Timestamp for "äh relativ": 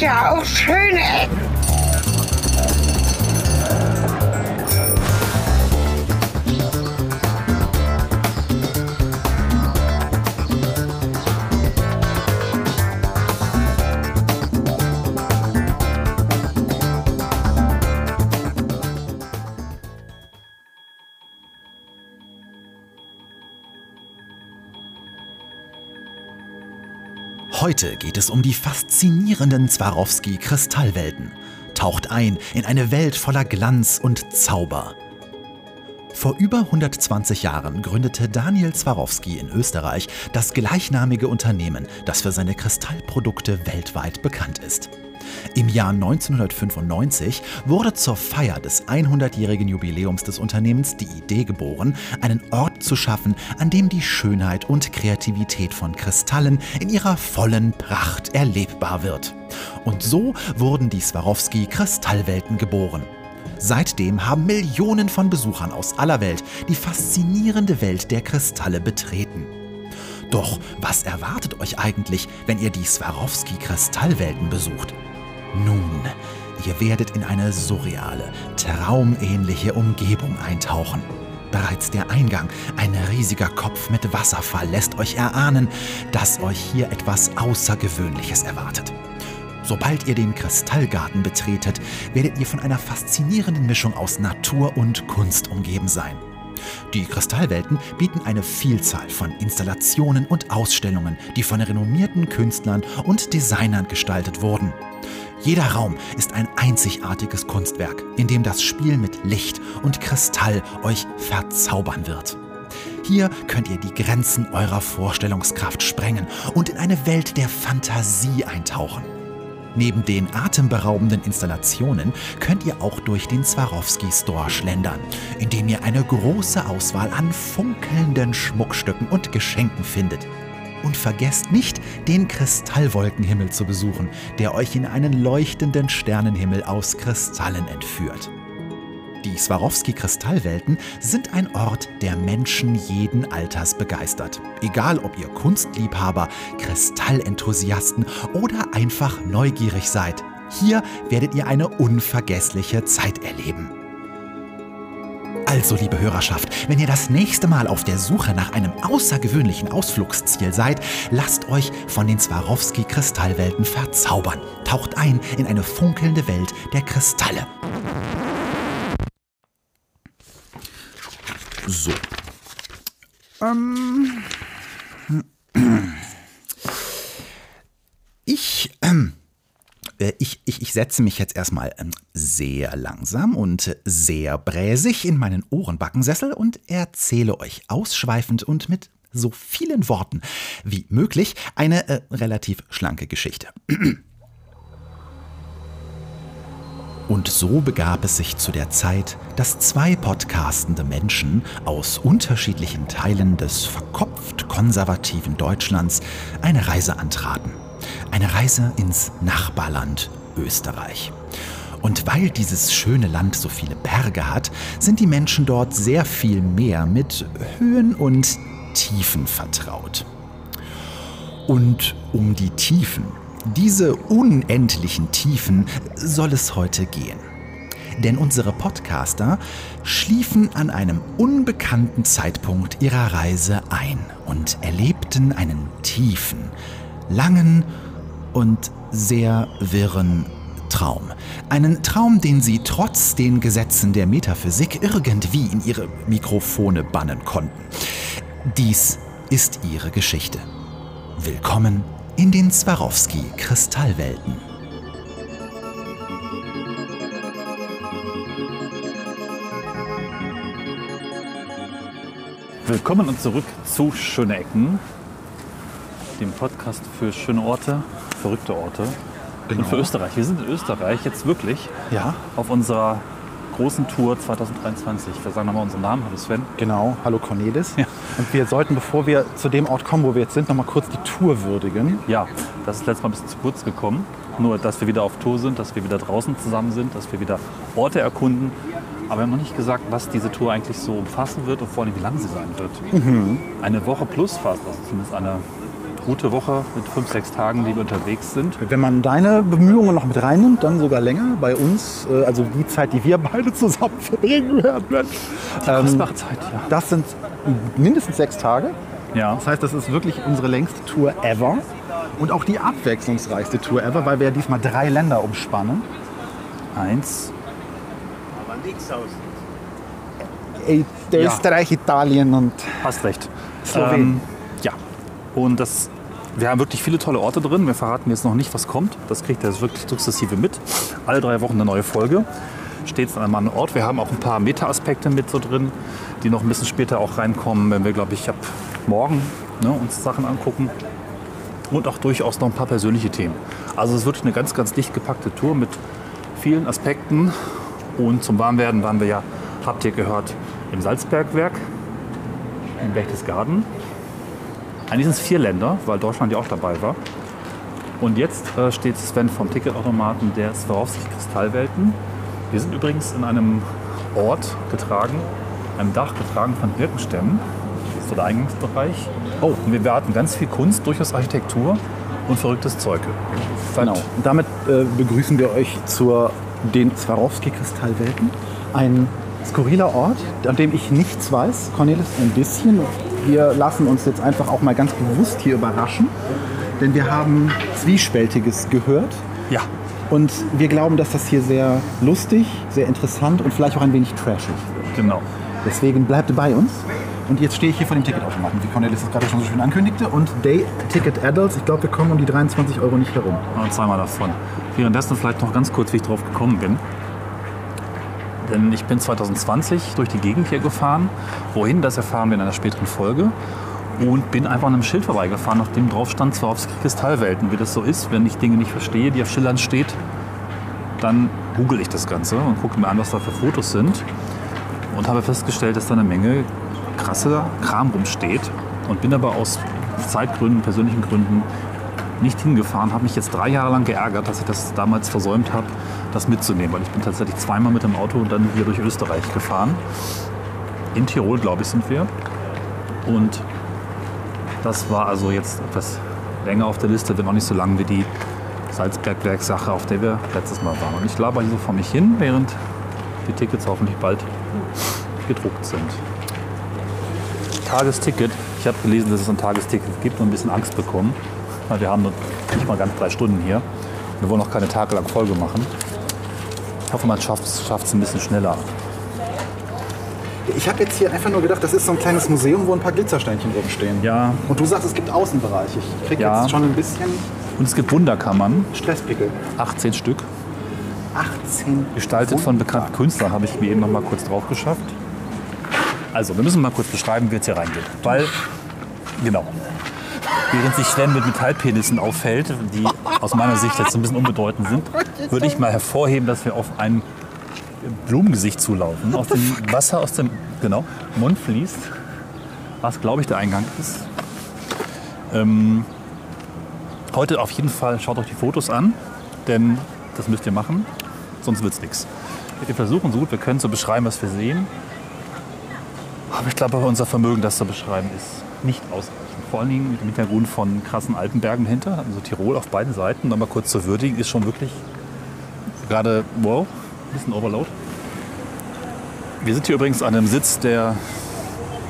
191.88-192.62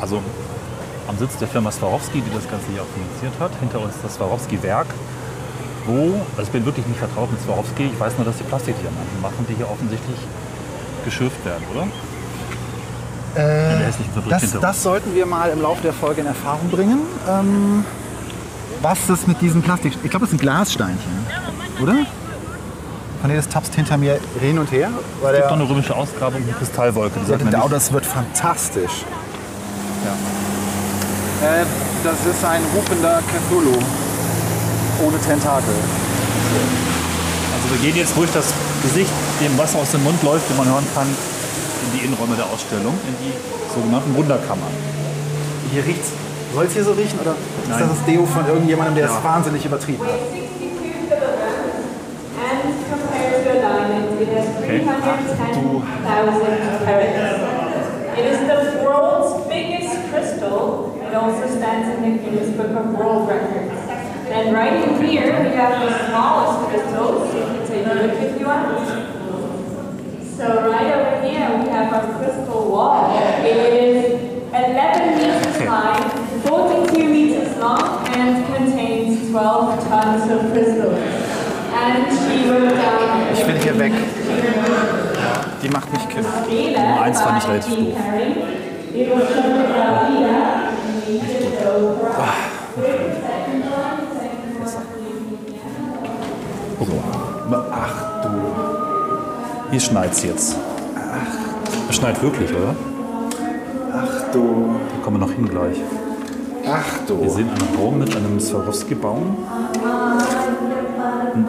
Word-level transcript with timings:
also 0.01 0.21
am 1.09 1.17
Sitz 1.17 1.39
der 1.39 1.49
Firma 1.49 1.71
Swarovski, 1.71 2.21
die 2.21 2.35
das 2.35 2.49
Ganze 2.51 2.67
hier 2.73 2.83
auch 2.83 2.93
finanziert 2.93 3.41
hat. 3.41 3.53
Hinter 3.61 3.81
uns 3.81 3.95
das 4.03 4.17
Swarovski-Werk, 4.17 4.89
wo, 5.87 6.21
also 6.37 6.43
ich 6.43 6.51
bin 6.51 6.67
wirklich 6.67 6.87
nicht 6.87 6.99
vertraut 6.99 7.31
mit 7.31 7.41
Swarovski, 7.41 7.85
ich 7.85 7.99
weiß 7.99 8.19
nur, 8.19 8.27
dass 8.27 8.37
die 8.37 8.45
Plastikdiamanten 8.45 9.23
machen, 9.23 9.47
die 9.49 9.55
hier 9.55 9.71
offensichtlich 9.71 10.19
geschürft 11.05 11.43
werden, 11.47 11.65
oder? 11.75 11.87
Fabrik 13.37 14.31
Das, 14.31 14.61
das 14.61 14.83
sollten 14.83 15.15
wir 15.15 15.27
mal 15.27 15.51
im 15.51 15.61
Laufe 15.61 15.83
der 15.83 15.93
Folge 15.93 16.23
in 16.23 16.27
Erfahrung 16.27 16.69
bringen. 16.71 17.01
Ähm, 17.29 17.85
was 18.83 18.99
das 19.07 19.27
mit 19.27 19.41
diesem 19.41 19.63
Plastik... 19.63 19.95
Ich 20.03 20.11
glaube, 20.11 20.25
das 20.25 20.31
sind 20.31 20.41
Glassteinchen, 20.41 21.27
oder? 21.81 21.95
Cornelis 23.21 23.49
tapst 23.49 23.75
hinter 23.75 23.97
mir 23.97 24.19
hin 24.41 24.59
und 24.59 24.71
her. 24.71 24.91
Weil 25.21 25.35
Es 25.35 25.41
gibt 25.41 25.51
noch 25.51 25.59
eine 25.59 25.69
römische 25.69 25.95
Ausgrabung, 25.95 26.43
eine 26.43 26.53
Kristallwolke. 26.53 27.19
Die 27.27 27.33
oh, 27.33 27.37
nicht- 27.37 27.73
das 27.73 27.93
wird 27.93 28.07
fantastisch. 28.07 29.05
Ja. 30.05 30.13
Äh, 31.49 31.65
das 32.05 32.15
ist 32.35 32.45
ein 32.45 32.61
rupender 32.75 33.21
Cthulhu. 33.23 33.77
Ohne 35.05 35.19
Tentakel. 35.19 35.75
Also 37.55 37.75
wir 37.75 37.79
gehen 37.81 37.97
jetzt 37.97 38.17
durch 38.17 38.31
das 38.33 38.53
Gesicht, 38.83 39.11
dem 39.41 39.59
Wasser 39.59 39.79
aus 39.79 39.91
dem 39.91 40.05
Mund 40.05 40.23
läuft, 40.23 40.49
wie 40.51 40.57
man 40.57 40.69
hören 40.69 40.87
kann, 40.95 41.07
die 41.97 42.05
Innenräume 42.05 42.37
der 42.37 42.45
Ausstellung, 42.47 42.93
in 43.09 43.15
die 43.25 43.33
sogenannten 43.73 44.15
Wunderkammern. 44.15 44.73
Hier 45.73 45.85
riecht's. 45.85 46.13
Soll 46.55 46.65
es 46.67 46.73
hier 46.73 46.85
so 46.85 46.93
riechen 46.93 47.19
oder 47.21 47.33
ist 47.33 47.69
Nein. 47.69 47.81
das 47.81 47.89
das 47.89 48.05
Deo 48.07 48.25
von 48.25 48.47
irgendjemandem, 48.47 48.95
der 48.97 49.05
es 49.07 49.13
Ja. 49.13 49.25
wahnsinnig 49.25 49.65
übertrieben 49.65 50.05
hat? 50.05 50.21
310,000 55.27 56.85
carats. 56.85 57.41
It 58.17 58.25
is 58.25 58.39
the 58.49 58.85
world's 58.85 59.47
biggest 59.49 59.93
crystal. 60.11 60.95
It 61.07 61.15
also 61.15 61.47
stands 61.49 61.89
in 61.97 62.03
the 62.03 62.19
Guinness 62.25 62.51
Book 62.57 62.73
of 62.77 62.87
World 62.99 63.29
Records. 63.29 63.73
And 64.33 64.55
right 64.55 64.73
in 64.73 65.07
here, 65.07 65.27
we 65.43 65.57
have 65.57 65.81
the 65.81 65.93
smallest 66.09 66.69
crystals. 66.69 67.35
You 67.35 67.41
can 67.43 67.67
take 67.67 67.87
a 67.87 67.95
look 67.95 68.13
if 68.21 68.41
you 68.41 68.47
want. 68.47 69.06
So 70.37 70.45
right 70.71 70.93
over 70.93 71.27
here, 71.27 71.49
we 71.63 71.71
have 71.71 71.91
our 71.95 72.19
crystal 72.19 72.71
wall. 72.71 73.17
It 73.43 73.57
is 73.73 74.21
11 74.53 75.17
meters 75.17 75.67
high, 75.67 76.11
42 76.45 77.09
meters 77.09 77.57
long, 77.57 78.07
and 78.09 78.45
contains 78.55 79.31
12 79.31 79.89
tons 79.89 80.31
of 80.31 80.53
crystals. 80.53 80.99
And 81.73 82.13
she 82.13 82.51
wrote 82.51 82.69
down 82.69 83.33
Ich 83.33 83.47
will 83.47 83.59
hier 83.63 83.79
weg. 83.79 83.93
Die 85.63 85.69
macht 85.71 85.91
mich 85.91 86.07
kipp. 86.11 86.27
Nummer 86.27 87.01
eins 87.01 87.21
fand 87.23 87.43
ich 87.43 87.49
relativ 87.49 87.75
doof. 87.75 87.97
It 88.93 89.11
Hier 99.71 99.81
schneit's 99.81 100.23
jetzt. 100.23 100.57
Es 101.89 101.97
schneit 101.97 102.23
wirklich, 102.23 102.51
oder? 102.51 102.75
Ach 103.93 104.33
du. 104.33 104.77
Da 104.91 105.05
kommen 105.05 105.21
wir 105.21 105.27
noch 105.27 105.33
hin 105.33 105.49
gleich. 105.49 105.81
Ach 106.69 107.09
Wir 107.09 107.17
du. 107.17 107.29
sehen 107.31 107.49
einen 107.49 107.79
Raum 107.79 107.99
mit 107.99 108.15
einem 108.17 108.41
Swarovski-Baum. 108.41 109.37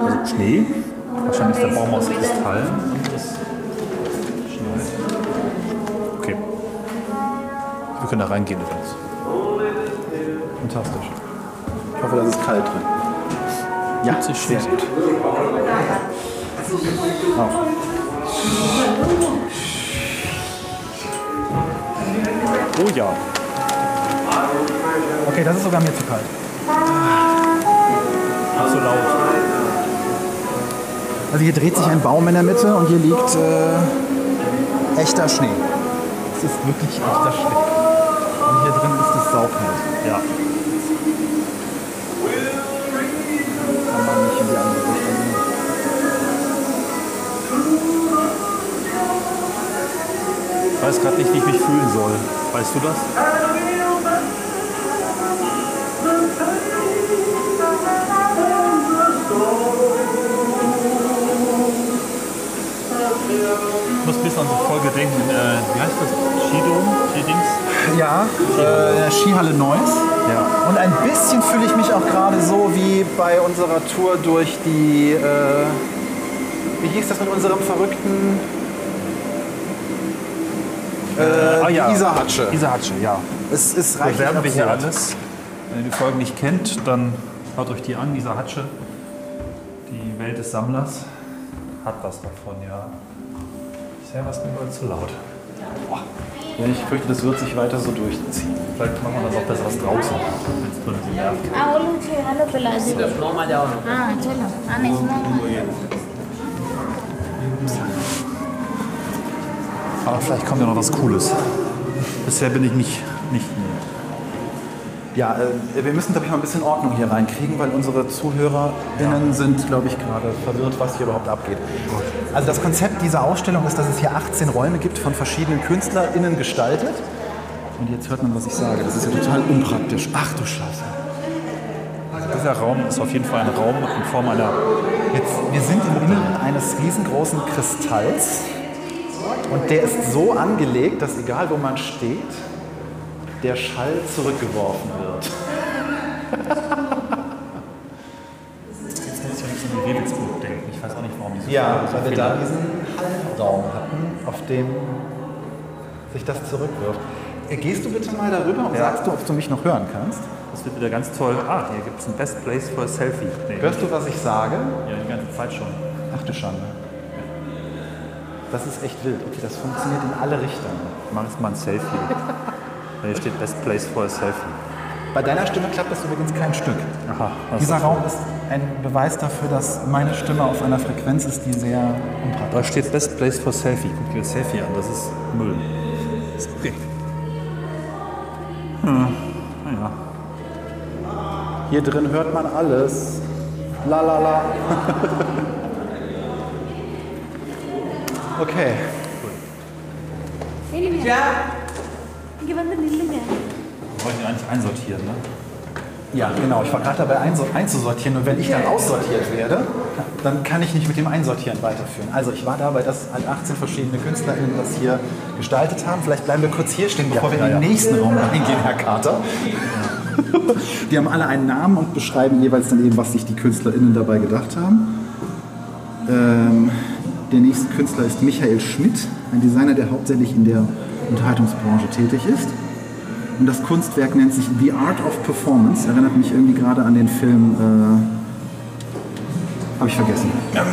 Also 0.06 0.36
Schnee. 0.36 0.66
Wahrscheinlich 1.26 1.58
ist 1.58 1.64
der 1.64 1.76
Baum 1.76 1.94
aus 1.94 2.10
Kristall. 2.10 2.64
Und 2.94 3.16
es 3.16 3.24
schneit. 4.54 4.88
Okay. 6.20 6.36
Wir 8.00 8.10
können 8.10 8.22
da 8.22 8.28
reingehen 8.28 8.60
übrigens. 8.60 8.96
Fantastisch. 10.60 11.10
Ich 11.96 12.04
hoffe, 12.04 12.16
das 12.18 12.28
ist 12.30 12.46
kalt 12.46 12.64
drin. 12.64 12.82
Ja, 14.04 14.22
sehr 14.22 14.60
gut. 14.60 14.84
Auf. 17.40 17.77
Oh 22.80 22.90
ja. 22.96 23.08
Okay, 25.28 25.44
das 25.44 25.58
ist 25.58 25.64
sogar 25.64 25.82
mir 25.82 25.96
zu 25.96 26.04
kalt. 26.06 26.22
Ach 28.60 28.68
so 28.70 28.78
laut. 28.78 28.98
Also 31.32 31.44
hier 31.44 31.54
dreht 31.54 31.76
sich 31.76 31.86
ein 31.88 32.02
Baum 32.02 32.28
in 32.28 32.36
der 32.36 32.44
Mitte 32.44 32.76
und 32.76 32.88
hier 32.88 33.00
liegt 33.00 33.36
äh, 33.36 35.02
echter 35.02 35.28
Schnee. 35.28 35.50
Es 36.38 36.44
ist 36.44 36.66
wirklich 36.66 36.90
echter 36.90 37.32
Schnee. 37.32 37.58
Und 38.48 38.62
hier 38.64 38.72
drin 38.72 38.92
ist 39.00 39.16
es 39.16 39.32
saukalt. 39.32 39.80
Ja. 40.08 40.20
Weiß 50.88 51.02
gerade 51.02 51.18
nicht, 51.18 51.34
wie 51.34 51.40
ich 51.40 51.46
mich 51.46 51.58
fühlen 51.58 51.90
soll. 51.94 52.12
Weißt 52.54 52.74
du 52.76 52.80
das? 52.80 52.96
Ich 64.00 64.06
muss 64.06 64.16
ein 64.16 64.24
bisschen 64.24 64.40
an 64.40 64.48
so 64.48 64.56
Folge 64.66 64.88
denken. 64.96 65.22
Äh, 65.30 65.76
wie 65.76 65.82
heißt 65.82 65.92
das? 66.00 66.10
Skidom? 66.48 66.96
Skidings? 67.12 68.00
Ja, 68.00 68.26
äh, 68.58 69.12
Skihalle 69.12 69.52
Neuss. 69.52 69.92
Ja. 70.30 70.70
Und 70.70 70.78
ein 70.78 70.94
bisschen 71.04 71.42
fühle 71.42 71.66
ich 71.66 71.76
mich 71.76 71.92
auch 71.94 72.06
gerade 72.06 72.42
so 72.42 72.72
wie 72.74 73.06
bei 73.18 73.42
unserer 73.42 73.82
Tour 73.94 74.16
durch 74.24 74.58
die, 74.64 75.12
äh, 75.12 75.66
wie 76.82 76.88
hieß 76.88 77.10
das 77.10 77.20
mit 77.20 77.30
unserem 77.30 77.60
verrückten 77.60 78.40
äh, 81.20 81.64
Ah 81.64 81.70
ja. 81.70 81.88
die 81.88 81.94
Isar-Hatsche. 81.96 82.48
Isar-Hatsche, 82.52 82.94
ja. 83.02 83.20
Es 83.52 83.74
ist 83.74 84.00
reichlich 84.00 84.18
Bewerben 84.18 84.44
wir 84.44 84.52
hier 84.52 84.70
alles. 84.70 85.16
Wenn 85.70 85.84
ihr 85.84 85.90
die 85.92 85.96
Folgen 85.96 86.18
nicht 86.18 86.38
kennt, 86.38 86.88
dann 86.88 87.14
hört 87.56 87.70
euch 87.70 87.82
die 87.82 87.96
an, 87.96 88.14
dieser 88.14 88.38
Hatsche. 88.38 88.64
Die 89.90 90.20
Welt 90.20 90.38
des 90.38 90.52
Sammlers 90.52 91.06
hat 91.86 91.96
was 92.02 92.22
davon, 92.22 92.56
ja. 92.68 92.88
Bisher 94.02 94.24
war 94.24 94.32
es 94.32 94.38
mir 94.38 94.52
wohl 94.60 94.70
zu 94.72 94.86
laut. 94.86 95.10
Ja, 96.58 96.66
ich 96.66 96.84
fürchte, 96.90 97.08
das 97.08 97.24
wird 97.24 97.38
sich 97.40 97.56
weiter 97.56 97.78
so 97.78 97.92
durchziehen. 97.92 98.56
Vielleicht 98.76 99.04
machen 99.04 99.16
wir 99.16 99.30
dann 99.30 99.34
noch 99.34 99.48
besser 99.48 99.66
was 99.66 99.78
draußen, 99.78 100.16
drinnen 100.86 101.00
so 101.06 101.14
nervt. 101.14 101.38
Ah, 101.54 101.78
Aber 110.08 110.22
vielleicht 110.22 110.46
kommt 110.46 110.62
ja 110.62 110.68
noch 110.68 110.76
was 110.76 110.92
Cooles. 110.92 111.32
Bisher 112.26 112.50
bin 112.50 112.64
ich 112.64 112.72
nicht, 112.72 113.02
nicht 113.32 113.46
Ja, 115.16 115.36
äh, 115.36 115.84
wir 115.84 115.92
müssen, 115.92 116.14
glaube 116.14 116.26
ich, 116.26 116.32
mal 116.32 116.38
ein 116.38 116.42
bisschen 116.42 116.64
Ordnung 116.64 116.96
hier 116.96 117.12
reinkriegen, 117.12 117.60
weil 117.60 117.72
unsere 117.72 118.08
ZuhörerInnen 118.08 119.34
sind, 119.34 119.68
glaube 119.68 119.88
ich, 119.88 119.98
gerade 119.98 120.32
verwirrt, 120.46 120.80
was 120.80 120.96
hier 120.96 121.08
überhaupt 121.08 121.28
abgeht. 121.28 121.58
Also 122.34 122.48
das 122.48 122.62
Konzept 122.62 123.02
dieser 123.02 123.24
Ausstellung 123.24 123.68
ist, 123.68 123.78
dass 123.78 123.90
es 123.90 123.98
hier 123.98 124.16
18 124.16 124.50
Räume 124.50 124.78
gibt, 124.78 124.98
von 124.98 125.14
verschiedenen 125.14 125.62
KünstlerInnen 125.62 126.38
gestaltet. 126.38 126.94
Und 127.80 127.90
jetzt 127.90 128.10
hört 128.10 128.24
man, 128.24 128.34
was 128.34 128.48
ich 128.48 128.54
sage. 128.54 128.84
Das 128.84 128.96
ist 128.96 129.06
ja 129.06 129.12
total 129.12 129.42
unpraktisch. 129.50 130.08
Ach 130.14 130.34
du 130.34 130.46
Scheiße. 130.46 130.84
Dieser 132.34 132.54
Raum 132.54 132.78
ist 132.88 133.00
auf 133.00 133.12
jeden 133.12 133.26
Fall 133.26 133.42
ein 133.42 133.50
Raum 133.50 133.76
in 133.76 134.04
Form 134.06 134.30
einer. 134.30 134.50
Jetzt, 135.14 135.34
wir 135.52 135.62
sind 135.62 135.82
im 135.84 136.06
Inneren 136.06 136.38
eines 136.38 136.76
riesengroßen 136.82 137.40
Kristalls. 137.54 138.42
Und 139.52 139.70
der 139.70 139.84
ist 139.84 140.12
so 140.12 140.34
angelegt, 140.34 141.02
dass 141.02 141.18
egal 141.18 141.50
wo 141.50 141.58
man 141.58 141.78
steht, 141.78 142.20
der 143.44 143.56
Schall 143.56 143.94
zurückgeworfen 144.16 144.90
wird. 145.00 145.30
Jetzt 148.82 149.24
muss 149.24 149.40
ich 149.40 149.46
ein 149.46 149.52
bisschen 149.52 149.72
an 149.78 149.84
Redelsburg 149.86 150.42
denken. 150.42 150.70
Ich 150.72 150.84
weiß 150.84 150.96
auch 150.96 151.02
nicht, 151.02 151.14
warum 151.20 151.34
die 151.36 151.42
so 151.42 151.52
Ja, 151.52 151.82
so 151.90 151.94
weil 151.98 152.10
wir 152.10 152.18
da 152.18 152.36
diesen 152.36 152.58
Hallraum 153.38 153.64
hatten, 153.74 154.28
auf 154.28 154.46
dem 154.48 154.68
sich 156.14 156.26
das 156.26 156.38
zurückwirft. 156.50 157.00
Äh, 157.50 157.58
Gehst 157.58 157.86
du 157.86 157.90
bitte 157.92 158.12
mal 158.16 158.32
darüber 158.32 158.68
und 158.68 158.74
Ja. 158.76 158.80
sagst 158.92 159.08
du, 159.08 159.12
ob 159.12 159.26
du 159.26 159.34
mich 159.34 159.50
noch 159.50 159.64
hören 159.64 159.86
kannst? 159.94 160.20
Das 160.52 160.66
wird 160.66 160.76
wieder 160.76 160.90
ganz 160.90 161.12
toll. 161.18 161.36
Ah, 161.48 161.66
hier 161.72 161.84
gibt 161.84 162.00
es 162.00 162.08
ein 162.08 162.14
Best 162.14 162.44
Place 162.44 162.70
for 162.70 162.84
a 162.86 162.88
Selfie. 162.88 163.28
Nee, 163.48 163.58
Hörst 163.62 163.82
du, 163.82 163.90
was 163.92 164.08
ich 164.08 164.18
sage? 164.18 164.56
Ja, 164.90 164.96
die 165.04 165.08
ganze 165.10 165.32
Zeit 165.36 165.54
schon. 165.54 165.68
Ach 166.18 166.24
du 166.24 166.34
Schande. 166.34 166.62
Das 168.52 168.66
ist 168.66 168.82
echt 168.84 169.04
wild. 169.04 169.20
Okay, 169.28 169.40
das 169.42 169.58
funktioniert 169.58 170.02
in 170.04 170.22
alle 170.22 170.42
Richtungen. 170.42 170.80
Mach 171.14 171.24
jetzt 171.24 171.40
mal 171.42 171.50
ein 171.50 171.56
Selfie. 171.56 171.86
Hier 173.04 173.16
steht 173.16 173.38
Best 173.40 173.62
Place 173.64 173.86
for 173.86 174.04
a 174.04 174.10
Selfie. 174.10 174.54
Bei 175.14 175.22
deiner 175.22 175.46
Stimme 175.48 175.68
klappt 175.70 175.92
das 175.92 176.04
übrigens 176.06 176.34
kein 176.34 176.54
Stück. 176.54 176.76
Aha. 177.10 177.32
Dieser 177.60 177.78
ist 177.78 177.84
Raum 177.84 177.98
ist 178.06 178.18
ein 178.50 178.62
Beweis 178.84 179.18
dafür, 179.18 179.50
dass 179.50 179.86
meine 179.88 180.14
Stimme 180.14 180.44
auf 180.44 180.62
einer 180.62 180.80
Frequenz 180.80 181.26
ist, 181.26 181.46
die 181.46 181.54
sehr 181.54 181.96
unpraktisch 182.24 182.54
Da 182.54 182.64
steht 182.64 182.92
Best 182.92 183.18
Place 183.18 183.40
for 183.40 183.52
Selfie. 183.52 183.90
Guck 183.98 184.14
dir 184.14 184.20
das 184.20 184.32
Selfie 184.32 184.62
an, 184.62 184.68
das 184.76 184.88
ist 184.88 185.12
Müll. 185.38 185.56
Ist 186.38 186.50
okay. 186.58 186.74
Hm. 188.84 189.08
Naja. 189.66 189.92
Hier 191.70 191.82
drin 191.82 192.10
hört 192.12 192.34
man 192.34 192.46
alles. 192.46 193.22
La 193.90 194.02
la 194.02 194.20
la. 194.20 194.42
Okay. 198.40 198.74
Cool. 200.72 201.06
Ja? 201.06 201.18
Hier 202.46 202.56
waren 202.56 202.70
wir 202.70 202.78
wollten 204.08 204.26
eigentlich 204.26 204.50
einsortieren, 204.50 205.06
ne? 205.06 205.12
Ja, 206.14 206.32
genau. 206.42 206.64
Ich 206.64 206.72
war 206.72 206.80
gerade 206.80 206.98
dabei 207.00 207.20
einzusortieren 207.54 208.18
und 208.18 208.26
wenn 208.26 208.40
ich 208.40 208.50
dann 208.50 208.66
aussortiert 208.66 209.36
werde, 209.36 209.68
dann 210.24 210.42
kann 210.44 210.62
ich 210.62 210.74
nicht 210.74 210.88
mit 210.88 210.96
dem 210.96 211.08
Einsortieren 211.08 211.62
weiterführen. 211.62 212.10
Also 212.14 212.32
ich 212.32 212.46
war 212.46 212.58
dabei, 212.58 212.82
dass 212.82 213.08
halt 213.14 213.28
18 213.28 213.58
verschiedene 213.58 213.98
KünstlerInnen 213.98 214.52
das 214.58 214.78
hier 214.80 215.00
gestaltet 215.38 215.86
haben. 215.86 216.02
Vielleicht 216.04 216.24
bleiben 216.24 216.42
wir 216.44 216.50
kurz 216.50 216.72
hier 216.72 216.88
stehen, 216.88 217.10
bevor 217.10 217.32
ja, 217.34 217.38
wir 217.38 217.46
in 217.46 217.54
den 217.54 217.62
ja. 217.62 217.68
nächsten 217.68 218.00
Raum 218.00 218.18
reingehen, 218.18 218.60
Herr 218.64 218.76
Carter. 218.76 219.20
Die 220.92 220.98
haben 220.98 221.10
alle 221.10 221.28
einen 221.28 221.46
Namen 221.46 221.78
und 221.78 221.94
beschreiben 221.94 222.42
jeweils 222.42 222.70
dann 222.70 222.86
eben, 222.86 222.96
was 222.96 223.12
sich 223.12 223.26
die 223.26 223.36
KünstlerInnen 223.36 223.94
dabei 223.94 224.18
gedacht 224.20 224.56
haben. 224.56 225.10
Ähm, 226.10 226.67
der 227.32 227.40
nächste 227.40 227.68
Künstler 227.76 228.06
ist 228.06 228.22
Michael 228.24 228.60
Schmidt, 228.60 229.08
ein 229.34 229.42
Designer, 229.42 229.74
der 229.74 229.90
hauptsächlich 229.92 230.34
in 230.36 230.46
der 230.46 230.64
Unterhaltungsbranche 231.10 231.88
tätig 231.90 232.22
ist. 232.26 232.48
Und 233.40 233.46
das 233.46 233.62
Kunstwerk 233.64 234.16
nennt 234.16 234.34
sich 234.34 234.46
The 234.60 234.72
Art 234.72 235.00
of 235.06 235.22
Performance. 235.24 235.88
Erinnert 235.88 236.16
mich 236.18 236.32
irgendwie 236.32 236.54
gerade 236.54 236.82
an 236.84 236.96
den 236.96 237.08
Film. 237.08 237.56
Äh, 237.56 237.60
Habe 239.80 239.90
ich 239.90 239.96
vergessen. 239.96 240.32
Ja. 240.54 240.64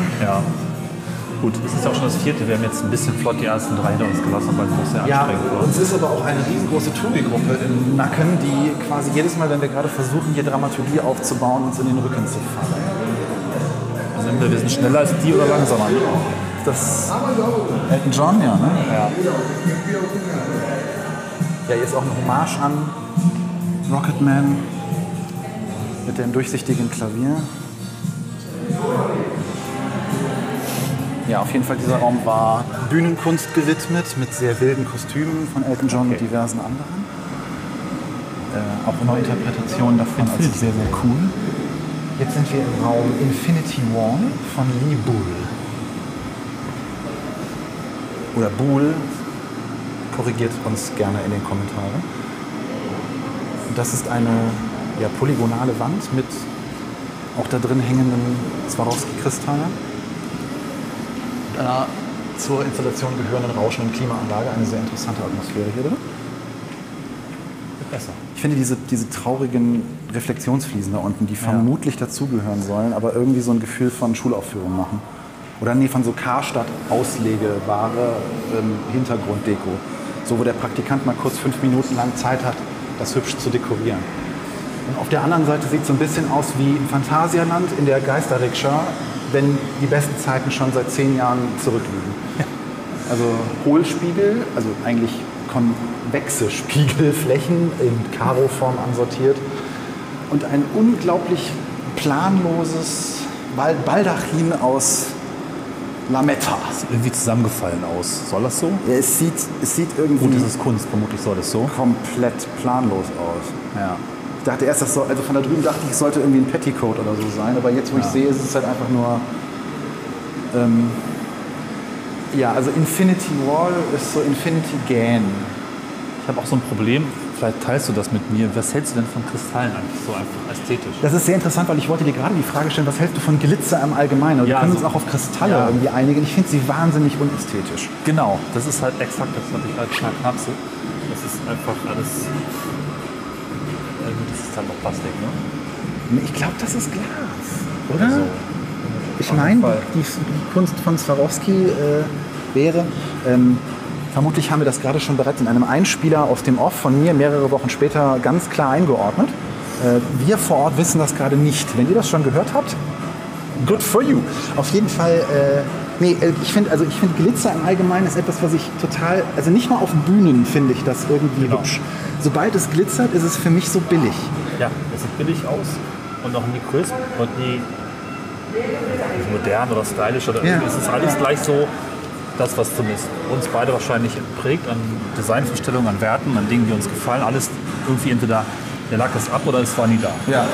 Gut, 1.42 1.52
es 1.66 1.74
ist 1.74 1.86
auch 1.86 1.92
schon 1.94 2.04
das 2.04 2.16
vierte. 2.16 2.48
Wir 2.48 2.54
haben 2.56 2.62
jetzt 2.64 2.82
ein 2.82 2.90
bisschen 2.90 3.12
flott 3.14 3.36
die 3.38 3.44
ersten 3.44 3.76
drei 3.76 3.90
hinter 3.90 4.06
uns 4.06 4.22
gelassen, 4.22 4.48
weil 4.56 4.64
es 4.64 4.72
auch 4.72 4.90
sehr 4.90 5.06
Ja, 5.06 5.20
anstrengend 5.28 5.52
war. 5.52 5.64
uns 5.64 5.76
ist 5.76 5.92
aber 5.92 6.08
auch 6.08 6.24
eine 6.24 6.40
riesengroße 6.40 6.94
Touri-Gruppe 6.94 7.58
im 7.68 7.96
Nacken, 7.96 8.38
die 8.40 8.72
quasi 8.88 9.10
jedes 9.14 9.36
Mal, 9.36 9.50
wenn 9.50 9.60
wir 9.60 9.68
gerade 9.68 9.88
versuchen, 9.88 10.32
hier 10.32 10.42
Dramaturgie 10.44 11.00
aufzubauen, 11.00 11.64
uns 11.64 11.78
in 11.78 11.84
den 11.86 11.98
Rücken 11.98 12.24
zu 12.26 12.38
fallen. 12.56 12.80
Entweder 14.34 14.50
wir 14.50 14.58
sind 14.58 14.72
schneller 14.72 14.98
als 14.98 15.10
die 15.24 15.32
oder 15.32 15.46
langsamer. 15.46 15.86
Das 16.64 17.12
Elton 17.90 18.10
John, 18.10 18.40
ja, 18.42 18.56
ne? 18.56 18.70
Ja. 18.88 19.10
Ja, 21.68 21.74
hier 21.74 21.84
ist 21.84 21.94
auch 21.94 22.02
eine 22.02 22.10
Hommage 22.10 22.58
an 22.60 22.90
Rocketman 23.92 24.56
mit 26.06 26.18
dem 26.18 26.32
durchsichtigen 26.32 26.90
Klavier. 26.90 27.36
Ja, 31.28 31.40
auf 31.40 31.52
jeden 31.52 31.64
Fall, 31.64 31.76
dieser 31.76 31.98
Raum 31.98 32.18
war 32.24 32.64
Bühnenkunst 32.90 33.54
gewidmet 33.54 34.04
mit 34.18 34.34
sehr 34.34 34.60
wilden 34.60 34.84
Kostümen 34.84 35.46
von 35.52 35.62
Elton 35.62 35.88
John 35.88 36.08
und 36.10 36.20
diversen 36.20 36.58
anderen. 36.58 37.04
Äh, 38.54 38.88
auch 38.88 39.04
Neuinterpretationen 39.04 39.98
davon. 39.98 40.28
Also 40.28 40.50
sehr, 40.50 40.72
sehr 40.72 40.88
cool. 41.04 41.30
Jetzt 42.16 42.34
sind 42.34 42.52
wir 42.52 42.60
im 42.60 42.84
Raum 42.84 43.12
Infinity 43.20 43.82
Wall 43.92 44.20
von 44.54 44.66
Lee 44.88 44.94
Bull. 45.04 45.34
Oder 48.36 48.50
Bull, 48.50 48.94
korrigiert 50.16 50.52
uns 50.64 50.92
gerne 50.96 51.18
in 51.24 51.32
den 51.32 51.42
Kommentaren. 51.42 52.02
Das 53.74 53.92
ist 53.92 54.06
eine 54.08 54.30
ja, 55.00 55.08
polygonale 55.18 55.76
Wand 55.80 56.14
mit 56.14 56.26
auch 57.36 57.48
da 57.48 57.58
drin 57.58 57.80
hängenden 57.80 58.36
Swarovski-Kristallen. 58.68 59.72
Einer 61.58 61.86
zur 62.38 62.64
Installation 62.64 63.10
gehörenden 63.16 63.58
rauschenden 63.58 63.92
Klimaanlage. 63.92 64.50
Eine 64.54 64.64
sehr 64.64 64.78
interessante 64.78 65.20
Atmosphäre 65.20 65.66
hier 65.74 65.82
drin. 65.82 65.96
Besser. 67.94 68.12
Ich 68.34 68.40
finde 68.40 68.56
diese, 68.56 68.76
diese 68.90 69.08
traurigen 69.08 69.82
Reflexionsfliesen 70.12 70.92
da 70.92 70.98
unten, 70.98 71.26
die 71.28 71.36
vermutlich 71.36 71.96
dazugehören 71.96 72.60
sollen, 72.60 72.92
aber 72.92 73.14
irgendwie 73.14 73.40
so 73.40 73.52
ein 73.52 73.60
Gefühl 73.60 73.90
von 73.90 74.16
Schulaufführung 74.16 74.76
machen. 74.76 75.00
Oder 75.60 75.76
nee, 75.76 75.86
von 75.86 76.02
so 76.02 76.10
Karstadt 76.10 76.66
auslegebare 76.90 78.16
ähm, 78.58 78.72
Hintergrunddeko. 78.92 79.70
So, 80.24 80.38
wo 80.38 80.44
der 80.44 80.54
Praktikant 80.54 81.06
mal 81.06 81.14
kurz 81.14 81.38
fünf 81.38 81.62
Minuten 81.62 81.94
lang 81.94 82.14
Zeit 82.16 82.44
hat, 82.44 82.56
das 82.98 83.14
hübsch 83.14 83.36
zu 83.36 83.48
dekorieren. 83.50 84.00
Und 84.88 84.98
auf 84.98 85.08
der 85.08 85.22
anderen 85.22 85.46
Seite 85.46 85.68
sieht 85.68 85.82
es 85.82 85.86
so 85.86 85.92
ein 85.92 85.98
bisschen 85.98 86.28
aus 86.30 86.46
wie 86.58 86.70
im 86.70 86.88
Phantasialand 86.88 87.68
in 87.78 87.86
der 87.86 88.00
Geisterrikscha, 88.00 88.84
wenn 89.30 89.56
die 89.80 89.86
besten 89.86 90.18
Zeiten 90.18 90.50
schon 90.50 90.72
seit 90.72 90.90
zehn 90.90 91.16
Jahren 91.16 91.38
zurückliegen. 91.62 92.12
Also 93.10 93.24
Hohlspiegel, 93.66 94.46
also 94.56 94.68
eigentlich 94.84 95.12
konvexe 95.52 95.93
Spiegelflächen 96.50 97.72
in 97.80 98.18
Karo-Form 98.18 98.74
ansortiert 98.88 99.36
und 100.30 100.44
ein 100.44 100.62
unglaublich 100.74 101.50
planloses 101.96 103.16
Bal- 103.56 103.74
Baldachin 103.84 104.52
aus 104.60 105.06
Lametta. 106.10 106.56
Sieht 106.72 106.90
irgendwie 106.90 107.12
zusammengefallen 107.12 107.82
aus. 107.98 108.30
Soll 108.30 108.42
das 108.42 108.60
so? 108.60 108.70
Ja, 108.86 108.94
es, 108.94 109.18
sieht, 109.18 109.32
es 109.62 109.74
sieht 109.76 109.88
irgendwie 109.96 110.26
Gut, 110.26 110.36
das 110.36 110.42
ist 110.50 110.60
Kunst, 110.60 110.86
vermutlich 110.88 111.20
soll 111.20 111.36
das 111.36 111.50
so. 111.50 111.68
komplett 111.76 112.34
planlos 112.60 113.06
aus. 113.18 113.50
Ja. 113.80 113.96
Ich 114.38 114.44
dachte 114.44 114.66
erst, 114.66 114.82
das 114.82 114.92
soll, 114.94 115.06
also 115.08 115.22
von 115.22 115.34
da 115.34 115.40
drüben 115.40 115.62
dachte 115.62 115.78
ich, 115.86 115.92
es 115.92 115.98
sollte 115.98 116.20
irgendwie 116.20 116.40
ein 116.40 116.46
Petticoat 116.46 116.98
oder 116.98 117.14
so 117.14 117.26
sein, 117.34 117.56
aber 117.56 117.70
jetzt, 117.70 117.92
wo 117.94 117.98
ich 117.98 118.04
sehe, 118.04 118.26
ist 118.26 118.44
es 118.44 118.54
halt 118.54 118.66
einfach 118.66 118.88
nur. 118.90 119.18
Ähm, 120.54 120.90
ja, 122.36 122.52
also 122.52 122.70
Infinity 122.76 123.30
Wall 123.46 123.72
ist 123.96 124.12
so 124.12 124.20
Infinity 124.20 124.76
Gan. 124.88 125.22
Ich 126.24 126.28
habe 126.28 126.40
auch 126.40 126.46
so 126.46 126.56
ein 126.56 126.62
Problem, 126.62 127.04
vielleicht 127.38 127.62
teilst 127.62 127.86
du 127.90 127.92
das 127.92 128.10
mit 128.10 128.32
mir. 128.32 128.48
Was 128.54 128.72
hältst 128.72 128.92
du 128.96 129.00
denn 129.00 129.06
von 129.12 129.22
Kristallen 129.26 129.72
eigentlich 129.76 130.00
so 130.06 130.12
einfach 130.14 130.40
ästhetisch? 130.50 130.96
Das 131.02 131.12
ist 131.12 131.26
sehr 131.26 131.34
interessant, 131.34 131.68
weil 131.68 131.76
ich 131.76 131.86
wollte 131.86 132.02
dir 132.04 132.14
gerade 132.14 132.34
die 132.34 132.42
Frage 132.42 132.70
stellen, 132.70 132.86
was 132.86 132.98
hältst 132.98 133.14
du 133.18 133.20
von 133.20 133.38
Glitzer 133.38 133.82
im 133.84 133.92
Allgemeinen? 133.92 134.40
Und 134.40 134.46
Ja, 134.46 134.56
wir 134.56 134.60
können 134.60 134.72
also- 134.72 134.86
uns 134.86 134.94
auch 134.94 134.96
auf 134.96 135.06
Kristalle 135.06 135.52
ja. 135.52 135.66
irgendwie 135.66 135.90
einigen. 135.90 136.22
Ich 136.22 136.32
finde 136.32 136.48
sie 136.48 136.66
wahnsinnig 136.66 137.12
unästhetisch. 137.20 137.90
Genau, 138.06 138.38
das 138.54 138.66
ist 138.66 138.80
halt 138.80 138.94
exakt 139.00 139.28
das, 139.36 139.44
was 139.52 139.60
ich 139.70 139.78
als 139.78 139.94
Schnarknapse. 139.94 140.48
Das 141.12 141.20
ist 141.30 141.40
einfach 141.46 141.76
alles. 141.90 142.08
Gut, 144.00 144.28
das 144.32 144.48
ist 144.48 144.56
halt 144.56 144.68
noch 144.68 144.80
Plastik, 144.80 145.12
ne? 145.20 146.20
Ich 146.24 146.32
glaube, 146.32 146.54
das 146.58 146.74
ist 146.74 146.90
Glas, 146.90 147.04
oder? 147.94 148.04
Also, 148.06 148.20
Ich 149.18 149.32
meine, 149.32 149.60
die, 149.94 150.00
die 150.00 150.52
Kunst 150.54 150.74
von 150.82 150.96
Swarovski 150.96 151.52
äh, 151.66 152.02
wäre, 152.54 152.84
ähm, 153.26 153.58
vermutlich 154.14 154.50
haben 154.50 154.60
wir 154.60 154.64
das 154.64 154.80
gerade 154.80 155.00
schon 155.00 155.16
bereits 155.18 155.40
in 155.42 155.48
einem 155.48 155.64
Einspieler 155.64 156.24
aus 156.24 156.42
dem 156.42 156.58
Off 156.58 156.72
von 156.72 157.02
mir 157.02 157.12
mehrere 157.12 157.50
Wochen 157.50 157.68
später 157.68 158.18
ganz 158.22 158.48
klar 158.48 158.70
eingeordnet. 158.70 159.28
Äh, 159.28 160.00
wir 160.26 160.38
vor 160.38 160.56
Ort 160.58 160.78
wissen 160.78 160.98
das 160.98 161.14
gerade 161.14 161.36
nicht. 161.36 161.76
Wenn 161.76 161.88
ihr 161.88 161.94
das 161.94 162.08
schon 162.08 162.22
gehört 162.24 162.54
habt, 162.54 162.74
good 163.66 163.82
for 163.82 164.02
you. 164.02 164.20
Auf 164.56 164.70
jeden 164.70 164.88
Fall, 164.88 165.12
äh, 165.12 165.62
nee, 166.00 166.16
äh, 166.20 166.32
ich 166.42 166.52
finde 166.52 166.70
also 166.70 166.84
ich 166.84 166.94
finde 166.94 167.20
Glitzer 167.22 167.52
im 167.52 167.64
Allgemeinen 167.66 168.06
ist 168.06 168.16
etwas, 168.16 168.36
was 168.42 168.54
ich 168.54 168.62
total, 168.80 169.22
also 169.36 169.50
nicht 169.50 169.68
mal 169.68 169.76
auf 169.78 169.90
Bühnen 170.06 170.46
finde 170.46 170.72
ich 170.72 170.82
das 170.84 171.04
irgendwie 171.10 171.44
Genau. 171.46 171.58
hübsch. 171.58 171.80
Sobald 172.22 172.54
es 172.54 172.70
glitzert, 172.70 173.12
ist 173.14 173.22
es 173.24 173.36
für 173.36 173.50
mich 173.50 173.68
so 173.68 173.80
billig. 173.80 174.14
ja, 174.58 174.70
es 174.94 175.02
sieht 175.02 175.18
billig 175.18 175.38
aus 175.46 175.66
und 176.24 176.34
auch 176.36 176.46
nie 176.46 176.60
crisp 176.70 176.94
und 177.18 177.38
nie 177.38 177.60
modern 179.32 179.70
oder 179.72 179.84
stylisch 179.84 180.28
oder 180.28 180.38
Ja. 180.44 180.52
irgendwie. 180.54 180.68
Es 180.68 180.76
ist 180.76 180.88
alles 180.88 181.16
gleich 181.18 181.38
so 181.40 181.66
das, 182.38 182.56
was 182.58 182.74
zumindest 182.74 183.06
uns 183.32 183.46
beide 183.48 183.72
wahrscheinlich 183.72 184.12
prägt 184.40 184.68
an 184.68 184.76
Designvorstellungen, 185.16 185.88
an 185.88 186.00
Werten, 186.00 186.36
an 186.36 186.48
Dingen, 186.48 186.66
die 186.66 186.72
uns 186.72 186.84
gefallen. 186.88 187.22
Alles 187.22 187.48
irgendwie 187.86 188.10
entweder 188.10 188.44
der 188.90 188.98
lag 188.98 189.10
es 189.16 189.30
ab 189.32 189.42
oder 189.46 189.60
es 189.60 189.76
war 189.78 189.86
nie 189.86 189.98
da. 190.00 190.10
Ja. 190.30 190.44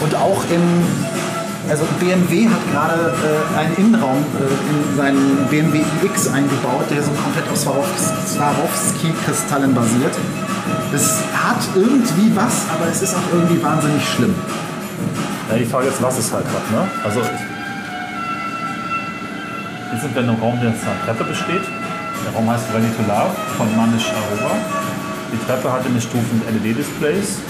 Und 0.00 0.14
auch 0.14 0.42
im, 0.50 0.62
also 1.70 1.84
BMW 1.98 2.48
hat 2.48 2.60
gerade 2.72 3.14
äh, 3.14 3.58
einen 3.58 3.76
Innenraum 3.76 4.18
äh, 4.38 4.90
in 4.90 4.96
seinen 4.96 5.46
BMW 5.50 5.82
iX 6.04 6.28
eingebaut, 6.28 6.84
der 6.90 7.02
so 7.02 7.10
komplett 7.12 7.48
auf 7.50 7.58
Swarovski- 7.58 8.36
Swarovski-Kristallen 8.36 9.74
basiert. 9.74 10.14
Es 10.94 11.18
hat 11.34 11.58
irgendwie 11.74 12.30
was, 12.34 12.62
aber 12.74 12.90
es 12.90 13.02
ist 13.02 13.14
auch 13.14 13.32
irgendwie 13.32 13.62
wahnsinnig 13.62 14.06
schlimm. 14.06 14.34
Ja, 15.50 15.56
die 15.56 15.64
Frage 15.64 15.88
ist, 15.88 16.02
was 16.02 16.18
es 16.18 16.32
halt 16.32 16.44
hat. 16.46 16.70
Ne? 16.70 16.88
Also 17.04 17.20
hier 19.96 20.02
sind 20.02 20.14
wir 20.14 20.22
in 20.24 20.28
einem 20.28 20.40
Raum, 20.40 20.60
der 20.60 20.68
aus 20.68 20.84
einer 20.84 21.00
Treppe 21.06 21.24
besteht. 21.24 21.64
Der 21.64 22.32
Raum 22.34 22.50
heißt 22.50 22.68
Ready 22.74 22.92
to 23.00 23.02
Love 23.08 23.32
von 23.56 23.64
Manish 23.76 24.12
Arora. 24.12 24.52
Die 25.32 25.40
Treppe 25.46 25.72
hat 25.72 25.86
in 25.86 25.92
den 25.92 26.02
Stufen 26.02 26.42
LED-Displays, 26.52 27.40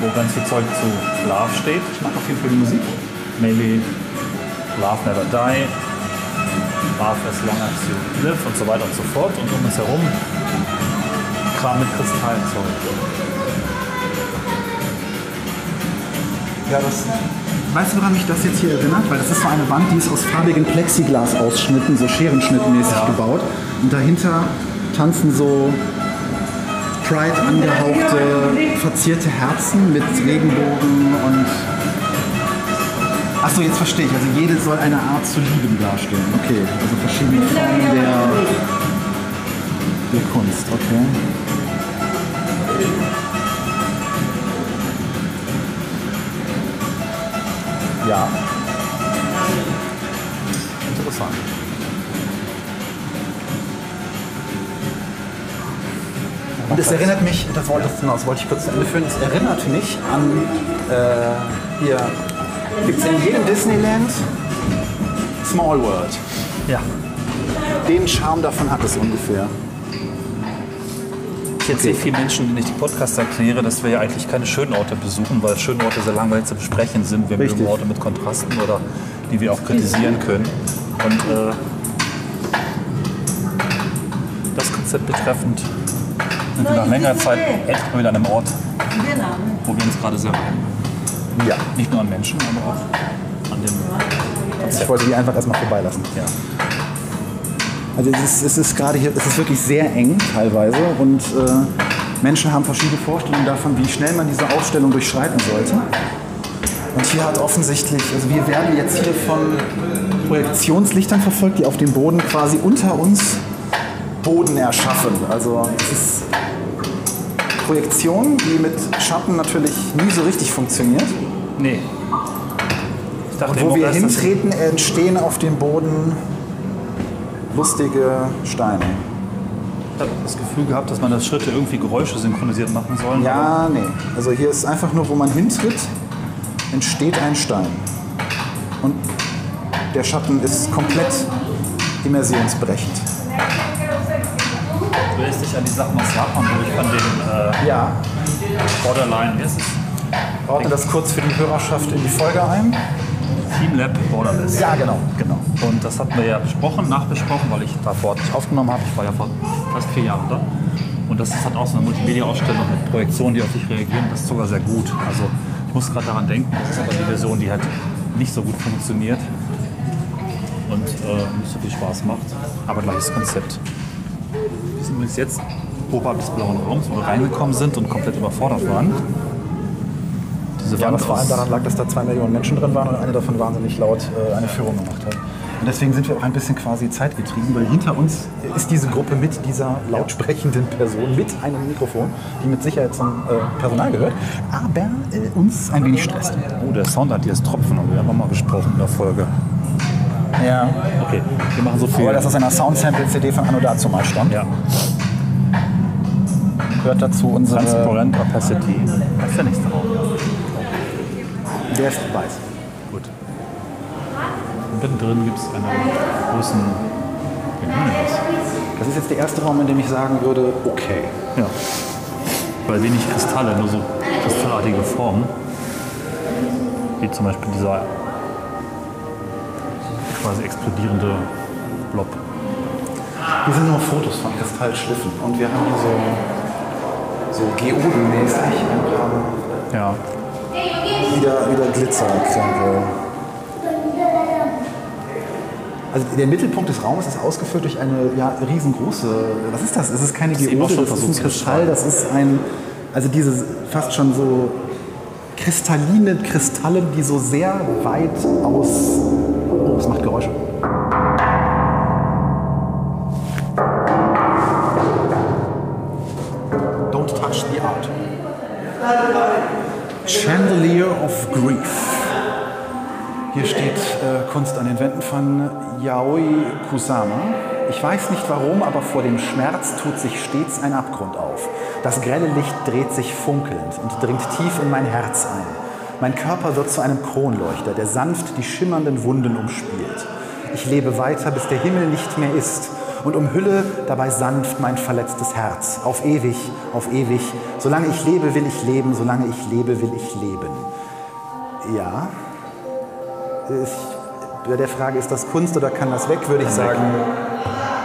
wo 0.00 0.10
ganz 0.10 0.32
viel 0.34 0.44
Zeug 0.44 0.64
zu 0.74 0.90
Love 1.28 1.54
steht. 1.54 1.82
Ich 1.94 2.00
mag 2.02 2.10
auf 2.16 2.26
jeden 2.26 2.40
Fall 2.40 2.50
die 2.50 2.56
Musik. 2.56 2.82
Maybe 3.38 3.78
Love 4.82 4.98
Never 5.06 5.22
Die, 5.30 5.70
Love 6.98 7.22
As 7.30 7.38
Long 7.46 7.60
As 7.62 7.78
You 7.86 8.26
Live 8.26 8.46
und 8.46 8.56
so 8.56 8.66
weiter 8.66 8.82
und 8.82 8.94
so 8.94 9.02
fort. 9.14 9.30
Und 9.38 9.46
um 9.54 9.64
uns 9.64 9.78
herum 9.78 10.02
Kram 11.60 11.78
mit 11.78 11.88
Kristallzeug. 11.94 12.74
Ja, 16.72 16.78
das. 16.80 17.39
Weißt 17.72 17.92
du, 17.92 17.98
woran 17.98 18.12
mich 18.12 18.26
das 18.26 18.42
jetzt 18.44 18.58
hier 18.60 18.72
erinnert? 18.72 19.08
Weil 19.08 19.18
das 19.18 19.30
ist 19.30 19.42
so 19.42 19.48
eine 19.48 19.68
Wand, 19.70 19.84
die 19.92 19.98
ist 19.98 20.10
aus 20.10 20.24
farbigen 20.24 20.64
Plexiglas-Ausschnitten, 20.64 21.96
so 21.96 22.08
Scherenschnittmäßig 22.08 22.92
Ja. 22.92 23.06
gebaut. 23.06 23.40
Und 23.82 23.92
dahinter 23.92 24.42
tanzen 24.96 25.32
so 25.34 25.72
Pride 27.08 27.40
angehauchte, 27.40 28.18
verzierte 28.80 29.28
Herzen 29.28 29.92
mit 29.92 30.02
Regenbogen 30.26 31.14
und. 31.26 31.46
Achso, 33.42 33.62
jetzt 33.62 33.78
verstehe 33.78 34.06
ich. 34.06 34.12
Also 34.12 34.26
jede 34.38 34.56
soll 34.60 34.78
eine 34.78 34.96
Art 34.96 35.24
zu 35.24 35.40
lieben 35.40 35.78
darstellen. 35.80 36.22
Okay, 36.44 36.60
also 36.60 36.96
verschiedene 37.06 37.42
Formen 37.46 37.94
der, 37.94 38.28
der 40.12 40.22
Kunst. 40.32 40.66
Okay. 40.72 41.06
Ja. 48.10 48.26
Interessant. 50.98 51.30
Und 56.70 56.78
es 56.80 56.90
erinnert 56.90 57.22
mich, 57.22 57.46
das 57.54 57.68
wollte, 57.68 57.88
das 58.02 58.26
wollte 58.26 58.42
ich 58.42 58.48
kurz 58.48 58.64
zu 58.64 58.70
Ende 58.72 58.84
führen, 58.84 59.04
es 59.06 59.16
erinnert 59.22 59.68
mich 59.68 59.96
an, 60.12 60.42
äh, 60.90 61.84
hier 61.84 61.98
gibt 62.84 62.98
es 62.98 63.04
in 63.04 63.22
jedem 63.22 63.46
Disneyland 63.46 64.10
Small 65.44 65.80
World. 65.80 66.18
Ja. 66.66 66.80
Den 67.86 68.08
Charme 68.08 68.42
davon 68.42 68.68
hat 68.72 68.82
es 68.82 68.96
ungefähr. 68.96 69.46
Ich 71.60 71.68
erzähle 71.68 71.94
vielen 71.94 72.16
Menschen, 72.16 72.46
denen 72.46 72.58
ich 72.58 72.64
die 72.64 72.72
Podcasts 72.72 73.16
erkläre, 73.18 73.62
dass 73.62 73.82
wir 73.82 73.90
ja 73.90 74.00
eigentlich 74.00 74.28
keine 74.28 74.46
schönen 74.46 74.72
Orte 74.72 74.96
besuchen, 74.96 75.42
weil 75.42 75.56
schöne 75.56 75.84
Orte 75.84 76.00
sehr 76.00 76.14
langweilig 76.14 76.46
zu 76.46 76.54
besprechen 76.54 77.04
sind. 77.04 77.28
Wir 77.30 77.38
Richtig. 77.38 77.58
mögen 77.58 77.70
Orte 77.70 77.84
mit 77.84 78.00
Kontrasten 78.00 78.58
oder 78.58 78.80
die 79.30 79.40
wir 79.40 79.52
auch 79.52 79.62
kritisieren 79.64 80.18
können. 80.18 80.44
Und 81.04 81.12
äh, 81.12 81.52
das 84.56 84.72
Konzept 84.72 85.06
betreffend 85.06 85.60
sind 86.56 86.64
wir 86.64 86.76
nach 86.76 86.86
längerer 86.86 87.16
Zeit 87.16 87.38
echt 87.68 87.92
mal 87.92 88.00
wieder 88.00 88.08
an 88.08 88.16
einem 88.16 88.26
Ort, 88.26 88.46
wo 89.64 89.76
wir 89.76 89.84
uns 89.84 90.00
gerade 90.00 90.18
sehr 90.18 90.32
reiben. 90.32 90.58
Ja. 91.46 91.56
Nicht 91.76 91.90
nur 91.92 92.00
an 92.00 92.08
Menschen, 92.08 92.38
aber 92.40 92.72
auch 92.72 93.52
an 93.52 93.62
dem 93.62 94.70
Ich 94.80 94.88
wollte 94.88 95.04
die 95.06 95.14
einfach 95.14 95.34
erstmal 95.34 95.58
vorbeilassen. 95.58 96.02
Ja. 96.16 96.24
Also 98.00 98.12
es 98.12 98.36
ist, 98.36 98.42
es 98.44 98.56
ist 98.56 98.76
gerade 98.78 98.96
hier, 98.96 99.12
es 99.14 99.26
ist 99.26 99.36
wirklich 99.36 99.60
sehr 99.60 99.84
eng 99.94 100.16
teilweise 100.32 100.78
und 100.98 101.20
äh, 101.20 102.22
Menschen 102.22 102.50
haben 102.50 102.64
verschiedene 102.64 102.96
Vorstellungen 102.96 103.44
davon, 103.44 103.76
wie 103.76 103.86
schnell 103.86 104.14
man 104.14 104.26
diese 104.26 104.48
Ausstellung 104.56 104.90
durchschreiten 104.90 105.38
sollte. 105.38 105.74
Und 106.96 107.04
hier 107.04 107.22
hat 107.22 107.36
offensichtlich, 107.36 108.02
also 108.14 108.30
wir 108.30 108.46
werden 108.48 108.74
jetzt 108.78 109.04
hier 109.04 109.12
von 109.12 109.52
Projektionslichtern 110.28 111.20
verfolgt, 111.20 111.58
die 111.58 111.66
auf 111.66 111.76
dem 111.76 111.92
Boden 111.92 112.16
quasi 112.26 112.58
unter 112.62 112.98
uns 112.98 113.36
Boden 114.22 114.56
erschaffen. 114.56 115.12
Also 115.28 115.68
es 115.76 115.92
ist 115.92 116.22
Projektion, 117.66 118.38
die 118.38 118.62
mit 118.62 118.78
Schatten 118.98 119.36
natürlich 119.36 119.72
nie 120.02 120.10
so 120.10 120.22
richtig 120.22 120.50
funktioniert. 120.50 121.04
Nee. 121.58 121.80
Ich 123.30 123.38
dachte 123.38 123.62
Und 123.62 123.72
wo 123.72 123.76
wir 123.76 123.90
hintreten, 123.90 124.52
entstehen 124.52 125.18
auf 125.18 125.38
dem 125.38 125.56
Boden 125.56 126.16
lustige 127.56 128.28
Steine. 128.44 128.84
Ich 129.96 130.00
habe 130.00 130.10
das 130.22 130.36
Gefühl 130.36 130.64
gehabt, 130.64 130.90
dass 130.90 131.00
man 131.00 131.10
das 131.10 131.26
Schritte 131.26 131.50
irgendwie 131.50 131.78
Geräusche 131.78 132.18
synchronisiert 132.18 132.72
machen 132.72 132.96
soll. 132.96 133.22
Ja, 133.22 133.68
nee. 133.72 133.80
Also 134.16 134.30
hier 134.30 134.48
ist 134.50 134.64
einfach 134.64 134.92
nur, 134.92 135.08
wo 135.08 135.14
man 135.14 135.30
hintritt, 135.30 135.78
entsteht 136.72 137.20
ein 137.20 137.34
Stein. 137.36 137.66
Und 138.82 138.94
der 139.94 140.04
Schatten 140.04 140.42
ist 140.42 140.70
komplett 140.72 141.12
immersionsbrechend. 142.04 142.92
Du 145.16 145.22
erinnerst 145.22 145.42
dich 145.42 145.56
an 145.56 145.64
die 145.64 145.70
Sache 145.70 145.92
Massacre, 145.94 146.36
wo 146.36 146.62
ich 146.66 146.74
von 146.74 146.86
dem 146.86 147.64
äh, 147.64 147.68
Ja. 147.68 147.92
Borderline, 148.82 149.34
wie 149.36 149.42
heißt 149.44 149.60
es? 149.60 149.66
Ordne 150.48 150.68
das 150.70 150.86
kurz 150.88 151.12
für 151.12 151.20
die 151.20 151.36
Hörerschaft 151.36 151.92
in 151.92 152.02
die 152.02 152.08
Folge 152.08 152.42
ein. 152.42 152.74
Team 153.58 153.76
Lab 153.76 153.92
Borderless. 154.10 154.60
Ja, 154.60 154.74
genau. 154.74 154.98
Genau. 155.18 155.38
Und 155.66 155.82
das 155.82 155.98
hatten 155.98 156.16
wir 156.16 156.26
ja 156.26 156.38
besprochen, 156.38 156.88
nachbesprochen, 156.88 157.50
weil 157.50 157.62
ich 157.62 157.74
davor 157.84 158.14
nicht 158.14 158.34
aufgenommen 158.34 158.70
habe. 158.70 158.82
Ich 158.90 158.96
war 158.96 159.04
ja 159.04 159.12
vor 159.12 159.28
fast 159.72 159.88
vier 159.90 160.04
Jahren 160.04 160.28
da. 160.28 160.40
Und 161.08 161.18
das 161.18 161.30
ist 161.30 161.44
halt 161.44 161.56
auch 161.56 161.66
so 161.66 161.76
eine 161.76 161.86
Multimedia-Ausstellung 161.86 162.62
mit 162.70 162.90
Projektionen, 162.90 163.34
die 163.34 163.42
auf 163.42 163.52
dich 163.52 163.68
reagieren. 163.68 164.04
Das 164.10 164.20
ist 164.20 164.28
sogar 164.28 164.46
sehr 164.46 164.60
gut. 164.60 164.92
Also 165.06 165.24
ich 165.68 165.74
muss 165.74 165.92
gerade 165.92 166.06
daran 166.06 166.28
denken, 166.28 166.50
das 166.52 166.70
ist 166.70 166.78
aber 166.80 166.92
die 166.92 167.04
Version, 167.04 167.40
die 167.40 167.50
halt 167.50 167.62
nicht 168.16 168.32
so 168.32 168.42
gut 168.42 168.56
funktioniert 168.56 169.18
und 170.70 170.82
äh, 170.84 171.38
nicht 171.40 171.52
so 171.52 171.58
viel 171.58 171.70
Spaß 171.70 172.04
macht. 172.04 172.26
Aber 172.66 172.82
gleiches 172.82 173.12
Konzept. 173.12 173.58
Wir 174.76 174.84
sind 174.84 174.94
übrigens 174.94 175.16
jetzt 175.16 175.40
oberhalb 175.90 176.18
des 176.18 176.30
blauen 176.30 176.58
Raums, 176.58 176.88
wo 176.88 176.96
wir 176.96 177.06
reingekommen 177.06 177.54
sind 177.54 177.76
und 177.76 177.88
komplett 177.88 178.16
überfordert 178.16 178.68
waren. 178.68 178.92
Diese 180.70 180.82
Ja, 180.82 180.88
Wand 180.88 181.00
was 181.00 181.04
vor 181.04 181.18
allem 181.18 181.28
daran 181.28 181.50
lag, 181.50 181.62
dass 181.64 181.74
da 181.74 181.88
zwei 181.88 182.04
Millionen 182.04 182.32
Menschen 182.32 182.56
drin 182.56 182.74
waren 182.74 182.88
und 182.88 182.96
eine 182.96 183.12
davon 183.12 183.38
wahnsinnig 183.38 183.76
laut 183.78 183.98
äh, 183.98 184.34
eine 184.34 184.46
Führung 184.46 184.76
gemacht 184.76 185.04
hat. 185.04 185.14
Und 185.14 185.66
deswegen 185.66 185.92
sind 185.92 186.08
wir 186.08 186.16
auch 186.16 186.22
ein 186.22 186.32
bisschen 186.32 186.54
quasi 186.54 186.88
zeitgetrieben, 186.88 187.54
weil 187.54 187.66
hinter 187.66 187.96
uns 187.98 188.28
ist 188.56 188.70
diese 188.70 188.86
Gruppe 188.86 189.14
mit 189.14 189.44
dieser 189.44 189.78
lautsprechenden 189.90 190.64
Person, 190.66 191.14
mit 191.16 191.26
einem 191.42 191.68
Mikrofon, 191.68 192.08
die 192.42 192.48
mit 192.48 192.62
Sicherheit 192.62 192.94
zum 192.94 193.08
äh, 193.28 193.60
Personal 193.60 193.90
gehört, 193.90 194.12
aber 194.50 194.88
äh, 195.12 195.28
uns 195.34 195.70
ein 195.70 195.84
wenig 195.84 196.04
stresst. 196.04 196.32
Oh, 196.66 196.72
der 196.72 196.86
Sound 196.86 197.12
hat 197.12 197.24
hier 197.24 197.32
das 197.32 197.42
Tropfen, 197.42 197.78
aber 197.78 197.90
wir 197.90 197.98
haben 197.98 198.08
auch 198.08 198.14
mal 198.14 198.28
besprochen 198.28 198.70
in 198.72 198.78
der 198.78 198.88
Folge. 198.88 199.26
Ja. 200.46 200.70
Okay, 201.06 201.20
wir 201.56 201.64
machen 201.64 201.80
so 201.80 201.86
viel. 201.86 202.04
Aber 202.04 202.12
das 202.14 202.24
aus 202.26 202.34
einer 202.36 202.50
Soundsample-CD 202.50 203.32
von 203.32 203.46
Anno 203.46 203.58
dazu 203.60 203.88
mal 203.88 204.04
stammt. 204.04 204.32
ja. 204.32 204.46
Hört 206.82 207.02
dazu 207.02 207.28
unsere... 207.28 207.58
Transparent 207.60 208.16
Opacity. 208.18 208.80
Das 209.20 209.28
ist 209.30 209.36
der 209.36 209.44
nächste 209.44 209.68
Raum. 209.68 209.89
Der 211.80 211.88
ist 211.88 212.00
weiß. 212.12 212.32
Gut. 212.92 213.02
Und 214.72 215.24
gibt 215.24 215.38
es 215.38 215.44
einen 215.54 215.64
großen. 216.34 216.60
Das 218.78 218.88
ist 218.88 218.96
jetzt 218.96 219.10
der 219.10 219.16
erste 219.16 219.42
Raum, 219.42 219.62
in 219.62 219.66
dem 219.66 219.78
ich 219.78 219.88
sagen 219.88 220.18
würde, 220.20 220.52
okay. 220.66 221.04
Ja. 221.38 221.46
Weil 222.66 222.82
wenig 222.82 223.00
Kristalle, 223.10 223.56
nur 223.56 223.66
so 223.66 223.80
kristallartige 224.22 224.82
Formen. 224.82 225.24
Wie 227.00 227.10
zum 227.10 227.24
Beispiel 227.24 227.48
dieser 227.54 227.82
quasi 230.22 230.42
explodierende 230.42 231.14
Blob. 231.92 232.08
Hier 233.46 233.54
sind 233.54 233.68
nur 233.70 233.80
Fotos 233.80 234.16
von 234.16 234.38
Kristallschliffen 234.38 235.12
und 235.24 235.38
wir 235.38 235.48
haben 235.48 235.64
hier 235.64 235.78
so, 237.32 237.42
so 237.42 237.52
geodenmäßig 237.56 238.38
ein 238.38 239.72
paar 239.72 239.80
Ja. 239.80 239.94
Wieder, 241.16 241.50
wieder 241.50 241.70
Glitzerkrempel. 241.72 242.82
Also 245.92 246.06
der 246.16 246.26
Mittelpunkt 246.28 246.68
des 246.68 246.84
Raumes 246.84 247.08
ist 247.08 247.18
ausgeführt 247.18 247.64
durch 247.64 247.78
eine 247.80 248.12
ja, 248.16 248.36
riesengroße, 248.48 249.08
was 249.50 249.62
ist 249.62 249.76
das? 249.76 249.90
Es 249.90 250.02
ist 250.02 250.14
keine 250.14 250.34
Geode, 250.34 250.76
das 250.76 250.98
ist 250.98 251.04
ein 251.04 251.22
Kristall, 251.22 251.66
das 251.66 251.84
ist 251.84 252.12
ein, 252.12 252.38
also 252.94 253.08
diese 253.08 253.44
fast 253.70 253.92
schon 253.92 254.14
so 254.14 254.50
kristalline 255.36 256.16
Kristalle, 256.16 256.82
die 256.96 257.02
so 257.02 257.18
sehr 257.18 257.60
weit 257.82 258.16
aus, 258.44 258.68
oh, 259.50 259.76
es 259.78 259.88
macht 259.88 260.02
Geräusche. 260.02 260.30
Don't 266.92 267.08
touch 267.08 267.44
the 267.52 267.60
art. 267.60 267.88
Chandelier 270.06 270.86
of 271.04 271.30
Grief. 271.32 272.06
Hier 273.34 273.44
steht 273.44 273.76
äh, 273.76 274.30
Kunst 274.32 274.58
an 274.58 274.66
den 274.66 274.80
Wänden 274.80 275.02
von 275.02 275.50
Yaoi 275.80 276.46
Kusama. 276.68 277.20
Ich 277.68 277.82
weiß 277.82 278.10
nicht 278.10 278.28
warum, 278.28 278.62
aber 278.62 278.82
vor 278.82 279.02
dem 279.02 279.18
Schmerz 279.18 279.76
tut 279.76 279.98
sich 279.98 280.24
stets 280.24 280.62
ein 280.62 280.72
Abgrund 280.72 281.16
auf. 281.16 281.48
Das 281.82 282.00
grelle 282.00 282.26
Licht 282.26 282.54
dreht 282.66 282.92
sich 282.92 283.14
funkelnd 283.14 283.78
und 283.82 284.02
dringt 284.02 284.22
tief 284.36 284.60
in 284.60 284.70
mein 284.70 284.86
Herz 284.86 285.26
ein. 285.26 285.46
Mein 286.00 286.14
Körper 286.14 286.56
wird 286.56 286.70
zu 286.70 286.80
einem 286.80 287.02
Kronleuchter, 287.02 287.72
der 287.72 287.86
sanft 287.86 288.36
die 288.36 288.42
schimmernden 288.42 289.04
Wunden 289.04 289.36
umspielt. 289.36 290.06
Ich 290.54 290.66
lebe 290.66 290.98
weiter, 290.98 291.30
bis 291.30 291.46
der 291.48 291.58
Himmel 291.58 291.86
nicht 291.86 292.18
mehr 292.18 292.34
ist 292.34 292.70
und 293.04 293.16
umhülle 293.16 293.64
dabei 293.86 294.10
sanft 294.10 294.60
mein 294.60 294.76
verletztes 294.76 295.34
Herz. 295.34 295.80
Auf 295.84 296.04
ewig, 296.04 296.36
auf 296.72 296.92
ewig. 296.92 297.22
Solange 297.58 297.86
ich 297.88 298.04
lebe, 298.04 298.34
will 298.34 298.46
ich 298.46 298.62
leben. 298.64 298.94
Solange 298.94 299.26
ich 299.26 299.50
lebe, 299.50 299.80
will 299.80 299.92
ich 299.96 300.14
leben. 300.16 300.50
Ja. 301.76 302.08
Ich, 303.62 304.48
bei 304.48 304.56
der 304.56 304.68
Frage, 304.68 304.98
ist 304.98 305.10
das 305.10 305.28
Kunst 305.30 305.56
oder 305.56 305.70
kann 305.70 305.90
das 305.90 306.08
weg, 306.08 306.26
würde 306.28 306.44
ich 306.44 306.50
sagen, 306.50 306.80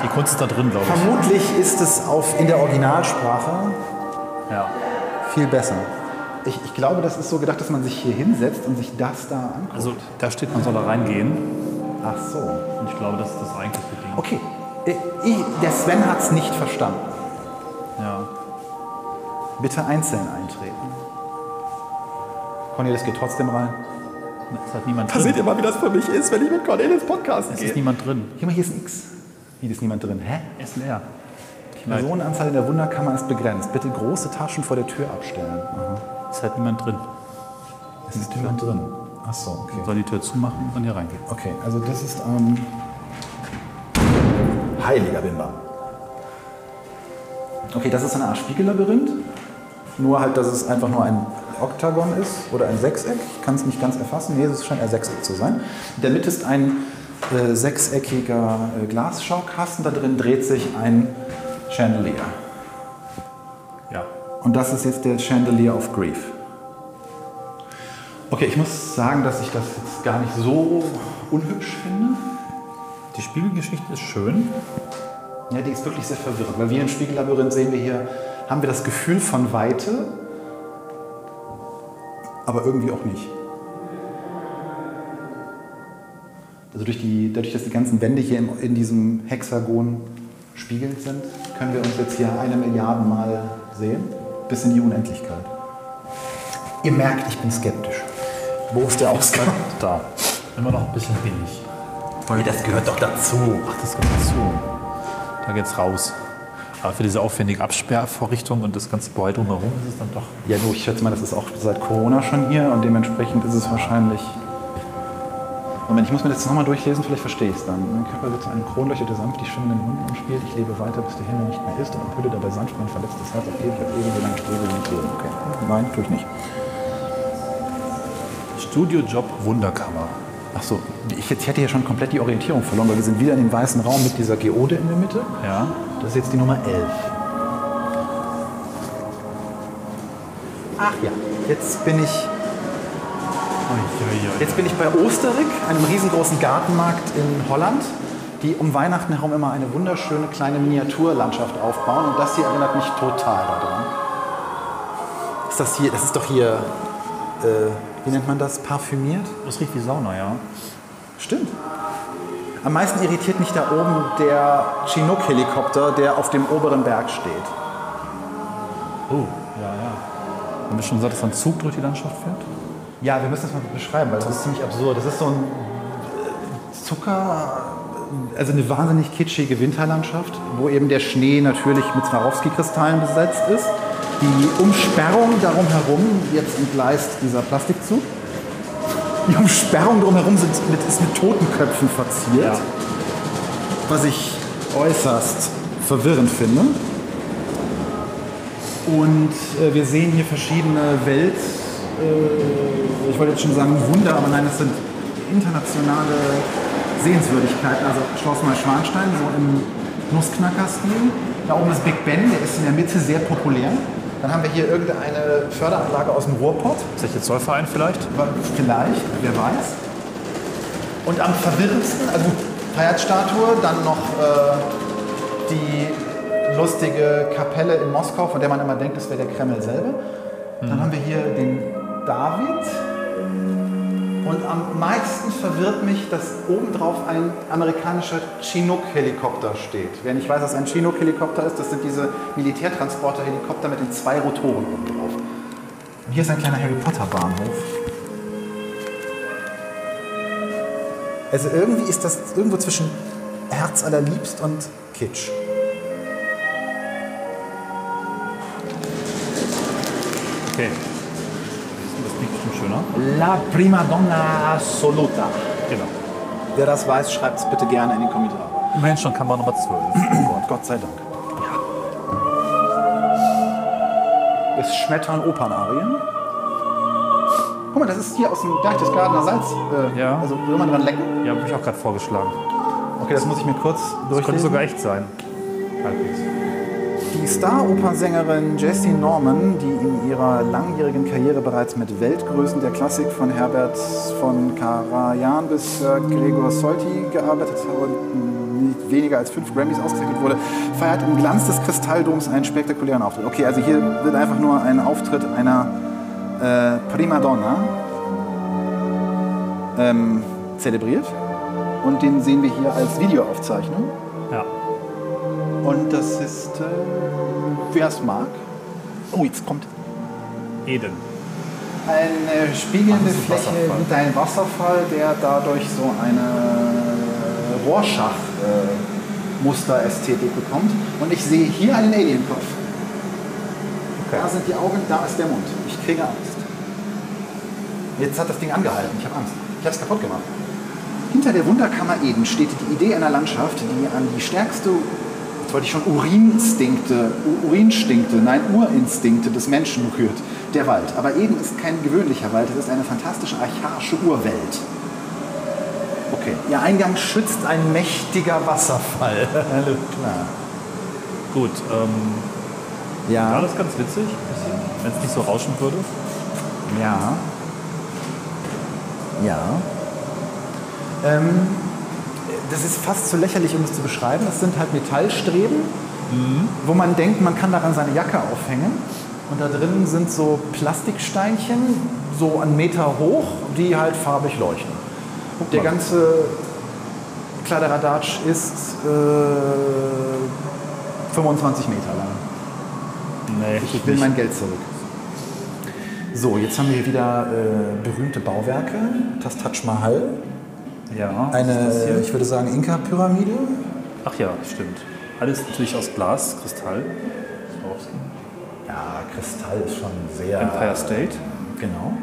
Die 0.03 0.07
Kunst 0.09 0.33
ist 0.33 0.41
da 0.41 0.45
drin, 0.45 0.69
glaube 0.69 0.85
ich. 0.87 1.01
vermutlich 1.01 1.59
ist 1.59 1.81
es 1.81 2.07
auf, 2.07 2.39
in 2.39 2.47
der 2.47 2.59
Originalsprache 2.59 3.71
Ja. 4.51 4.67
viel 5.33 5.47
besser. 5.47 5.75
Ich, 6.45 6.59
ich 6.63 6.73
glaube, 6.75 7.01
das 7.01 7.17
ist 7.17 7.29
so 7.31 7.39
gedacht, 7.39 7.59
dass 7.59 7.71
man 7.71 7.83
sich 7.83 7.93
hier 7.95 8.13
hinsetzt 8.13 8.67
und 8.67 8.77
sich 8.77 8.95
das 8.97 9.27
da 9.27 9.35
anguckt. 9.55 9.73
Also 9.73 9.93
da 10.19 10.29
steht, 10.29 10.53
man 10.53 10.63
soll 10.63 10.73
da 10.73 10.81
reingehen. 10.81 11.35
Ach 12.05 12.19
so. 12.31 12.37
Und 12.37 12.87
ich 12.87 12.97
glaube, 12.99 13.17
das 13.17 13.29
ist 13.31 13.41
das 13.41 13.49
eigentliche 13.57 13.87
Ding. 14.03 14.13
Okay. 14.15 14.39
Äh, 14.85 14.95
Ich, 15.23 15.37
der 15.61 15.71
Sven 15.71 16.05
hat 16.05 16.19
es 16.19 16.31
nicht 16.31 16.53
verstanden. 16.53 16.99
Ja. 17.99 18.19
Bitte 19.61 19.83
einzeln 19.85 20.27
eintreten. 20.35 20.75
Cornelis 22.75 23.03
geht 23.03 23.15
trotzdem 23.17 23.49
rein. 23.49 23.69
Es 24.67 24.73
hat 24.73 24.85
niemand 24.85 25.09
Da 25.09 25.19
seht 25.19 25.31
drin. 25.35 25.37
ihr 25.37 25.43
mal, 25.43 25.57
wie 25.57 25.61
das 25.61 25.75
für 25.77 25.89
mich 25.89 26.07
ist, 26.09 26.31
wenn 26.31 26.43
ich 26.45 26.51
mit 26.51 26.65
Cornelis 26.65 27.03
Podcast 27.05 27.49
Es 27.53 27.59
gehe. 27.59 27.69
ist 27.69 27.75
niemand 27.75 28.05
drin. 28.05 28.29
Hier 28.37 28.45
mal, 28.47 28.53
hier 28.53 28.63
ist 28.63 28.71
ein 28.73 28.81
X. 28.81 29.03
Hier 29.61 29.71
ist 29.71 29.81
niemand 29.81 30.03
drin. 30.03 30.19
Hä? 30.23 30.39
Er 30.59 30.63
ist 30.63 30.75
leer. 30.75 31.01
Die 31.83 31.89
Personenanzahl 31.89 32.47
in 32.47 32.53
der 32.53 32.67
Wunderkammer 32.67 33.15
ist 33.15 33.27
begrenzt. 33.27 33.71
Bitte 33.73 33.89
große 33.89 34.29
Taschen 34.31 34.63
vor 34.63 34.75
der 34.75 34.85
Tür 34.87 35.05
abstellen. 35.09 35.61
Aha. 35.75 35.97
Es 36.31 36.43
hat 36.43 36.57
niemand 36.57 36.83
drin. 36.85 36.95
Es 38.09 38.17
ist 38.17 38.35
niemand 38.35 38.61
drin. 38.61 38.79
Ach 39.27 39.33
so, 39.33 39.51
okay. 39.63 39.77
Soll 39.85 39.95
die 39.95 40.03
Tür 40.03 40.21
zumachen 40.21 40.57
und 40.67 40.75
dann 40.75 40.83
hier 40.83 40.95
reingehen. 40.95 41.19
Okay, 41.31 41.53
also 41.63 41.79
das 41.79 42.03
ist 42.03 42.21
ähm, 42.27 42.57
heiliger 44.85 45.21
Bimba. 45.21 45.53
Okay, 47.75 47.89
das 47.89 48.03
ist 48.03 48.15
eine 48.15 48.25
Art 48.25 48.37
Spiegellabyrinth. 48.37 49.11
Nur 49.97 50.19
halt, 50.19 50.37
dass 50.37 50.47
es 50.47 50.67
einfach 50.67 50.89
nur 50.89 51.03
ein 51.03 51.25
Oktagon 51.61 52.17
ist 52.21 52.51
oder 52.51 52.67
ein 52.67 52.77
Sechseck. 52.77 53.17
Ich 53.37 53.45
kann 53.45 53.55
es 53.55 53.65
nicht 53.65 53.79
ganz 53.81 53.95
erfassen. 53.97 54.37
Nee, 54.37 54.45
es 54.45 54.65
scheint 54.65 54.81
ein 54.81 54.89
Sechseck 54.89 55.23
zu 55.23 55.33
sein. 55.33 55.61
In 55.95 56.01
der 56.01 56.11
Mitte 56.11 56.27
ist 56.27 56.43
ein 56.43 56.77
äh, 57.33 57.55
sechseckiger 57.55 58.69
äh, 58.81 58.85
Glasschaukasten. 58.87 59.83
Da 59.83 59.91
drin 59.91 60.17
dreht 60.17 60.45
sich 60.45 60.67
ein 60.81 61.07
Chandelier. 61.69 62.13
Ja. 63.91 64.03
Und 64.41 64.55
das 64.55 64.73
ist 64.73 64.85
jetzt 64.85 65.05
der 65.05 65.17
Chandelier 65.17 65.75
of 65.75 65.93
Grief. 65.93 66.17
Okay, 68.31 68.45
ich 68.45 68.57
muss 68.57 68.95
sagen, 68.95 69.23
dass 69.23 69.41
ich 69.41 69.51
das 69.51 69.63
jetzt 69.63 70.03
gar 70.03 70.19
nicht 70.19 70.33
so 70.35 70.83
unhübsch 71.31 71.75
finde. 71.83 72.34
Die 73.17 73.21
Spiegelgeschichte 73.21 73.93
ist 73.93 74.01
schön. 74.01 74.49
Ja, 75.51 75.61
die 75.61 75.71
ist 75.71 75.85
wirklich 75.85 76.05
sehr 76.05 76.17
verwirrend, 76.17 76.59
weil 76.59 76.69
wir 76.69 76.81
im 76.81 76.87
Spiegellabyrinth 76.87 77.53
sehen 77.53 77.71
wir 77.71 77.79
hier, 77.79 78.07
haben 78.49 78.61
wir 78.61 78.67
das 78.67 78.83
Gefühl 78.83 79.19
von 79.19 79.53
Weite, 79.53 80.07
aber 82.45 82.65
irgendwie 82.65 82.91
auch 82.91 83.05
nicht. 83.05 83.27
Also 86.73 86.83
durch 86.83 86.99
die, 86.99 87.31
dadurch, 87.31 87.53
dass 87.53 87.63
die 87.63 87.69
ganzen 87.69 88.01
Wände 88.01 88.21
hier 88.21 88.39
in, 88.39 88.49
in 88.59 88.75
diesem 88.75 89.21
Hexagon 89.27 90.01
spiegelt 90.55 91.01
sind, 91.01 91.23
können 91.57 91.73
wir 91.73 91.79
uns 91.79 91.97
jetzt 91.97 92.17
hier 92.17 92.27
eine 92.39 92.57
Milliarde 92.57 93.07
Mal 93.07 93.43
sehen, 93.77 94.03
bis 94.49 94.65
in 94.65 94.73
die 94.73 94.81
Unendlichkeit. 94.81 95.45
Ihr 96.83 96.91
merkt, 96.91 97.29
ich 97.29 97.37
bin 97.37 97.49
skeptisch. 97.49 98.01
Wo 98.73 98.81
ist 98.81 98.99
der 98.99 99.11
Ausgang? 99.11 99.47
Da. 99.79 100.01
Immer 100.57 100.71
noch 100.71 100.87
ein 100.87 100.93
bisschen 100.93 101.15
wenig. 101.23 101.64
Nee, 102.29 102.43
das 102.43 102.63
gehört 102.63 102.87
doch 102.87 102.99
dazu. 102.99 103.37
Ach, 103.69 103.75
das 103.81 103.93
kommt 103.93 104.07
dazu. 104.19 104.53
Da 105.45 105.51
geht's 105.53 105.77
raus. 105.77 106.11
Aber 106.81 106.93
für 106.93 107.03
diese 107.03 107.21
aufwendige 107.21 107.61
Absperrvorrichtung 107.61 108.61
und 108.61 108.75
das 108.75 108.89
ganze 108.89 109.09
Gebäude 109.09 109.35
drumherum 109.35 109.71
ist 109.83 109.93
es 109.93 109.99
dann 109.99 110.09
doch. 110.13 110.23
Ja, 110.47 110.57
du, 110.57 110.73
ich 110.73 110.83
schätze 110.83 111.03
mal, 111.03 111.11
das 111.11 111.21
ist 111.21 111.33
auch 111.33 111.45
seit 111.59 111.79
Corona 111.79 112.21
schon 112.21 112.49
hier 112.49 112.71
und 112.71 112.83
dementsprechend 112.83 113.45
ist 113.45 113.53
es 113.53 113.69
wahrscheinlich. 113.69 114.21
Moment, 115.87 116.07
ich 116.07 116.13
muss 116.13 116.23
mir 116.23 116.31
das 116.31 116.45
nochmal 116.47 116.65
durchlesen, 116.65 117.03
vielleicht 117.03 117.21
verstehe 117.21 117.49
ich 117.49 117.55
es 117.55 117.65
dann. 117.65 117.79
Mein 117.93 118.09
Körper 118.09 118.31
wird 118.31 118.41
zu 118.41 118.49
einem 118.49 118.65
Kronleuchter, 118.65 119.05
der 119.05 119.15
sanft 119.15 119.39
die 119.39 119.45
schwimmenden 119.45 119.79
Wunden 119.79 120.09
umspielt. 120.09 120.41
Ich 120.49 120.55
lebe 120.55 120.77
weiter, 120.79 121.01
bis 121.01 121.15
der 121.15 121.27
Himmel 121.27 121.45
nicht 121.47 121.61
mehr 121.61 121.77
ist 121.79 121.93
und 121.93 122.01
umhülle 122.01 122.29
dabei 122.31 122.49
sanft 122.49 122.75
mein 122.77 122.87
verletztes 122.87 123.33
Herz 123.33 123.45
auf 123.47 123.59
ewig, 123.61 123.73
auf 123.73 123.93
ewig, 123.93 124.13
so 124.15 124.21
lange 124.21 124.37
strebe 124.37 124.61
wie 124.61 124.81
ich 124.83 124.91
lebe. 124.91 125.03
Okay. 125.17 125.29
Nein, 125.69 125.85
tue 125.93 126.03
ich 126.03 126.09
nicht. 126.09 126.25
Studiojob 128.59 129.25
Wunderkammer. 129.43 130.24
Ach 130.57 130.63
so, 130.63 130.79
ich, 131.17 131.29
jetzt, 131.29 131.41
ich 131.41 131.47
hätte 131.47 131.59
hier 131.59 131.67
schon 131.67 131.83
komplett 131.83 132.13
die 132.13 132.19
Orientierung 132.21 132.63
verloren, 132.63 132.87
weil 132.87 132.95
wir 132.95 133.03
sind 133.03 133.19
wieder 133.19 133.33
in 133.33 133.39
dem 133.39 133.51
weißen 133.51 133.81
Raum 133.81 134.01
mit 134.01 134.17
dieser 134.17 134.37
Geode 134.37 134.75
in 134.75 134.87
der 134.87 134.95
Mitte. 134.95 135.21
Ja. 135.43 135.67
Das 135.99 136.11
ist 136.11 136.15
jetzt 136.15 136.31
die 136.31 136.37
Nummer 136.37 136.57
11. 136.65 136.87
Ach 140.77 140.93
ja, 141.03 141.11
jetzt 141.49 141.83
bin 141.83 142.01
ich, 142.01 142.27
jetzt 144.39 144.55
bin 144.55 144.65
ich 144.65 144.73
bei 144.73 144.87
Osterik, 144.87 145.47
einem 145.67 145.83
riesengroßen 145.83 146.39
Gartenmarkt 146.39 147.11
in 147.17 147.49
Holland, 147.49 147.83
die 148.41 148.55
um 148.55 148.73
Weihnachten 148.73 149.11
herum 149.11 149.33
immer 149.33 149.51
eine 149.51 149.73
wunderschöne 149.73 150.27
kleine 150.27 150.59
Miniaturlandschaft 150.59 151.59
aufbauen. 151.59 152.05
Und 152.05 152.19
das 152.19 152.35
hier 152.37 152.45
erinnert 152.45 152.75
mich 152.77 152.85
total 152.99 153.45
daran. 153.45 153.85
Ist 155.49 155.59
das 155.59 155.77
hier, 155.77 155.91
das 155.91 156.03
ist 156.05 156.15
doch 156.15 156.25
hier, 156.25 156.59
äh, 157.43 157.94
wie 158.05 158.11
nennt 158.11 158.27
man 158.27 158.37
das, 158.37 158.59
parfümiert? 158.59 159.25
Das 159.45 159.59
riecht 159.59 159.75
wie 159.75 159.79
Sauna, 159.79 160.15
ja. 160.15 160.31
Stimmt. 161.17 161.49
Am 162.63 162.73
meisten 162.73 163.03
irritiert 163.03 163.39
mich 163.39 163.51
da 163.51 163.71
oben 163.71 164.05
der 164.19 164.65
Chinook-Helikopter, 164.87 165.91
der 165.91 166.17
auf 166.17 166.29
dem 166.29 166.45
oberen 166.47 166.83
Berg 166.83 167.09
steht. 167.09 167.31
Oh, 169.11 169.25
ja, 169.61 169.67
ja. 169.67 170.69
Haben 170.69 170.77
wir 170.77 170.83
schon 170.83 170.97
gesagt, 170.97 171.13
dass 171.13 171.23
ein 171.23 171.33
Zug 171.33 171.59
durch 171.59 171.75
die 171.75 171.81
Landschaft 171.81 172.15
fährt? 172.23 172.41
Ja, 173.01 173.21
wir 173.21 173.29
müssen 173.29 173.43
das 173.43 173.53
mal 173.53 173.61
beschreiben, 173.73 174.11
weil 174.11 174.19
das 174.19 174.29
ist 174.29 174.43
ziemlich 174.43 174.63
absurd. 174.63 174.97
Das 174.97 175.05
ist 175.05 175.19
so 175.19 175.25
ein 175.25 175.33
äh, 175.33 176.83
Zucker, 176.83 177.61
also 178.37 178.51
eine 178.51 178.67
wahnsinnig 178.67 179.15
kitschige 179.15 179.59
Winterlandschaft, 179.59 180.33
wo 180.57 180.69
eben 180.69 180.89
der 180.89 180.99
Schnee 180.99 181.41
natürlich 181.41 181.85
mit 181.93 182.05
Swarovski-Kristallen 182.05 183.01
besetzt 183.01 183.43
ist. 183.49 183.67
Die 184.21 184.63
Umsperrung 184.63 185.41
darum 185.41 185.67
herum, 185.67 186.21
jetzt 186.33 186.57
entgleist 186.57 187.09
dieser 187.21 187.41
Plastikzug. 187.41 188.01
Die 189.27 189.35
Umsperrung 189.35 190.01
drumherum 190.01 190.37
sind 190.37 190.51
mit, 190.69 190.79
ist 190.87 191.01
mit 191.01 191.15
Totenköpfen 191.15 191.89
verziert, 191.89 192.57
was 193.89 194.05
ich 194.05 194.31
äußerst 194.77 195.49
verwirrend 195.87 196.29
finde. 196.29 196.61
Und 198.87 199.33
äh, 199.59 199.73
wir 199.73 199.85
sehen 199.85 200.11
hier 200.11 200.25
verschiedene 200.25 200.99
Welt, 201.05 201.35
äh, 201.35 203.09
ich 203.09 203.17
wollte 203.17 203.31
jetzt 203.31 203.41
schon 203.41 203.55
sagen 203.55 203.75
Wunder, 203.91 204.15
aber 204.15 204.27
nein, 204.27 204.45
es 204.45 204.59
sind 204.59 204.71
internationale 205.31 206.43
Sehenswürdigkeiten. 207.03 207.85
Also 207.85 208.01
Schloss 208.21 208.43
Neuschwanstein, 208.43 209.09
so 209.17 209.25
im 209.37 210.15
Nussknacker-Stil. 210.15 211.11
Da 211.47 211.55
oben 211.55 211.71
ist 211.71 211.83
Big 211.83 212.03
Ben, 212.05 212.29
der 212.29 212.41
ist 212.41 212.57
in 212.57 212.63
der 212.63 212.73
Mitte 212.73 212.99
sehr 212.99 213.19
populär. 213.19 213.71
Dann 214.21 214.33
haben 214.33 214.43
wir 214.43 214.49
hier 214.49 214.67
irgendeine 214.67 215.49
Förderanlage 215.51 216.11
aus 216.11 216.25
dem 216.25 216.35
Ruhrpott. 216.35 216.77
Ist 216.95 217.03
das 217.03 217.13
jetzt 217.13 217.25
Zollverein 217.25 217.67
vielleicht? 217.67 217.99
Vielleicht, 218.55 219.01
wer 219.21 219.31
weiß. 219.31 219.75
Und 221.05 221.19
am 221.19 221.33
verwirrendsten, 221.33 222.09
also 222.09 222.25
Freiheitsstatue, 222.75 223.57
dann 223.61 223.83
noch 223.83 223.97
äh, 223.97 225.51
die 225.51 226.57
lustige 226.57 227.27
Kapelle 227.35 227.75
in 227.75 227.91
Moskau, 227.91 228.27
von 228.27 228.39
der 228.39 228.49
man 228.49 228.59
immer 228.59 228.75
denkt, 228.75 228.97
es 228.97 229.09
wäre 229.09 229.23
der 229.23 229.33
Kreml 229.33 229.61
selber. 229.61 229.93
Dann 230.61 230.81
haben 230.81 230.91
wir 230.91 230.99
hier 230.99 231.21
den 231.35 231.59
David. 232.07 232.65
Und 234.25 234.43
am 234.43 234.79
meisten 234.79 235.31
verwirrt 235.31 235.83
mich, 235.83 236.09
dass 236.09 236.33
obendrauf 236.47 237.07
ein 237.07 237.31
amerikanischer 237.51 238.19
Chinook-Helikopter 238.41 239.53
steht. 239.55 239.91
Wer 240.01 240.15
nicht 240.15 240.27
weiß, 240.27 240.41
was 240.41 240.55
ein 240.55 240.65
Chinook-Helikopter 240.65 241.45
ist, 241.45 241.59
das 241.59 241.69
sind 241.69 241.83
diese 241.83 242.09
Militärtransporter-Helikopter 242.35 243.69
mit 243.69 243.79
den 243.79 243.91
zwei 243.91 244.19
Rotoren 244.19 244.65
oben 244.65 244.85
drauf. 244.87 245.11
Und 246.07 246.11
hier 246.11 246.23
ist 246.23 246.31
ein 246.31 246.39
kleiner 246.39 246.59
Harry 246.59 246.73
Potter-Bahnhof. 246.73 247.55
Also 251.31 251.49
irgendwie 251.53 251.87
ist 251.87 252.03
das 252.03 252.17
irgendwo 252.35 252.57
zwischen 252.57 252.89
Herz 253.51 253.83
allerliebst 253.83 254.41
und 254.41 254.57
Kitsch. 254.95 255.29
Okay. 260.51 260.69
Schöner. 262.95 263.17
La 263.19 263.37
Prima 263.53 263.83
Donna 263.89 264.55
Assoluta. 264.55 265.25
Genau. 265.69 265.83
Wer 266.55 266.65
das 266.65 266.87
weiß, 266.87 267.11
schreibt 267.13 267.39
es 267.39 267.45
bitte 267.49 267.65
gerne 267.65 267.93
in 267.95 268.01
die 268.01 268.07
Kommentare. 268.07 268.41
Immerhin 268.75 268.97
schon 268.97 269.13
Kammer 269.13 269.37
Nummer 269.37 269.53
12. 269.55 269.67
Oh 269.69 270.27
Gott. 270.27 270.47
Gott 270.47 270.65
sei 270.65 270.77
Dank. 270.77 270.93
Es 274.59 274.73
schmettern 274.75 275.21
Opernarien. 275.27 275.95
Guck 277.73 277.79
mal, 277.79 277.87
das 277.87 277.97
ist 277.97 278.15
hier 278.15 278.31
aus 278.31 278.39
dem 278.41 278.55
Berchtesgadener 278.61 279.23
Salz. 279.23 279.45
Äh, 279.95 279.99
Ja. 279.99 280.19
Also 280.19 280.37
will 280.47 280.57
man 280.57 280.69
dran 280.69 280.81
lecken? 280.83 281.25
Ja, 281.25 281.35
habe 281.35 281.41
ich 281.45 281.53
auch 281.53 281.61
gerade 281.61 281.77
vorgeschlagen. 281.77 282.29
Okay, 283.01 283.13
das 283.15 283.25
muss 283.25 283.39
ich 283.39 283.45
mir 283.45 283.53
kurz 283.55 283.79
Das 283.81 283.91
könnte 283.91 284.13
durchlesen. 284.13 284.39
sogar 284.47 284.61
echt 284.61 284.79
sein. 284.79 285.05
Halbwegs. 285.83 286.19
Die 287.21 287.27
Star-Opernsängerin 287.27 288.57
Jessie 288.57 288.89
Norman, 288.89 289.55
die 289.59 289.85
in 289.85 290.09
ihrer 290.09 290.43
langjährigen 290.43 291.09
Karriere 291.09 291.41
bereits 291.41 291.75
mit 291.75 291.99
Weltgrößen 291.99 292.59
der 292.61 292.71
Klassik 292.71 293.07
von 293.11 293.29
Herbert 293.29 293.77
von 294.19 294.53
Karajan 294.55 295.47
bis 295.47 295.79
Sir 295.79 296.01
Gregor 296.01 296.51
Solti 296.51 297.05
gearbeitet 297.11 297.55
hat 297.57 297.89
und 297.89 298.67
nicht 298.67 298.91
weniger 298.91 299.17
als 299.17 299.29
fünf 299.29 299.53
Grammys 299.55 299.79
ausgezeichnet 299.79 300.21
wurde, 300.21 300.35
feiert 300.77 301.01
im 301.03 301.17
Glanz 301.17 301.47
des 301.47 301.61
Kristalldoms 301.63 302.27
einen 302.27 302.43
spektakulären 302.43 303.01
Auftritt. 303.01 303.25
Okay, 303.25 303.45
also 303.45 303.61
hier 303.61 303.81
wird 304.03 304.15
einfach 304.15 304.39
nur 304.39 304.61
ein 304.61 304.79
Auftritt 304.79 305.25
einer 305.37 305.67
äh, 306.41 306.95
Prima 306.95 307.19
Donna 307.19 307.57
ähm, 309.77 310.21
zelebriert 310.57 311.05
und 311.85 312.01
den 312.01 312.21
sehen 312.21 312.43
wir 312.43 312.49
hier 312.49 312.73
als 312.73 312.99
Videoaufzeichnung. 312.99 313.85
Ja. 314.31 314.43
Und 315.65 315.91
das 315.91 316.19
ist, 316.21 316.51
äh, 316.59 316.63
wer 317.73 317.87
es 317.87 317.99
mag. 318.03 318.27
Oh, 319.11 319.23
jetzt 319.23 319.43
kommt 319.45 319.65
Eden. 320.67 320.91
eine 321.87 322.53
spiegelnde 322.55 323.09
Ach, 323.09 323.13
Fläche 323.25 323.47
Wasserfall. 323.47 323.79
mit 323.79 323.91
einem 323.91 324.15
Wasserfall, 324.15 324.85
der 324.95 325.15
dadurch 325.19 325.63
so 325.75 325.89
eine 326.03 326.21
Rorschach-Muster-Ästhetik 327.65 330.35
bekommt. 330.35 330.69
Und 330.99 331.11
ich 331.11 331.23
sehe 331.23 331.45
hier 331.45 331.75
einen 331.75 331.91
Alienkopf. 331.93 332.45
Da 334.11 334.29
sind 334.29 334.47
die 334.47 334.53
Augen, 334.53 334.77
da 334.87 335.03
ist 335.05 335.17
der 335.17 335.25
Mund. 335.25 335.45
Ich 335.67 335.83
kriege 335.83 336.03
Angst. 336.03 336.37
Jetzt 337.99 338.19
hat 338.19 338.29
das 338.29 338.37
Ding 338.37 338.51
angehalten. 338.51 338.95
Ich 338.99 339.05
habe 339.05 339.15
Angst. 339.15 339.33
Ich 339.61 339.65
habe 339.65 339.73
es 339.75 339.81
kaputt 339.81 339.99
gemacht. 340.01 340.21
Hinter 341.11 341.33
der 341.33 341.43
Wunderkammer 341.45 341.95
Eden 342.03 342.23
steht 342.25 342.49
die 342.61 342.73
Idee 342.75 342.93
einer 342.95 343.09
Landschaft, 343.09 343.59
die 343.59 343.87
an 343.95 344.07
die 344.15 344.21
stärkste, 344.21 344.69
jetzt 345.45 345.53
wollte 345.53 345.67
ich 345.67 345.71
schon 345.71 345.83
Urinstinkte, 345.85 347.11
Urinstinkte, 347.47 348.15
nein, 348.15 348.41
Urinstinkte 348.53 349.29
des 349.29 349.47
Menschen 349.47 349.91
rührt. 349.97 350.17
Der 350.53 350.65
Wald. 350.67 350.93
Aber 350.97 351.15
Eden 351.15 351.39
ist 351.39 351.59
kein 351.61 351.81
gewöhnlicher 351.83 352.33
Wald, 352.33 352.47
es 352.51 352.65
ist 352.65 352.69
eine 352.69 352.83
fantastische 352.83 353.35
archaische 353.35 353.95
Urwelt. 354.05 354.33
Okay, 356.13 356.33
ihr 356.49 356.59
Eingang 356.59 356.95
schützt 356.95 357.45
ein 357.45 357.71
mächtiger 357.73 358.41
Wasserfall. 358.45 359.27
Alles 359.33 359.77
klar. 359.99 360.25
Gut. 361.33 361.51
Ähm, 361.71 361.89
ja, 363.13 363.33
Ja, 363.33 363.41
das 363.41 363.51
ist 363.51 363.57
ganz 363.57 363.77
witzig. 363.77 364.05
Wenn 364.81 364.91
es 364.91 365.01
nicht 365.01 365.13
so 365.13 365.21
rauschen 365.21 365.53
würde. 365.59 365.77
ja. 366.81 367.13
Ja. 369.23 369.39
Ähm, 371.05 371.47
das 372.51 372.63
ist 372.65 372.77
fast 372.77 373.09
zu 373.09 373.17
lächerlich, 373.17 373.55
um 373.55 373.63
es 373.63 373.73
zu 373.73 373.81
beschreiben. 373.81 374.25
Das 374.25 374.39
sind 374.39 374.57
halt 374.57 374.73
Metallstreben, 374.73 375.57
wo 376.65 376.73
man 376.73 376.95
denkt, 376.95 377.21
man 377.21 377.35
kann 377.35 377.51
daran 377.51 377.73
seine 377.73 377.93
Jacke 377.93 378.19
aufhängen. 378.19 378.71
Und 379.31 379.41
da 379.41 379.47
drin 379.47 379.87
sind 379.87 380.11
so 380.11 380.39
Plastiksteinchen, 380.53 381.57
so 382.19 382.39
einen 382.39 382.55
Meter 382.55 382.99
hoch, 382.99 383.25
die 383.57 383.75
halt 383.75 383.95
farbig 383.95 384.37
leuchten. 384.39 384.71
Der 385.51 385.63
ganze 385.63 386.25
Kladderadatsch 387.45 388.19
ist 388.25 388.75
äh, 388.85 388.87
25 391.13 391.67
Meter 391.69 391.93
lang. 391.97 392.07
Nee, 393.39 393.61
Ich 393.73 393.85
will 393.85 393.97
mein 393.97 394.15
Geld 394.15 394.33
zurück. 394.33 394.59
So, 396.13 396.37
jetzt 396.37 396.57
haben 396.57 396.69
wir 396.69 396.75
hier 396.77 396.85
wieder 396.85 397.27
äh, 397.27 397.83
berühmte 397.83 398.19
Bauwerke. 398.19 398.77
Das 399.21 399.37
Taj 399.37 399.65
Mahal. 399.65 400.01
Ja, 400.97 401.29
Eine, 401.31 401.99
ich 402.01 402.11
würde 402.13 402.25
sagen, 402.25 402.53
Inka-Pyramide. 402.53 403.31
Ach 404.05 404.13
ja, 404.19 404.29
stimmt. 404.43 404.77
Alles 405.19 405.43
natürlich 405.47 405.75
aus 405.75 405.89
Glas, 405.95 406.37
Kristall. 406.41 406.83
Ja, 408.67 409.03
Kristall 409.13 409.61
ist 409.65 409.77
schon 409.77 409.91
sehr. 410.15 410.41
Empire 410.41 410.75
State. 410.75 411.17
Genau. 411.59 411.93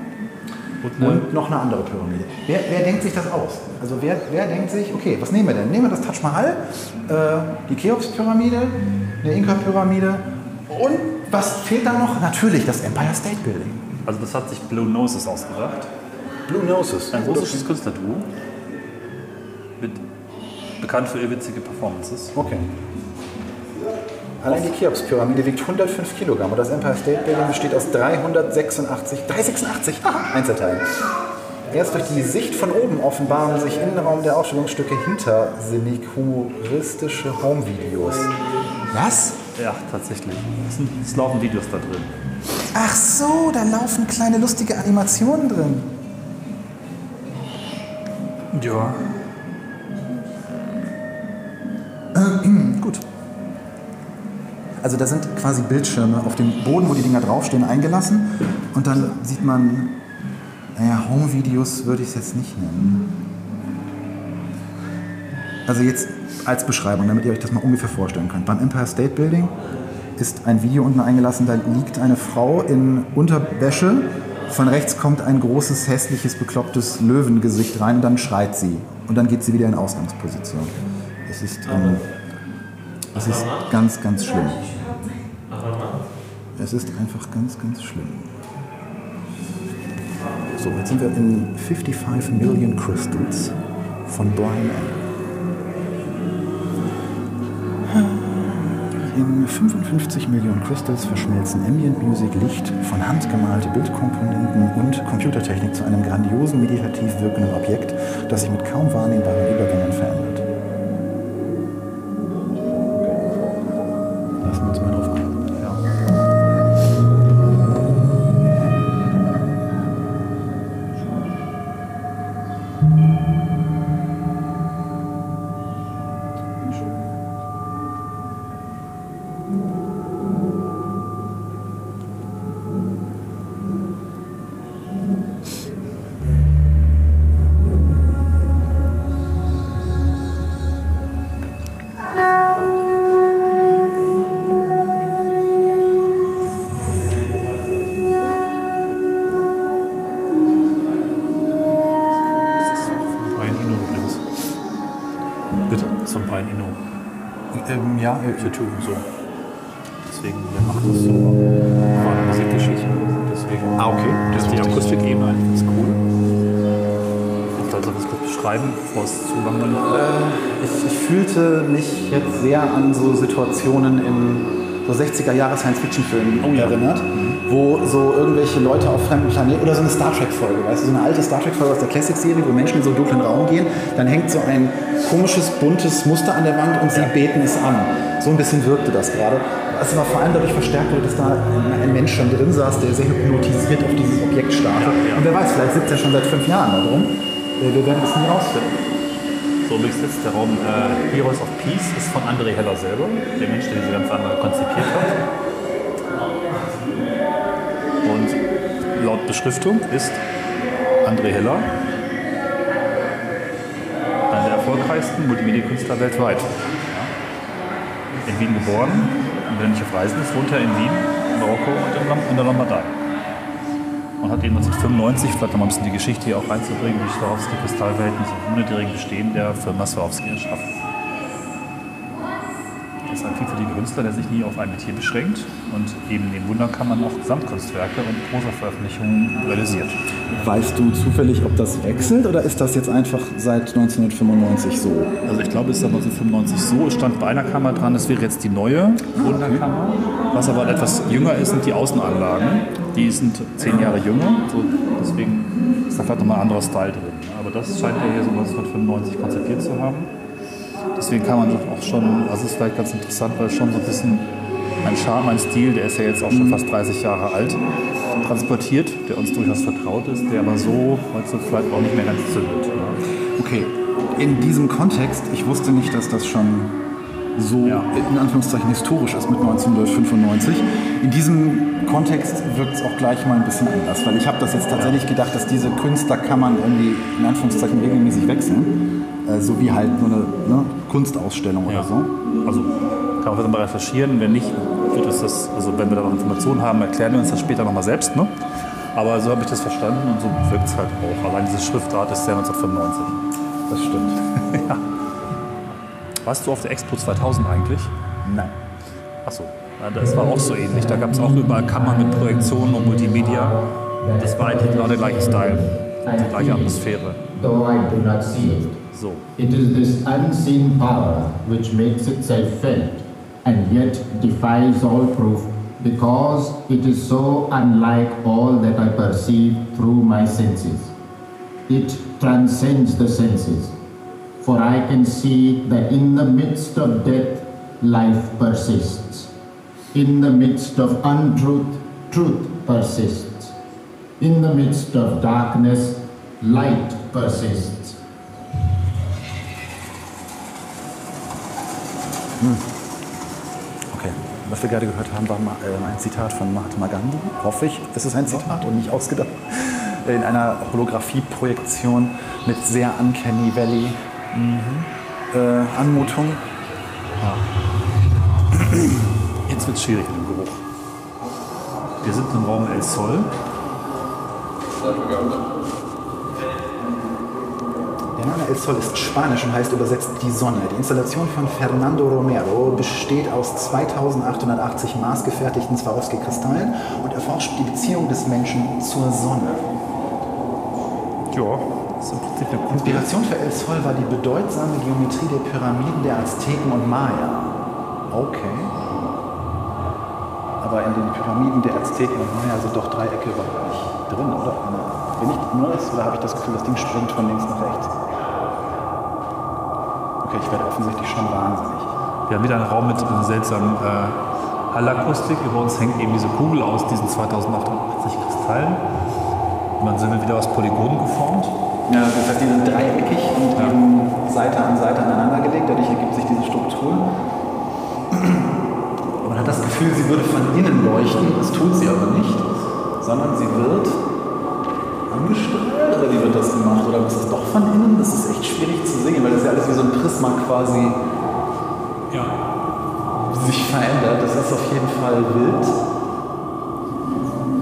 Und 0.83 1.07
Und 1.07 1.33
noch 1.33 1.47
eine 1.47 1.61
andere 1.61 1.83
Pyramide. 1.83 2.25
Wer, 2.47 2.61
wer 2.71 2.81
denkt 2.81 3.03
sich 3.03 3.15
das 3.15 3.31
aus? 3.31 3.61
Also 3.81 3.97
wer, 4.01 4.17
wer 4.33 4.49
denkt 4.49 4.71
sich, 4.71 4.93
okay, 4.93 5.17
was 5.21 5.31
nehmen 5.31 5.47
wir 5.49 5.55
denn? 5.55 5.71
Nehmen 5.71 5.85
wir 5.85 5.91
das 5.91 6.01
Taj 6.01 6.21
Mahal, 6.23 6.57
äh, 7.09 7.13
die 7.71 7.77
Cheops-Pyramide, 7.77 8.63
eine 9.23 9.33
Inka-Pyramide 9.33 10.19
und 10.69 10.99
was 11.31 11.61
fehlt 11.61 11.87
da 11.87 11.93
noch? 11.93 12.21
Natürlich 12.21 12.67
das 12.67 12.81
Empire 12.81 13.15
State 13.15 13.37
Building. 13.45 13.71
Also 14.07 14.19
das 14.21 14.35
hat 14.35 14.49
sich 14.51 14.59
Blue 14.61 14.87
Noses 14.87 15.27
ausgedacht. 15.27 15.87
Blue 16.49 16.65
Noses. 16.65 17.15
Ein 17.15 17.23
russisches 17.23 17.65
Künstlerduo. 17.65 18.17
Mit, 19.83 19.91
bekannt 20.81 21.09
für 21.09 21.19
irrwitzige 21.19 21.61
Performances. 21.61 22.31
Okay. 22.37 22.57
Allein 24.45 24.63
die 24.63 24.71
Cheops-Pyramide 24.71 25.45
wiegt 25.45 25.61
105 25.61 26.17
Kilogramm 26.17 26.53
und 26.53 26.57
das 26.59 26.71
Empire 26.71 26.95
State 26.95 27.23
Building 27.25 27.49
besteht 27.49 27.75
aus 27.75 27.91
386, 27.91 29.27
386 29.27 29.97
Einzelteilen. 30.35 30.81
Erst 31.75 31.95
durch 31.95 32.05
die 32.15 32.23
Sicht 32.23 32.55
von 32.55 32.71
oben 32.71 33.01
offenbaren 33.01 33.61
sich 33.61 33.77
im 33.77 33.89
Innenraum 33.89 34.23
der 34.23 34.37
Ausstellungsstücke 34.37 34.95
hintersinnig 35.05 36.01
humoristische 36.15 37.43
Home-Videos. 37.43 38.15
Was? 38.93 39.33
Ja, 39.61 39.75
tatsächlich. 39.91 40.37
Es, 40.69 40.77
sind, 40.77 40.91
es 41.05 41.17
laufen 41.17 41.43
Videos 41.43 41.65
da 41.73 41.79
drin. 41.79 42.03
Ach 42.75 42.95
so, 42.95 43.51
da 43.53 43.65
laufen 43.65 44.07
kleine 44.07 44.39
lustige 44.39 44.79
Animationen 44.79 45.49
drin. 45.49 45.83
Ja. 48.61 48.95
Gut. 52.81 52.99
Also 54.83 54.97
da 54.97 55.07
sind 55.07 55.29
quasi 55.37 55.63
Bildschirme 55.63 56.23
auf 56.27 56.35
dem 56.35 56.65
Boden, 56.65 56.89
wo 56.89 56.95
die 56.95 57.03
Dinger 57.03 57.21
draufstehen, 57.21 57.65
eingelassen. 57.65 58.31
Und 58.75 58.87
dann 58.87 59.11
sieht 59.23 59.45
man, 59.45 59.91
naja, 60.79 61.05
Home-Videos 61.09 61.87
würde 61.87 62.03
ich 62.03 62.09
es 62.09 62.15
jetzt 62.17 62.37
nicht 62.37 62.61
nennen. 62.61 63.09
Also 65.67 65.83
jetzt 65.83 66.09
als 66.45 66.67
Beschreibung, 66.67 67.07
damit 67.07 67.25
ihr 67.25 67.33
euch 67.33 67.39
das 67.39 67.53
mal 67.53 67.63
ungefähr 67.63 67.89
vorstellen 67.89 68.29
könnt. 68.29 68.47
Beim 68.47 68.59
Empire 68.59 68.87
State 68.87 69.11
Building 69.11 69.49
ist 70.19 70.47
ein 70.47 70.63
Video 70.63 70.83
unten 70.83 71.01
eingelassen, 71.01 71.47
da 71.47 71.55
liegt 71.55 71.99
eine 71.99 72.17
Frau 72.17 72.63
in 72.63 73.05
Unterwäsche. 73.15 74.03
Von 74.51 74.69
rechts 74.69 74.99
kommt 74.99 75.21
ein 75.21 75.41
großes, 75.41 75.89
hässliches, 75.89 76.35
beklopptes 76.35 77.01
Löwengesicht 77.01 77.81
rein 77.81 77.97
und 77.97 78.03
dann 78.03 78.19
schreit 78.19 78.57
sie. 78.57 78.77
Und 79.09 79.17
dann 79.17 79.29
geht 79.29 79.43
sie 79.43 79.53
wieder 79.53 79.67
in 79.67 79.75
Ausgangsposition. 79.75 80.63
Es 81.31 81.43
ist, 81.43 81.61
ähm, 81.73 81.97
es 83.15 83.27
ist 83.27 83.45
ganz, 83.71 84.01
ganz 84.01 84.27
schlimm. 84.27 84.51
Es 86.59 86.73
ist 86.73 86.89
einfach 86.99 87.31
ganz, 87.31 87.59
ganz 87.59 87.83
schlimm. 87.83 88.09
So, 90.59 90.71
jetzt 90.71 90.89
sind 90.89 91.01
wir 91.01 91.09
in 91.09 91.57
55 91.57 92.35
Million 92.35 92.77
Crystals 92.77 93.51
von 94.07 94.31
Brian 94.33 94.71
Ender. 94.71 95.03
In 99.15 99.47
55 99.47 100.29
Millionen 100.29 100.63
Crystals 100.65 101.05
verschmelzen 101.05 101.67
Ambient 101.67 102.03
Music, 102.03 102.31
Licht, 102.41 102.73
von 102.85 103.07
Hand 103.07 103.29
gemalte 103.29 103.69
Bildkomponenten 103.69 104.71
und 104.73 105.05
Computertechnik 105.05 105.75
zu 105.75 105.85
einem 105.85 106.03
grandiosen 106.03 106.63
meditativ 106.63 107.21
wirkenden 107.21 107.53
Objekt, 107.55 107.95
das 108.31 108.43
sich 108.43 108.51
mit 108.51 108.65
kaum 108.65 108.91
wahrnehmbaren 108.93 109.55
Übergängen 109.55 109.93
verändert. 109.93 110.32
Sehr 172.43 172.61
an 172.63 172.93
so 172.93 173.15
Situationen 173.15 173.99
in 174.05 174.63
so 174.87 174.93
60er-Jahre 174.93 175.57
Science-Fiction-Filmen 175.57 176.41
Oh 176.45 176.53
ja. 176.53 176.65
erinnert, 176.65 177.01
wo 177.49 177.79
so 177.87 178.15
irgendwelche 178.19 178.59
Leute 178.61 178.89
auf 178.91 179.07
fremden 179.07 179.29
Planeten 179.29 179.63
oder 179.63 179.75
so 179.75 179.81
eine 179.81 179.91
Star 179.91 180.13
Trek-Folge, 180.13 180.65
weißt 180.67 180.83
du, 180.83 180.87
so 180.91 180.95
eine 180.97 181.05
alte 181.05 181.23
Star 181.23 181.41
Trek-Folge 181.41 181.73
aus 181.75 181.79
der 181.79 181.89
Classic-Serie, 181.89 182.43
wo 182.47 182.53
Menschen 182.53 182.79
in 182.79 182.83
so 182.83 182.91
einen 182.91 182.97
dunklen 182.97 183.21
Raum 183.21 183.47
gehen, 183.49 183.67
dann 183.97 184.07
hängt 184.09 184.31
so 184.31 184.41
ein 184.41 184.69
komisches, 185.09 185.51
buntes 185.61 186.05
Muster 186.05 186.35
an 186.35 186.45
der 186.45 186.57
Wand 186.59 186.83
und 186.83 186.91
sie 186.91 187.01
beten 187.15 187.41
es 187.43 187.57
an. 187.57 187.77
So 188.21 188.31
ein 188.31 188.37
bisschen 188.37 188.65
wirkte 188.67 188.91
das 188.91 189.13
gerade. 189.13 189.37
Es 189.81 189.97
war 189.97 190.05
vor 190.05 190.21
allem 190.21 190.33
dadurch 190.33 190.53
verstärkt, 190.53 190.91
wurde, 190.93 191.03
dass 191.03 191.17
da 191.17 191.37
ein, 191.83 191.93
Mensch 191.93 192.15
schon 192.15 192.31
drin 192.31 192.53
saß, 192.53 192.81
der 192.81 192.93
sehr 192.95 193.07
hypnotisiert 193.07 193.83
auf 193.85 193.91
dieses 193.97 194.23
Objekt 194.23 194.53
starrte. 194.53 194.87
Ja, 194.87 195.11
ja. 195.11 195.17
Und 195.19 195.25
wer 195.25 195.35
weiß, 195.35 195.53
vielleicht 195.53 195.75
sitzt 195.75 195.91
er 195.91 195.99
schon 195.99 196.13
seit 196.13 196.27
fünf 196.27 196.47
Jahren 196.49 196.73
da 196.73 196.91
drin. 196.91 197.05
Wir 197.61 197.87
werden 197.87 198.03
es 198.03 198.17
nie 198.17 198.27
rausfinden. 198.27 198.82
So, 199.69 199.77
jetzt 199.79 200.25
der 200.25 200.33
Raum 200.33 200.59
äh, 200.59 201.15
Heroes 201.15 201.41
of 201.41 201.49
Peace 201.59 201.93
ist 201.97 202.09
von 202.09 202.23
André 202.23 202.55
Heller 202.55 202.77
selber, 202.77 203.07
der 203.41 203.49
Mensch, 203.49 203.65
der 203.67 203.81
diese 203.81 203.93
ganze 203.93 204.13
Anlage 204.13 204.41
konzipiert 204.41 204.87
hat. 204.87 205.09
Und 208.05 209.05
laut 209.05 209.27
Beschriftung 209.27 209.81
ist 209.95 210.13
André 211.07 211.33
Heller 211.33 211.59
einer 214.33 214.45
der 214.45 214.55
erfolgreichsten 214.57 215.27
Multimedia-Künstler 215.29 216.01
weltweit. 216.01 216.39
In 218.27 218.41
Wien 218.41 218.55
geboren, 218.55 218.91
und 219.51 219.59
wenn 219.59 219.67
er 219.67 219.71
nicht 219.71 219.83
auf 219.83 219.95
Reisen 219.95 220.21
ist, 220.23 220.35
wohnt 220.35 220.51
er 220.53 220.59
in 220.59 220.71
Wien, 220.77 220.91
in 221.35 221.41
Marokko 221.41 221.71
und 221.71 222.31
in 222.31 222.37
der 222.37 222.45
Lombardei. 222.45 223.02
Und 224.23 224.31
hat 224.31 224.45
eben 224.45 224.57
1995, 224.57 225.31
vielleicht 225.33 225.53
noch 225.53 225.59
mal 225.59 225.65
ein 225.65 225.69
bisschen 225.69 225.85
die 225.85 225.91
Geschichte 225.91 226.27
hier 226.27 226.39
auch 226.39 226.49
reinzubringen, 226.49 226.95
die 227.05 227.19
Swarovski 227.19 227.57
Kristallwelten 227.61 228.25
zum 228.25 228.55
hundertjährigen 228.55 228.93
Bestehen 228.93 229.35
der 229.35 229.53
Firma 229.53 229.85
Swarovski 229.85 230.31
erschaffen. 230.31 230.63
Er 233.09 233.13
ist 233.13 233.27
ein 233.27 233.35
vielfältiger 233.35 233.75
Künstler, 233.75 234.05
der 234.05 234.13
sich 234.13 234.31
nie 234.31 234.45
auf 234.45 234.57
ein 234.61 234.71
Metier 234.71 234.95
beschränkt 234.95 235.45
und 235.75 235.87
eben 236.09 236.31
neben 236.31 236.49
Wunderkammern 236.49 237.03
auch 237.03 237.19
Gesamtkunstwerke 237.19 238.01
und 238.01 238.31
Prosa-Veröffentlichungen 238.31 239.43
realisiert. 239.49 239.89
Weißt 240.45 240.79
du 240.79 240.93
zufällig, 240.93 241.45
ob 241.45 241.57
das 241.57 241.83
wechselt 241.83 242.25
oder 242.25 242.43
ist 242.43 242.61
das 242.61 242.77
jetzt 242.77 242.89
einfach 242.89 243.21
seit 243.37 243.77
1995 243.77 244.81
so? 244.81 245.05
Also 245.29 245.41
ich 245.41 245.51
glaube, 245.51 245.73
es 245.73 245.79
ist 245.79 245.83
seit 245.83 245.91
1995 245.93 246.61
so, 246.61 246.87
es 246.87 246.95
stand 246.95 247.19
bei 247.19 247.27
einer 247.27 247.43
Kammer 247.43 247.73
dran, 247.73 247.93
das 247.93 248.09
wäre 248.09 248.23
jetzt 248.23 248.45
die 248.45 248.49
neue 248.49 248.95
Wunderkammer. 249.17 249.93
Was 250.33 250.49
aber 250.49 250.69
etwas 250.69 251.03
jünger 251.11 251.35
ist, 251.35 251.49
sind 251.49 251.67
die 251.67 251.73
Außenanlagen. 251.73 252.82
Die 252.97 253.11
sind 253.11 253.41
zehn 253.57 253.79
Jahre 253.81 253.99
jünger, 253.99 254.37
so, 254.53 254.63
deswegen 255.01 255.87
ist 255.89 255.99
da 255.99 256.03
vielleicht 256.03 256.21
nochmal 256.21 256.37
ein 256.39 256.43
anderer 256.43 256.63
Style 256.63 256.93
drin. 256.93 257.13
Aber 257.41 257.51
das 257.51 257.81
scheint 257.81 257.97
er 257.97 258.13
hier 258.13 258.23
so 258.23 258.31
1995 258.31 259.21
konzipiert 259.21 259.63
zu 259.63 259.81
haben. 259.81 259.97
Deswegen 260.97 261.25
kann 261.25 261.39
man 261.39 261.49
auch 261.57 261.83
schon, 261.83 262.25
also 262.31 262.45
ist 262.45 262.57
vielleicht 262.57 262.77
ganz 262.77 262.93
interessant, 262.93 263.35
weil 263.39 263.49
schon 263.51 263.73
so 263.73 263.79
ein 263.79 263.85
bisschen 263.85 264.19
ein 264.87 264.97
Charme, 264.97 265.29
ein 265.31 265.39
Stil, 265.39 265.73
der 265.73 265.87
ist 265.87 265.99
ja 265.99 266.05
jetzt 266.05 266.23
auch 266.23 266.31
schon 266.31 266.49
fast 266.49 266.71
30 266.71 267.03
Jahre 267.03 267.33
alt, 267.33 267.57
transportiert, 268.27 268.93
der 269.09 269.17
uns 269.19 269.33
durchaus 269.33 269.63
vertraut 269.63 270.09
ist, 270.09 270.25
der 270.31 270.41
aber 270.41 270.59
so 270.59 270.99
heute 271.15 271.39
vielleicht 271.49 271.73
auch 271.73 271.81
nicht 271.81 271.95
mehr 271.97 272.05
ganz 272.05 272.19
zündet. 272.33 272.67
Ne? 272.67 272.83
Okay, 273.41 273.65
in 274.19 274.41
diesem 274.41 274.69
Kontext, 274.69 275.25
ich 275.33 275.47
wusste 275.47 275.73
nicht, 275.73 275.95
dass 275.95 276.09
das 276.09 276.27
schon 276.27 276.47
so 277.39 277.67
Ja. 277.67 277.83
in 278.11 278.19
Anführungszeichen 278.19 278.69
historisch 278.69 279.15
ist 279.15 279.31
mit 279.31 279.41
1995. 279.41 280.55
In 281.03 281.11
diesem 281.11 281.82
Kontext 281.93 282.43
wirkt 282.57 282.75
es 282.75 282.83
auch 282.83 282.97
gleich 282.97 283.25
mal 283.27 283.37
ein 283.37 283.45
bisschen 283.45 283.69
anders, 283.69 284.05
weil 284.07 284.17
ich 284.17 284.27
habe 284.27 284.39
das 284.41 284.55
jetzt 284.55 284.71
tatsächlich 284.71 285.07
gedacht, 285.07 285.35
dass 285.35 285.47
diese 285.47 285.69
Künstlerkammern 285.71 286.57
irgendwie 286.59 286.97
in 287.19 287.27
Anführungszeichen 287.27 287.79
regelmäßig 287.81 288.27
wechseln, 288.27 289.05
äh, 289.29 289.39
so 289.41 289.61
wie 289.61 289.71
halt 289.71 289.91
so 290.01 290.07
eine 290.07 290.17
ne, 290.17 290.65
Kunstausstellung 290.91 291.67
oder 291.67 291.77
Ja. 291.77 291.83
so. 291.83 292.03
Also 292.47 292.61
kann 293.23 293.37
man 293.37 293.51
mal 293.51 293.61
recherchieren, 293.63 294.19
wenn 294.21 294.33
nicht, 294.33 294.51
wird 294.95 295.07
es 295.07 295.21
das, 295.21 295.51
also 295.55 295.77
wenn 295.77 295.91
wir 295.91 295.97
da 295.97 296.03
noch 296.03 296.13
Informationen 296.13 296.63
haben, 296.63 296.81
erklären 296.81 297.13
wir 297.13 297.21
uns 297.21 297.31
das 297.31 297.41
später 297.41 297.63
nochmal 297.63 297.83
selbst. 297.83 298.17
Ne? 298.17 298.27
Aber 298.97 299.21
so 299.21 299.31
habe 299.31 299.43
ich 299.43 299.49
das 299.49 299.61
verstanden 299.61 300.13
und 300.13 300.21
so 300.21 300.29
wirkt 300.51 300.65
es 300.67 300.77
halt 300.77 300.89
auch. 300.89 301.31
Allein 301.31 301.47
diese 301.47 301.63
Schriftart 301.63 302.11
ist 302.11 302.27
ja 302.27 302.37
1995. 302.37 303.03
Das 303.71 303.81
stimmt. 303.81 304.13
Warst 306.25 306.47
du 306.47 306.53
auf 306.53 306.63
der 306.63 306.71
Expo 306.71 306.97
2000 306.97 307.47
eigentlich? 307.47 307.81
Nein. 308.35 308.49
Das 309.91 310.17
war 310.17 310.25
auch 310.25 310.39
so 310.39 310.55
ähnlich. 310.55 310.87
Da 310.87 310.95
gab 310.95 311.11
es 311.11 311.19
auch 311.19 311.35
überall 311.35 311.67
Kammern 311.67 311.99
mit 311.99 312.17
Projektionen 312.17 312.75
und 312.75 312.87
Multimedia. 312.87 313.51
Das 314.21 314.39
war 314.39 314.49
eigentlich 314.49 314.71
genau 314.71 314.87
der 314.87 314.97
gleiche 314.97 315.21
Style, 315.21 315.59
die 316.07 316.29
gleiche 316.31 316.53
Atmosphäre. 316.53 317.15
So, 318.93 319.13
It 319.37 319.53
is 319.53 319.75
this 319.75 320.07
unseen 320.07 320.79
power 320.79 321.33
which 321.49 321.73
makes 321.73 322.07
itself 322.07 322.61
felt 322.61 322.93
and 323.45 323.73
yet 323.73 323.99
defies 324.21 324.85
all 324.85 325.07
proof 325.17 325.43
because 325.83 326.53
it 326.69 326.87
is 326.87 327.09
so 327.09 327.49
unlike 327.51 328.11
all 328.25 328.61
that 328.61 328.79
I 328.79 328.89
perceive 328.91 329.57
through 329.77 330.05
my 330.05 330.25
senses. 330.25 330.93
It 331.69 331.99
transcends 332.21 332.97
the 332.97 333.09
senses, 333.09 333.71
for 334.43 334.59
I 334.59 334.87
can 334.87 335.05
see 335.05 335.65
that 335.69 335.91
in 335.91 336.15
the 336.15 336.25
midst 336.25 336.79
of 336.79 337.05
death, 337.05 337.41
life 337.83 338.39
persists. 338.39 339.32
In 339.95 340.23
the 340.23 340.31
midst 340.31 340.79
of 340.79 341.05
untruth, 341.05 341.67
truth 342.11 342.67
persists. 342.67 343.53
In 344.23 344.41
the 344.41 344.55
midst 344.55 344.97
of 344.97 345.21
darkness, 345.21 346.01
light 346.41 346.95
persists. 347.13 347.97
Okay. 353.97 354.11
Was 354.49 354.63
wir 354.63 354.71
gerade 354.71 354.87
gehört 354.87 355.13
haben, 355.13 355.29
war 355.29 355.37
äh, 355.37 355.93
ein 355.93 355.99
Zitat 355.99 356.33
von 356.33 356.55
Mahatma 356.55 356.87
Gandhi. 356.87 357.19
Hoffe 357.45 357.67
ich, 357.67 357.79
es 357.95 358.07
ist 358.07 358.17
ein 358.17 358.27
Zitat 358.27 358.65
und 358.65 358.77
nicht 358.77 358.91
ausgedacht. 358.91 359.29
In 360.09 360.23
einer 360.25 360.57
Holographie-Projektion 360.73 362.09
mit 362.47 362.57
sehr 362.65 362.95
Uncanny 362.99 363.55
Valley 363.55 363.89
äh, 365.35 365.79
Anmutung. 365.79 366.33
Jetzt 369.63 369.69
wird 369.69 369.77
es 369.77 369.83
schwierig 369.85 370.09
mit 370.09 370.17
dem 370.17 370.27
Geruch. 370.27 370.53
Wir 372.05 372.13
sind 372.13 372.27
im 372.35 372.45
Raum 372.45 372.67
El 372.75 372.83
Sol. 372.83 373.19
Der 378.19 378.27
Name 378.27 378.43
El 378.49 378.57
Sol 378.57 378.77
ist 378.77 378.99
spanisch 378.99 379.45
und 379.45 379.53
heißt 379.53 379.73
übersetzt 379.73 380.11
die 380.21 380.31
Sonne. 380.33 380.63
Die 380.73 380.77
Installation 380.77 381.29
von 381.29 381.47
Fernando 381.47 382.09
Romero 382.09 382.73
besteht 382.77 383.31
aus 383.31 383.55
2880 383.71 384.97
maßgefertigten 384.97 385.77
Swarovski-Kristallen 385.77 386.75
und 387.05 387.13
erforscht 387.13 387.53
die 387.61 387.71
Beziehung 387.71 388.09
des 388.09 388.27
Menschen 388.27 388.81
zur 388.81 389.13
Sonne. 389.13 389.55
Ja. 391.37 391.59
Inspiration 392.73 393.23
für 393.25 393.39
El 393.39 393.53
Sol 393.53 393.85
war 393.85 393.95
die 393.95 394.05
bedeutsame 394.13 394.77
Geometrie 394.85 395.29
der 395.31 395.51
Pyramiden 395.51 396.03
der 396.03 396.19
Azteken 396.19 396.73
und 396.73 396.91
Maya. 396.91 397.45
Okay. 398.11 398.72
Aber 400.73 400.87
in 400.89 400.95
den 400.95 401.13
Pyramiden 401.13 401.61
der 401.61 401.77
Azteken 401.77 402.17
und 402.17 402.33
Maya 402.33 402.57
sind 402.57 402.75
doch 402.75 402.89
Dreiecke 402.89 403.29
überhaupt 403.29 403.61
nicht 403.69 403.85
drin, 404.09 404.33
oder? 404.33 404.57
Bin 405.21 405.29
ich 405.29 405.37
nur 405.53 405.69
das 405.69 405.93
oder 405.93 406.09
habe 406.09 406.17
ich 406.17 406.23
das 406.25 406.33
Gefühl, 406.33 406.55
das 406.55 406.63
Ding 406.63 406.75
springt 406.81 407.13
von 407.13 407.29
links 407.29 407.45
nach 407.45 407.61
rechts? 407.61 407.89
Okay, 410.25 410.39
ich 410.41 410.51
werde 410.51 410.65
offensichtlich 410.65 411.09
schon 411.11 411.29
wahnsinnig. 411.29 411.77
Wir 412.29 412.39
haben 412.39 412.45
wieder 412.45 412.55
einen 412.57 412.65
Raum 412.65 412.87
mit 412.87 412.97
einer 412.97 413.23
seltsamen 413.23 413.77
äh, 413.85 414.75
Hallakustik. 414.75 415.37
Über 415.45 415.61
uns 415.61 415.79
hängt 415.79 416.01
eben 416.01 416.15
diese 416.15 416.29
Kugel 416.41 416.63
aus 416.63 416.87
diesen 416.89 417.07
2880 417.07 418.17
Kristallen. 418.25 418.73
Und 419.79 419.87
dann 419.93 419.99
sind 419.99 420.11
wir 420.11 420.23
wieder 420.23 420.39
aus 420.39 420.47
Polygonen 420.55 421.05
geformt. 421.05 421.53
Ja, 421.93 422.01
das 422.01 422.33
heißt, 422.33 422.41
die 422.41 422.49
sind 422.49 422.65
dreieckig 422.67 423.21
und 423.37 423.61
eben 423.61 424.09
Seite 424.33 424.57
an 424.57 424.79
Seite 424.79 425.03
aneinander 425.05 425.41
gelegt. 425.41 425.69
Dadurch 425.69 425.91
ergibt 425.91 426.15
sich 426.15 426.25
diese 426.25 426.45
Struktur. 426.45 426.97
Das 429.83 429.91
Gefühl, 429.91 430.05
sie 430.05 430.09
würde 430.11 430.25
von 430.25 430.43
innen 430.57 430.85
leuchten. 430.85 431.27
Das 431.39 431.51
tut 431.51 431.75
sie 431.75 431.89
aber 431.89 432.13
nicht. 432.17 432.39
Sondern 433.01 433.37
sie 433.37 433.47
wird 433.47 433.89
angestrahlt. 435.11 435.99
Oder 435.99 436.13
wie 436.13 436.23
wird 436.23 436.35
das 436.37 436.53
gemacht? 436.53 436.87
Oder 436.89 437.07
ist 437.07 437.17
es 437.17 437.29
doch 437.29 437.43
von 437.47 437.63
innen? 437.63 437.97
Das 437.99 438.15
ist 438.15 438.31
echt 438.31 438.45
schwierig 438.45 438.85
zu 438.85 438.99
sehen, 439.03 439.25
weil 439.25 439.33
das 439.33 439.41
ist 439.41 439.47
ja 439.47 439.51
alles 439.51 439.69
wie 439.69 439.73
so 439.73 439.83
ein 439.83 439.91
Prisma 439.91 440.31
quasi 440.47 440.87
Ja. 442.13 442.25
sich 443.45 443.65
verändert. 443.65 444.23
Das 444.23 444.37
ist 444.37 444.53
auf 444.53 444.73
jeden 444.73 444.89
Fall 445.01 445.25
wild. 445.35 445.67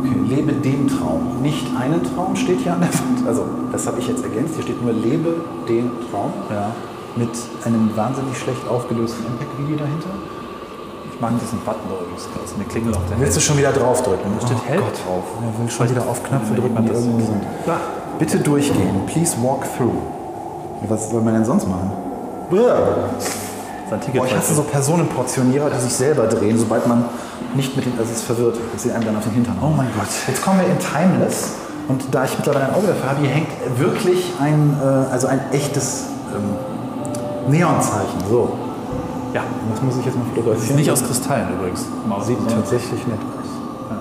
Okay, 0.00 0.20
lebe 0.28 0.52
den 0.52 0.88
Traum. 0.88 1.40
Nicht 1.40 1.66
einen 1.74 2.02
Traum 2.02 2.36
steht 2.36 2.60
hier 2.60 2.74
an 2.74 2.80
der 2.80 2.92
Wand. 2.92 3.26
Also, 3.26 3.44
das 3.72 3.86
habe 3.86 3.98
ich 3.98 4.08
jetzt 4.08 4.22
ergänzt. 4.22 4.56
Hier 4.56 4.64
steht 4.64 4.82
nur 4.82 4.92
lebe 4.92 5.36
den 5.66 5.90
Traum. 6.10 6.32
Ja. 6.50 6.72
Mit 7.16 7.30
einem 7.64 7.90
wahnsinnig 7.96 8.36
schlecht 8.36 8.68
aufgelösten 8.68 9.24
Impact-Video 9.26 9.78
dahinter. 9.78 10.10
Mag 11.20 11.32
diesen 11.38 11.60
Button 11.60 11.90
übrigens. 11.90 12.28
Da 12.34 12.44
ist 12.44 12.54
eine 12.54 12.64
Klingel 12.64 12.94
auf 12.94 13.02
der 13.10 13.20
Willst 13.20 13.36
du 13.36 13.40
schon 13.40 13.58
wieder 13.58 13.72
draufdrücken? 13.72 14.32
Da 14.40 14.46
steht 14.46 14.64
Help 14.66 14.80
drauf. 14.80 15.24
Er 15.42 15.62
will 15.62 15.70
schon 15.70 15.90
wieder 15.90 16.02
auf 16.08 16.22
Knöpfe 16.22 16.54
drücken, 16.54 16.82
die 16.82 16.88
das- 16.88 16.98
irgendwie 17.04 17.24
sind. 17.26 17.42
Bitte 18.18 18.38
durchgehen. 18.38 19.02
Please 19.06 19.36
walk 19.42 19.64
through. 19.76 19.92
Was 20.88 21.10
soll 21.10 21.20
man 21.20 21.34
denn 21.34 21.44
sonst 21.44 21.68
machen? 21.68 21.90
Boah, 24.14 24.26
ich 24.26 24.36
hasse 24.36 24.54
so 24.54 24.62
Personenportionierer, 24.62 25.68
die 25.70 25.80
sich 25.80 25.92
selber 25.92 26.26
drehen, 26.26 26.58
sobald 26.58 26.86
man 26.86 27.04
nicht 27.54 27.76
mit 27.76 27.84
den, 27.84 27.92
also 27.98 28.04
es 28.10 28.18
ist 28.18 28.24
verwirrt, 28.24 28.56
dass 28.72 28.82
sie 28.82 28.92
einem 28.92 29.04
dann 29.04 29.16
auf 29.16 29.24
den 29.24 29.32
Hintern 29.32 29.56
Oh 29.60 29.68
mein 29.76 29.88
Gott. 29.96 30.06
Jetzt 30.26 30.42
kommen 30.42 30.60
wir 30.60 30.66
in 30.66 30.78
Timeless 30.78 31.52
und 31.88 32.02
da 32.14 32.24
ich 32.24 32.36
mittlerweile 32.38 32.66
ein 32.68 32.74
Auge 32.74 32.86
dafür 32.86 33.10
habe, 33.10 33.20
hier 33.20 33.30
hängt 33.30 33.48
wirklich 33.78 34.32
ein, 34.40 34.76
äh, 34.82 35.12
also 35.12 35.26
ein 35.26 35.40
echtes 35.52 36.04
ähm, 36.34 37.52
Neonzeichen. 37.52 38.20
So, 38.28 38.52
Ja. 39.33 39.43
das 39.70 39.83
muss 39.83 39.99
ich 39.99 40.05
jetzt 40.07 40.16
mal 40.16 40.22
Ist 40.24 40.35
fotografieren. 40.35 40.76
nicht 40.76 40.91
aus 40.91 41.05
Kristallen 41.05 41.49
übrigens. 41.55 41.87
Sieht 42.26 42.39
tatsächlich 42.49 43.07
nett 43.07 43.18
aus. 43.20 43.97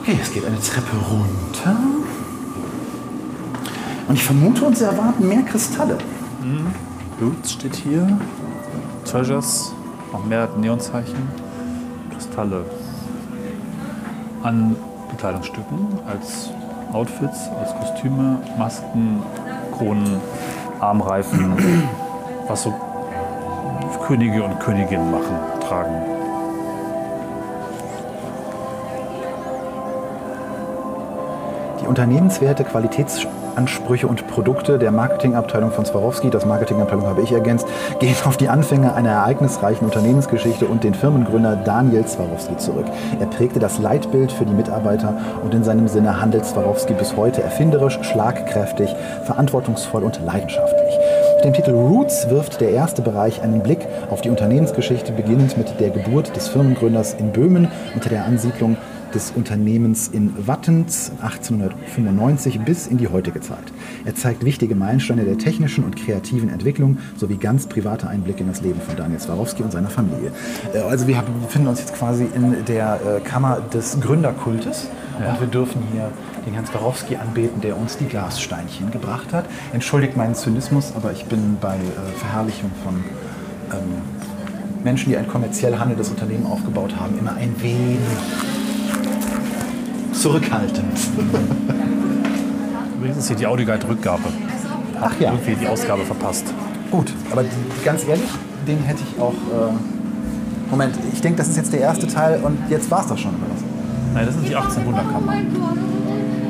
Okay, 0.00 0.18
es 0.22 0.32
geht 0.32 0.46
eine 0.46 0.58
Treppe 0.58 0.96
runter. 1.10 1.76
Und 4.08 4.14
ich 4.14 4.24
vermute, 4.24 4.64
uns 4.64 4.80
erwarten 4.80 5.28
mehr 5.28 5.42
Kristalle. 5.42 5.98
Boots 7.20 7.52
steht 7.52 7.76
hier. 7.76 8.18
Treasures. 9.04 9.72
Noch 10.12 10.24
mehr 10.24 10.48
Neonzeichen. 10.58 11.28
Kristalle. 12.14 12.64
An 14.42 14.76
Bekleidungsstücken. 15.10 15.98
Als 16.06 16.48
Outfits, 16.92 17.50
als 17.60 17.74
Kostüme, 17.74 18.38
Masken, 18.56 19.22
Kronen, 19.76 20.16
Armreifen. 20.80 21.52
Was 22.48 22.62
so 22.62 22.72
Könige 24.08 24.42
und 24.42 24.58
Königinnen 24.58 25.10
machen, 25.10 25.36
tragen. 25.60 25.92
Die 31.82 31.86
Unternehmenswerte, 31.86 32.64
Qualitätsansprüche 32.64 34.06
und 34.06 34.26
Produkte 34.26 34.78
der 34.78 34.92
Marketingabteilung 34.92 35.72
von 35.72 35.84
Swarovski, 35.84 36.30
das 36.30 36.46
Marketingabteilung 36.46 37.06
habe 37.06 37.20
ich 37.20 37.32
ergänzt, 37.32 37.68
gehen 37.98 38.16
auf 38.24 38.38
die 38.38 38.48
Anfänge 38.48 38.94
einer 38.94 39.10
ereignisreichen 39.10 39.84
Unternehmensgeschichte 39.84 40.64
und 40.64 40.84
den 40.84 40.94
Firmengründer 40.94 41.56
Daniel 41.56 42.08
Swarovski 42.08 42.56
zurück. 42.56 42.86
Er 43.20 43.26
prägte 43.26 43.58
das 43.58 43.78
Leitbild 43.78 44.32
für 44.32 44.46
die 44.46 44.54
Mitarbeiter 44.54 45.20
und 45.44 45.52
in 45.52 45.64
seinem 45.64 45.86
Sinne 45.86 46.18
handelt 46.18 46.46
Swarovski 46.46 46.94
bis 46.94 47.14
heute 47.14 47.42
erfinderisch, 47.42 47.98
schlagkräftig, 48.00 48.96
verantwortungsvoll 49.26 50.02
und 50.02 50.18
leidenschaftlich. 50.24 50.98
Mit 51.38 51.44
dem 51.44 51.52
Titel 51.52 51.70
Roots 51.70 52.28
wirft 52.30 52.60
der 52.60 52.70
erste 52.70 53.00
Bereich 53.00 53.42
einen 53.42 53.62
Blick 53.62 53.86
auf 54.10 54.20
die 54.20 54.30
Unternehmensgeschichte, 54.30 55.12
beginnend 55.12 55.56
mit 55.56 55.80
der 55.80 55.90
Geburt 55.90 56.34
des 56.34 56.48
Firmengründers 56.48 57.14
in 57.14 57.32
Böhmen 57.32 57.68
unter 57.94 58.08
der 58.08 58.24
Ansiedlung 58.24 58.76
des 59.14 59.30
Unternehmens 59.30 60.08
in 60.08 60.34
Wattens 60.46 61.12
1895 61.22 62.60
bis 62.60 62.86
in 62.86 62.98
die 62.98 63.08
heutige 63.08 63.40
Zeit. 63.40 63.72
Er 64.04 64.14
zeigt 64.14 64.44
wichtige 64.44 64.74
Meilensteine 64.74 65.24
der 65.24 65.38
technischen 65.38 65.84
und 65.84 65.96
kreativen 65.96 66.50
Entwicklung 66.50 66.98
sowie 67.16 67.36
ganz 67.36 67.66
private 67.66 68.08
Einblicke 68.08 68.40
in 68.40 68.48
das 68.48 68.60
Leben 68.60 68.80
von 68.80 68.96
Daniel 68.96 69.20
Swarovski 69.20 69.62
und 69.62 69.72
seiner 69.72 69.88
Familie. 69.90 70.32
Äh, 70.74 70.80
Also 70.80 71.06
wir 71.06 71.22
befinden 71.42 71.68
uns 71.68 71.80
jetzt 71.80 71.94
quasi 71.94 72.26
in 72.34 72.64
der 72.66 73.00
äh, 73.00 73.20
Kammer 73.20 73.62
des 73.72 74.00
Gründerkultes 74.00 74.88
und 75.18 75.40
wir 75.40 75.48
dürfen 75.48 75.82
hier 75.92 76.10
den 76.46 76.54
Herrn 76.54 76.66
Swarovski 76.66 77.16
anbeten, 77.16 77.60
der 77.60 77.76
uns 77.76 77.96
die 77.96 78.06
Glassteinchen 78.06 78.90
gebracht 78.90 79.32
hat. 79.32 79.46
Entschuldigt 79.72 80.16
meinen 80.16 80.34
Zynismus, 80.34 80.92
aber 80.94 81.12
ich 81.12 81.24
bin 81.24 81.56
bei 81.60 81.74
äh, 81.74 82.18
Verherrlichung 82.18 82.70
von 82.84 83.02
ähm, 83.72 84.82
Menschen, 84.84 85.10
die 85.10 85.16
ein 85.16 85.28
kommerziell 85.28 85.78
handelndes 85.78 86.08
Unternehmen 86.10 86.46
aufgebaut 86.46 86.94
haben, 86.98 87.18
immer 87.18 87.34
ein 87.34 87.54
wenig 87.60 87.98
zurückhaltend. 90.12 90.98
Übrigens 92.96 93.18
ist 93.18 93.28
hier 93.28 93.36
die 93.36 93.46
Audioguide-Rückgabe. 93.46 94.28
Ach 95.00 95.20
ja. 95.20 95.32
Irgendwie 95.32 95.54
die 95.54 95.68
Ausgabe 95.68 96.04
verpasst. 96.04 96.52
Gut, 96.90 97.12
aber 97.30 97.42
die, 97.44 97.84
ganz 97.84 98.06
ehrlich, 98.06 98.28
den 98.66 98.78
hätte 98.80 99.02
ich 99.02 99.20
auch. 99.20 99.32
Äh, 99.32 99.72
Moment, 100.70 100.94
ich 101.12 101.20
denke, 101.20 101.38
das 101.38 101.48
ist 101.48 101.56
jetzt 101.56 101.72
der 101.72 101.80
erste 101.80 102.06
Teil 102.06 102.40
und 102.42 102.58
jetzt 102.68 102.90
war 102.90 103.00
es 103.00 103.06
doch 103.06 103.16
schon, 103.16 103.30
oder 103.30 103.46
was? 103.54 103.62
Nein, 104.14 104.26
das 104.26 104.34
sind 104.34 104.48
die 104.48 104.56
18 104.56 104.84
Wunderkammer. 104.84 105.34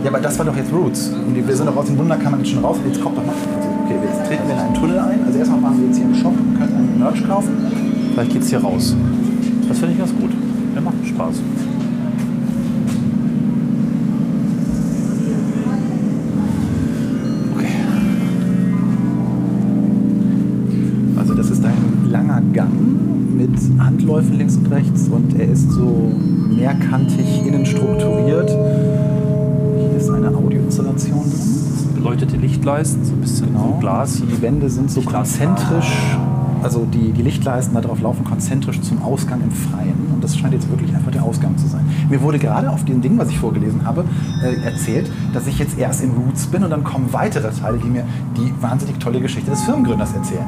Ja, 0.02 0.10
aber 0.10 0.20
das 0.20 0.38
war 0.38 0.46
doch 0.46 0.56
jetzt 0.56 0.72
Roots. 0.72 1.08
Und 1.08 1.34
wir 1.34 1.56
sind 1.56 1.66
doch 1.66 1.76
aus 1.76 1.86
den 1.86 1.98
Wunderkammern 1.98 2.40
jetzt 2.40 2.50
schon 2.50 2.64
raus. 2.64 2.76
Jetzt 2.86 3.02
kommt 3.02 3.18
doch 3.18 3.26
noch. 3.26 3.32
Also, 3.32 3.68
okay, 3.84 3.96
jetzt 4.04 4.26
treten 4.28 4.46
wir 4.46 4.54
in 4.54 4.60
einen 4.60 4.74
Tunnel 4.74 4.98
ein. 4.98 5.24
Also 5.26 5.38
erstmal 5.38 5.60
machen 5.60 5.80
wir 5.80 5.86
jetzt 5.88 5.96
hier 5.96 6.06
einen 6.06 6.14
Shop 6.14 6.32
und 6.32 6.58
können 6.58 6.76
einen 6.76 6.98
Merch 6.98 7.26
kaufen. 7.26 7.50
Vielleicht 8.12 8.32
geht's 8.32 8.48
hier 8.48 8.60
raus. 8.60 8.96
Das 9.68 9.78
finde 9.78 9.92
ich 9.92 9.98
ganz 9.98 10.14
gut. 10.14 10.30
Der 10.74 10.82
macht 10.82 10.94
Spaß. 11.04 11.42
Lichtleisten, 33.46 33.46
so 33.46 33.46
ein 33.46 33.52
bisschen 33.52 33.54
Genau. 33.54 33.74
so 33.74 33.80
Glas. 33.80 34.14
Die 34.16 34.42
Wände 34.42 34.70
sind 34.70 34.90
so 34.90 35.00
konzentrisch, 35.02 36.16
also 36.62 36.84
die, 36.86 37.12
die 37.12 37.22
Lichtleisten 37.22 37.74
da 37.74 37.80
drauf 37.80 38.00
laufen 38.00 38.24
konzentrisch 38.24 38.80
zum 38.80 39.02
Ausgang 39.02 39.40
im 39.40 39.50
Freien. 39.50 39.94
Und 40.12 40.22
das 40.24 40.36
scheint 40.36 40.52
jetzt 40.54 40.68
wirklich 40.68 40.94
einfach 40.94 41.12
der 41.12 41.22
Ausgang 41.22 41.56
zu 41.56 41.66
sein. 41.68 41.86
Mir 42.10 42.20
wurde 42.22 42.38
gerade 42.38 42.70
auf 42.70 42.84
dem 42.84 43.00
Ding, 43.00 43.18
was 43.18 43.28
ich 43.28 43.38
vorgelesen 43.38 43.84
habe, 43.86 44.04
äh, 44.42 44.60
erzählt, 44.64 45.10
dass 45.32 45.46
ich 45.46 45.58
jetzt 45.58 45.78
erst 45.78 46.02
in 46.02 46.10
Roots 46.10 46.46
bin 46.46 46.64
und 46.64 46.70
dann 46.70 46.82
kommen 46.84 47.12
weitere 47.12 47.50
Teile, 47.52 47.78
die 47.78 47.88
mir 47.88 48.04
die 48.36 48.52
wahnsinnig 48.60 48.98
tolle 48.98 49.20
Geschichte 49.20 49.50
des 49.50 49.62
Firmengründers 49.62 50.12
erzählen. 50.14 50.46